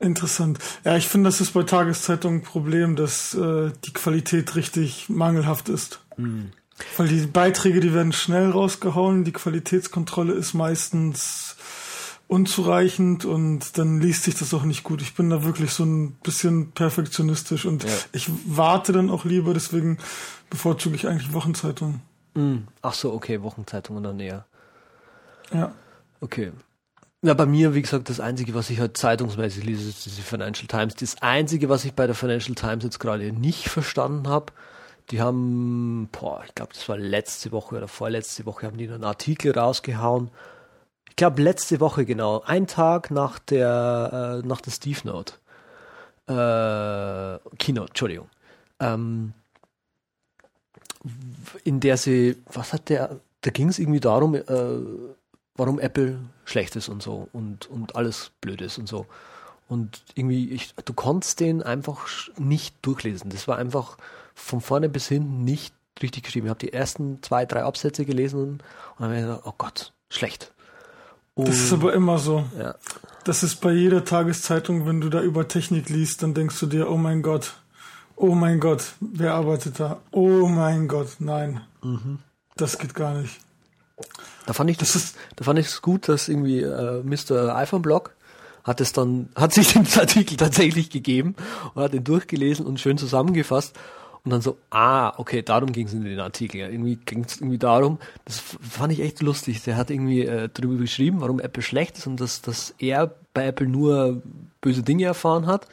Interessant. 0.00 0.58
Ja, 0.84 0.96
ich 0.96 1.06
finde, 1.06 1.28
das 1.28 1.40
ist 1.40 1.52
bei 1.52 1.62
Tageszeitungen 1.62 2.40
ein 2.40 2.44
Problem, 2.44 2.96
dass 2.96 3.34
äh, 3.34 3.70
die 3.84 3.92
Qualität 3.92 4.56
richtig 4.56 5.08
mangelhaft 5.08 5.68
ist. 5.68 6.00
Mhm. 6.16 6.50
Weil 6.96 7.06
die 7.06 7.26
Beiträge, 7.26 7.78
die 7.78 7.94
werden 7.94 8.12
schnell 8.12 8.50
rausgehauen, 8.50 9.22
die 9.22 9.32
Qualitätskontrolle 9.32 10.32
ist 10.32 10.54
meistens 10.54 11.56
unzureichend 12.26 13.24
und 13.24 13.78
dann 13.78 14.00
liest 14.00 14.24
sich 14.24 14.34
das 14.34 14.54
auch 14.54 14.64
nicht 14.64 14.82
gut. 14.82 15.02
Ich 15.02 15.14
bin 15.14 15.30
da 15.30 15.44
wirklich 15.44 15.70
so 15.70 15.84
ein 15.84 16.12
bisschen 16.22 16.72
perfektionistisch 16.72 17.66
und 17.66 17.84
ja. 17.84 17.90
ich 18.12 18.28
warte 18.46 18.92
dann 18.92 19.10
auch 19.10 19.24
lieber, 19.24 19.54
deswegen 19.54 19.98
bevorzuge 20.50 20.96
ich 20.96 21.06
eigentlich 21.06 21.32
Wochenzeitungen. 21.32 22.00
Mm. 22.34 22.58
Ach 22.80 22.94
so, 22.94 23.12
okay, 23.12 23.42
Wochenzeitungen 23.42 24.02
dann 24.02 24.20
eher. 24.20 24.46
Ja. 25.52 25.72
Okay. 26.20 26.52
Ja, 27.24 27.34
bei 27.34 27.46
mir, 27.46 27.74
wie 27.74 27.82
gesagt, 27.82 28.08
das 28.08 28.18
Einzige, 28.18 28.54
was 28.54 28.68
ich 28.70 28.80
halt 28.80 28.96
zeitungsmäßig 28.96 29.64
lese, 29.64 29.88
ist 29.88 30.04
diese 30.06 30.22
Financial 30.22 30.66
Times. 30.66 30.96
Das 30.96 31.22
Einzige, 31.22 31.68
was 31.68 31.84
ich 31.84 31.94
bei 31.94 32.06
der 32.06 32.16
Financial 32.16 32.54
Times 32.54 32.82
jetzt 32.82 32.98
gerade 32.98 33.32
nicht 33.32 33.68
verstanden 33.68 34.28
habe, 34.28 34.52
die 35.10 35.20
haben, 35.20 36.08
boah, 36.10 36.42
ich 36.46 36.54
glaube, 36.54 36.72
das 36.74 36.88
war 36.88 36.96
letzte 36.96 37.52
Woche 37.52 37.76
oder 37.76 37.88
vorletzte 37.88 38.46
Woche, 38.46 38.66
haben 38.66 38.76
die 38.76 38.88
einen 38.88 39.04
Artikel 39.04 39.56
rausgehauen. 39.56 40.30
Ich 41.08 41.16
glaube, 41.16 41.42
letzte 41.42 41.78
Woche 41.80 42.04
genau, 42.04 42.42
ein 42.42 42.66
Tag 42.66 43.10
nach 43.10 43.38
der, 43.38 44.40
äh, 44.42 44.46
nach 44.46 44.60
der 44.60 44.70
Steve 44.70 45.00
Note. 45.04 45.34
Äh, 46.26 47.38
Keynote, 47.58 47.88
Entschuldigung. 47.88 48.28
Ähm, 48.80 49.34
in 51.64 51.80
der 51.80 51.96
sie, 51.96 52.36
was 52.52 52.72
hat 52.72 52.88
der, 52.88 53.20
da 53.42 53.50
ging 53.50 53.68
es 53.68 53.78
irgendwie 53.78 54.00
darum, 54.00 54.34
äh, 54.34 54.42
warum 55.56 55.78
Apple 55.78 56.18
schlecht 56.44 56.76
ist 56.76 56.88
und 56.88 57.02
so 57.02 57.28
und, 57.32 57.68
und 57.70 57.96
alles 57.96 58.30
blöd 58.40 58.60
ist 58.60 58.78
und 58.78 58.88
so. 58.88 59.06
Und 59.68 60.02
irgendwie, 60.14 60.50
ich, 60.50 60.74
du 60.84 60.92
konntest 60.92 61.40
den 61.40 61.62
einfach 61.62 62.06
nicht 62.36 62.74
durchlesen. 62.82 63.30
Das 63.30 63.48
war 63.48 63.58
einfach 63.58 63.96
von 64.34 64.60
vorne 64.60 64.88
bis 64.88 65.08
hinten 65.08 65.44
nicht 65.44 65.74
richtig 66.02 66.24
geschrieben. 66.24 66.46
Ich 66.46 66.50
habe 66.50 66.58
die 66.60 66.72
ersten 66.72 67.22
zwei, 67.22 67.46
drei 67.46 67.62
Absätze 67.62 68.04
gelesen 68.04 68.40
und 68.40 68.62
dann 68.98 69.08
habe 69.08 69.16
ich 69.16 69.22
gedacht, 69.22 69.42
oh 69.44 69.54
Gott, 69.56 69.92
schlecht. 70.10 70.52
Und, 71.34 71.48
das 71.48 71.56
ist 71.56 71.72
aber 71.72 71.94
immer 71.94 72.18
so. 72.18 72.44
Ja. 72.58 72.74
Das 73.24 73.42
ist 73.42 73.56
bei 73.56 73.72
jeder 73.72 74.04
Tageszeitung, 74.04 74.86
wenn 74.86 75.00
du 75.00 75.08
da 75.08 75.22
über 75.22 75.48
Technik 75.48 75.88
liest, 75.88 76.22
dann 76.22 76.34
denkst 76.34 76.58
du 76.60 76.66
dir, 76.66 76.90
oh 76.90 76.98
mein 76.98 77.22
Gott, 77.22 77.54
oh 78.22 78.34
mein 78.34 78.60
Gott, 78.60 78.94
wer 79.00 79.34
arbeitet 79.34 79.80
da? 79.80 80.00
Oh 80.12 80.46
mein 80.46 80.86
Gott, 80.86 81.16
nein. 81.18 81.60
Mhm. 81.82 82.20
Das 82.56 82.78
geht 82.78 82.94
gar 82.94 83.14
nicht. 83.14 83.40
Da 84.46 84.52
fand 84.52 84.70
ich 84.70 84.78
das, 84.78 84.92
das 84.92 85.02
ist, 85.02 85.16
da 85.36 85.44
fand 85.44 85.58
ich 85.58 85.66
es 85.66 85.82
gut, 85.82 86.08
dass 86.08 86.28
irgendwie 86.28 86.60
äh, 86.60 87.02
Mr. 87.02 87.56
iPhone 87.56 87.82
Blog 87.82 88.14
hat 88.62 88.80
es 88.80 88.92
dann, 88.92 89.28
hat 89.34 89.52
sich 89.52 89.72
den 89.72 89.86
Artikel 89.98 90.36
tatsächlich 90.36 90.88
gegeben 90.90 91.34
und 91.74 91.82
hat 91.82 91.94
ihn 91.94 92.04
durchgelesen 92.04 92.64
und 92.64 92.78
schön 92.78 92.96
zusammengefasst 92.96 93.76
und 94.24 94.30
dann 94.30 94.40
so, 94.40 94.56
ah, 94.70 95.12
okay, 95.18 95.42
darum 95.42 95.72
ging 95.72 95.88
es 95.88 95.92
in 95.92 96.04
den 96.04 96.20
Artikel. 96.20 96.60
Irgendwie 96.60 96.96
ging 96.96 97.24
es 97.24 97.40
irgendwie 97.40 97.58
darum, 97.58 97.98
das 98.24 98.38
fand 98.38 98.92
ich 98.92 99.00
echt 99.00 99.20
lustig. 99.20 99.64
Der 99.64 99.76
hat 99.76 99.90
irgendwie 99.90 100.24
äh, 100.24 100.48
darüber 100.52 100.76
geschrieben, 100.76 101.20
warum 101.20 101.40
Apple 101.40 101.62
schlecht 101.62 101.98
ist 101.98 102.06
und 102.06 102.20
dass, 102.20 102.40
dass 102.40 102.72
er 102.78 103.12
bei 103.34 103.46
Apple 103.46 103.66
nur 103.66 104.22
böse 104.60 104.84
Dinge 104.84 105.06
erfahren 105.06 105.46
hat. 105.46 105.66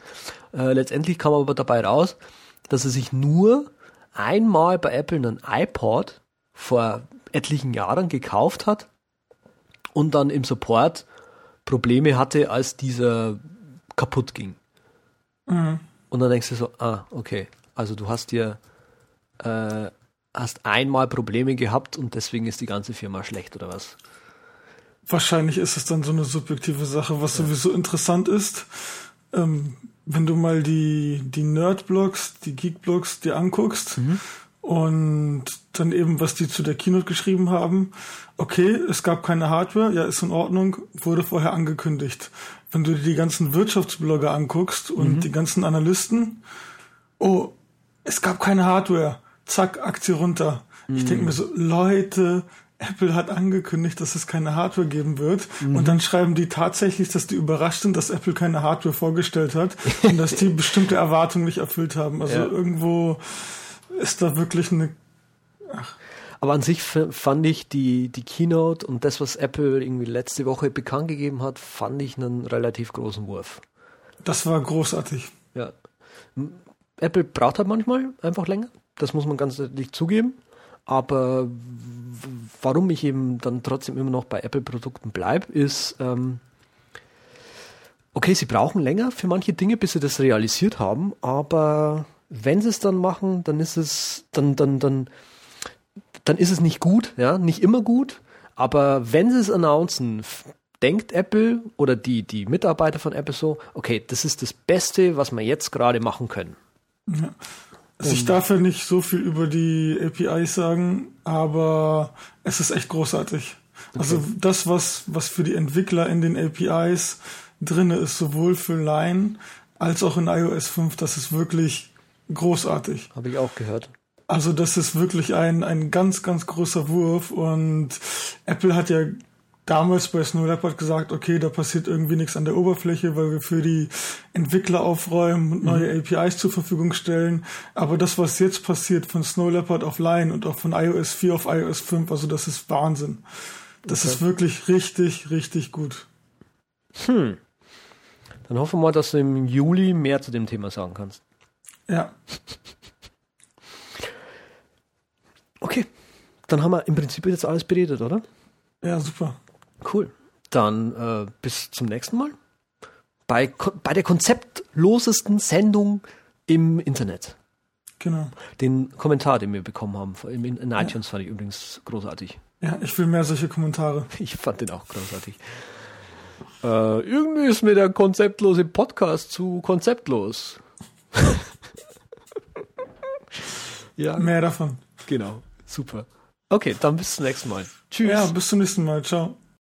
Äh, 0.52 0.72
letztendlich 0.72 1.16
kam 1.16 1.32
aber 1.32 1.54
dabei 1.54 1.80
raus, 1.84 2.16
dass 2.70 2.84
er 2.84 2.90
sich 2.90 3.12
nur 3.12 3.70
einmal 4.12 4.78
bei 4.78 4.92
Apple 4.92 5.18
einen 5.18 5.40
iPod 5.46 6.22
vor 6.54 7.02
etlichen 7.32 7.74
Jahren 7.74 8.08
gekauft 8.08 8.66
hat 8.66 8.88
und 9.92 10.14
dann 10.14 10.30
im 10.30 10.44
Support 10.44 11.06
Probleme 11.64 12.16
hatte, 12.16 12.50
als 12.50 12.76
dieser 12.76 13.38
kaputt 13.96 14.34
ging. 14.34 14.56
Mhm. 15.46 15.80
Und 16.08 16.20
dann 16.20 16.30
denkst 16.30 16.48
du 16.48 16.54
so, 16.54 16.72
ah, 16.78 17.04
okay, 17.10 17.46
also 17.74 17.94
du 17.94 18.08
hast 18.08 18.32
dir 18.32 18.58
äh, 19.38 19.90
hast 20.34 20.64
einmal 20.64 21.08
Probleme 21.08 21.54
gehabt 21.54 21.96
und 21.96 22.14
deswegen 22.14 22.46
ist 22.46 22.60
die 22.60 22.66
ganze 22.66 22.94
Firma 22.94 23.24
schlecht 23.24 23.56
oder 23.56 23.68
was? 23.68 23.96
Wahrscheinlich 25.06 25.58
ist 25.58 25.76
es 25.76 25.86
dann 25.86 26.02
so 26.02 26.12
eine 26.12 26.24
subjektive 26.24 26.84
Sache, 26.84 27.20
was 27.20 27.38
ja. 27.38 27.44
sowieso 27.44 27.72
interessant 27.72 28.28
ist. 28.28 28.66
Ähm, 29.32 29.76
wenn 30.06 30.26
du 30.26 30.34
mal 30.34 30.62
die, 30.62 31.22
die 31.24 31.44
Nerd-Blogs, 31.44 32.34
die 32.44 32.56
Geek-Blogs 32.56 33.20
dir 33.20 33.36
anguckst 33.36 33.98
mhm. 33.98 34.18
und 34.60 35.44
dann 35.72 35.92
eben, 35.92 36.20
was 36.20 36.34
die 36.34 36.48
zu 36.48 36.62
der 36.62 36.74
Keynote 36.74 37.04
geschrieben 37.04 37.50
haben, 37.50 37.92
okay, 38.36 38.70
es 38.88 39.02
gab 39.02 39.22
keine 39.22 39.50
Hardware, 39.50 39.92
ja, 39.92 40.04
ist 40.04 40.22
in 40.22 40.32
Ordnung, 40.32 40.78
wurde 40.94 41.22
vorher 41.22 41.52
angekündigt. 41.52 42.30
Wenn 42.72 42.84
du 42.84 42.94
dir 42.94 43.02
die 43.02 43.14
ganzen 43.14 43.54
Wirtschaftsblogger 43.54 44.32
anguckst 44.32 44.90
und 44.90 45.16
mhm. 45.16 45.20
die 45.20 45.32
ganzen 45.32 45.64
Analysten, 45.64 46.42
oh, 47.18 47.52
es 48.02 48.20
gab 48.22 48.40
keine 48.40 48.64
Hardware. 48.64 49.18
Zack, 49.44 49.80
Aktie 49.84 50.14
runter. 50.14 50.62
Ich 50.88 51.04
denke 51.04 51.24
mir 51.24 51.32
so, 51.32 51.48
Leute, 51.54 52.42
Apple 52.80 53.14
hat 53.14 53.30
angekündigt, 53.30 54.00
dass 54.00 54.14
es 54.14 54.26
keine 54.26 54.54
Hardware 54.54 54.88
geben 54.88 55.18
wird. 55.18 55.46
Mhm. 55.60 55.76
Und 55.76 55.86
dann 55.86 56.00
schreiben 56.00 56.34
die 56.34 56.48
tatsächlich, 56.48 57.10
dass 57.10 57.26
die 57.26 57.34
überrascht 57.34 57.82
sind, 57.82 57.96
dass 57.96 58.08
Apple 58.08 58.32
keine 58.32 58.62
Hardware 58.62 58.94
vorgestellt 58.94 59.54
hat 59.54 59.76
und 60.02 60.16
dass 60.16 60.34
die 60.34 60.48
bestimmte 60.48 60.94
Erwartungen 60.94 61.44
nicht 61.44 61.58
erfüllt 61.58 61.94
haben. 61.94 62.22
Also 62.22 62.36
ja. 62.36 62.46
irgendwo 62.46 63.18
ist 64.00 64.22
da 64.22 64.36
wirklich 64.36 64.72
eine. 64.72 64.94
Ach. 65.72 65.94
Aber 66.40 66.54
an 66.54 66.62
sich 66.62 66.82
fand 66.82 67.44
ich 67.44 67.68
die, 67.68 68.08
die 68.08 68.22
Keynote 68.22 68.86
und 68.86 69.04
das, 69.04 69.20
was 69.20 69.36
Apple 69.36 69.82
irgendwie 69.82 70.06
letzte 70.06 70.46
Woche 70.46 70.70
bekannt 70.70 71.08
gegeben 71.08 71.42
hat, 71.42 71.58
fand 71.58 72.00
ich 72.00 72.16
einen 72.16 72.46
relativ 72.46 72.94
großen 72.94 73.26
Wurf. 73.26 73.60
Das 74.24 74.46
war 74.46 74.58
großartig. 74.58 75.30
Ja. 75.54 75.74
Apple 76.96 77.24
braucht 77.24 77.58
halt 77.58 77.68
manchmal 77.68 78.14
einfach 78.22 78.46
länger. 78.46 78.68
Das 78.96 79.12
muss 79.12 79.26
man 79.26 79.36
ganz 79.36 79.58
ehrlich 79.58 79.92
zugeben. 79.92 80.32
Aber 80.90 81.46
warum 82.62 82.90
ich 82.90 83.04
eben 83.04 83.38
dann 83.38 83.62
trotzdem 83.62 83.96
immer 83.96 84.10
noch 84.10 84.24
bei 84.24 84.40
Apple-Produkten 84.40 85.12
bleibe, 85.12 85.52
ist, 85.52 85.94
ähm, 86.00 86.40
okay, 88.12 88.34
sie 88.34 88.46
brauchen 88.46 88.82
länger 88.82 89.12
für 89.12 89.28
manche 89.28 89.52
Dinge, 89.52 89.76
bis 89.76 89.92
sie 89.92 90.00
das 90.00 90.18
realisiert 90.18 90.80
haben, 90.80 91.12
aber 91.20 92.06
wenn 92.28 92.60
sie 92.60 92.70
es 92.70 92.80
dann 92.80 92.96
machen, 92.96 93.44
dann 93.44 93.60
ist 93.60 93.76
es, 93.76 94.24
dann, 94.32 94.56
dann, 94.56 94.80
dann, 94.80 95.08
dann 96.24 96.36
ist 96.38 96.50
es 96.50 96.60
nicht 96.60 96.80
gut, 96.80 97.14
ja, 97.16 97.38
nicht 97.38 97.62
immer 97.62 97.82
gut, 97.82 98.20
aber 98.56 99.12
wenn 99.12 99.30
sie 99.30 99.38
es 99.38 99.48
announcen, 99.48 100.22
denkt 100.82 101.12
Apple 101.12 101.62
oder 101.76 101.94
die, 101.94 102.24
die 102.24 102.46
Mitarbeiter 102.46 102.98
von 102.98 103.12
Apple 103.12 103.32
so, 103.32 103.58
okay, 103.74 104.02
das 104.04 104.24
ist 104.24 104.42
das 104.42 104.52
Beste, 104.52 105.16
was 105.16 105.30
wir 105.30 105.42
jetzt 105.42 105.70
gerade 105.70 106.00
machen 106.00 106.26
können. 106.26 106.56
Ja. 107.06 107.32
Also 108.00 108.14
ich 108.14 108.24
darf 108.24 108.48
ja 108.48 108.56
nicht 108.56 108.86
so 108.86 109.02
viel 109.02 109.20
über 109.20 109.46
die 109.46 109.98
APIs 110.02 110.54
sagen, 110.54 111.08
aber 111.22 112.14
es 112.44 112.58
ist 112.58 112.70
echt 112.70 112.88
großartig. 112.88 113.56
Also 113.94 114.16
okay. 114.16 114.24
Also 114.24 114.34
das, 114.38 114.66
was, 114.66 115.02
was 115.06 115.28
für 115.28 115.42
die 115.42 115.54
Entwickler 115.54 116.08
in 116.08 116.22
den 116.22 116.36
APIs 116.36 117.18
drinne 117.60 117.96
ist, 117.96 118.16
sowohl 118.16 118.54
für 118.54 118.82
Line 118.82 119.34
als 119.78 120.02
auch 120.02 120.16
in 120.16 120.28
iOS 120.28 120.68
5, 120.68 120.96
das 120.96 121.18
ist 121.18 121.32
wirklich 121.32 121.92
großartig. 122.32 123.10
Habe 123.14 123.28
ich 123.28 123.36
auch 123.36 123.54
gehört. 123.54 123.90
Also 124.26 124.54
das 124.54 124.78
ist 124.78 124.94
wirklich 124.94 125.34
ein, 125.34 125.62
ein 125.62 125.90
ganz, 125.90 126.22
ganz 126.22 126.46
großer 126.46 126.88
Wurf 126.88 127.30
und 127.32 127.88
Apple 128.46 128.74
hat 128.74 128.88
ja 128.88 129.06
damals 129.70 130.08
bei 130.08 130.24
Snow 130.24 130.46
Leopard 130.46 130.76
gesagt, 130.76 131.12
okay, 131.12 131.38
da 131.38 131.48
passiert 131.48 131.86
irgendwie 131.86 132.16
nichts 132.16 132.36
an 132.36 132.44
der 132.44 132.56
Oberfläche, 132.56 133.14
weil 133.14 133.30
wir 133.30 133.40
für 133.40 133.62
die 133.62 133.88
Entwickler 134.32 134.80
aufräumen 134.80 135.52
und 135.52 135.64
neue 135.64 135.94
mhm. 135.94 136.00
APIs 136.00 136.38
zur 136.38 136.50
Verfügung 136.50 136.92
stellen. 136.92 137.44
Aber 137.74 137.96
das, 137.96 138.18
was 138.18 138.40
jetzt 138.40 138.64
passiert 138.64 139.06
von 139.06 139.22
Snow 139.22 139.50
Leopard 139.50 139.84
auf 139.84 140.00
Line 140.00 140.32
und 140.32 140.44
auch 140.44 140.56
von 140.56 140.72
iOS 140.72 141.12
4 141.12 141.34
auf 141.34 141.46
iOS 141.46 141.80
5, 141.80 142.10
also 142.10 142.26
das 142.26 142.48
ist 142.48 142.68
Wahnsinn. 142.68 143.18
Das 143.86 144.04
okay. 144.04 144.14
ist 144.14 144.22
wirklich 144.22 144.66
richtig, 144.66 145.30
richtig 145.30 145.70
gut. 145.70 146.08
Hm. 147.06 147.38
Dann 148.48 148.58
hoffen 148.58 148.80
wir 148.80 148.82
mal, 148.82 148.92
dass 148.92 149.12
du 149.12 149.18
im 149.18 149.46
Juli 149.46 149.94
mehr 149.94 150.20
zu 150.20 150.32
dem 150.32 150.46
Thema 150.46 150.72
sagen 150.72 150.94
kannst. 150.94 151.22
Ja. 151.88 152.12
Okay. 155.60 155.86
Dann 156.48 156.64
haben 156.64 156.72
wir 156.72 156.88
im 156.88 156.96
Prinzip 156.96 157.24
jetzt 157.26 157.44
alles 157.44 157.62
beredet, 157.62 158.00
oder? 158.00 158.22
Ja, 158.82 158.98
super. 158.98 159.36
Cool. 159.92 160.10
Dann 160.50 160.94
äh, 160.94 161.30
bis 161.42 161.70
zum 161.70 161.86
nächsten 161.86 162.18
Mal. 162.18 162.30
Bei, 163.26 163.52
bei 163.82 163.92
der 163.92 164.02
konzeptlosesten 164.02 165.38
Sendung 165.38 166.00
im 166.46 166.80
Internet. 166.80 167.36
Genau. 168.00 168.28
Den 168.60 168.96
Kommentar, 168.96 169.38
den 169.38 169.52
wir 169.52 169.62
bekommen 169.62 169.96
haben 169.96 170.14
in, 170.28 170.56
in 170.56 170.72
iTunes, 170.72 171.06
ja. 171.06 171.10
fand 171.10 171.24
ich 171.24 171.28
übrigens 171.28 171.80
großartig. 171.84 172.40
Ja, 172.60 172.78
ich 172.80 172.98
will 172.98 173.06
mehr 173.06 173.24
solche 173.24 173.48
Kommentare. 173.48 174.06
Ich 174.18 174.36
fand 174.36 174.60
den 174.60 174.70
auch 174.70 174.86
großartig. 174.88 175.36
Äh, 176.62 177.00
irgendwie 177.00 177.46
ist 177.46 177.62
mir 177.62 177.74
der 177.74 177.90
konzeptlose 177.90 178.64
Podcast 178.64 179.32
zu 179.32 179.60
konzeptlos. 179.60 180.60
ja. 183.96 184.18
Mehr 184.18 184.40
davon. 184.40 184.78
Genau. 185.06 185.42
Super. 185.64 186.06
Okay, 186.48 186.74
dann 186.80 186.96
bis 186.96 187.14
zum 187.16 187.24
nächsten 187.24 187.48
Mal. 187.48 187.64
Tschüss. 187.90 188.10
Ja, 188.10 188.26
bis 188.26 188.48
zum 188.48 188.58
nächsten 188.58 188.84
Mal. 188.84 189.02
Ciao. 189.02 189.39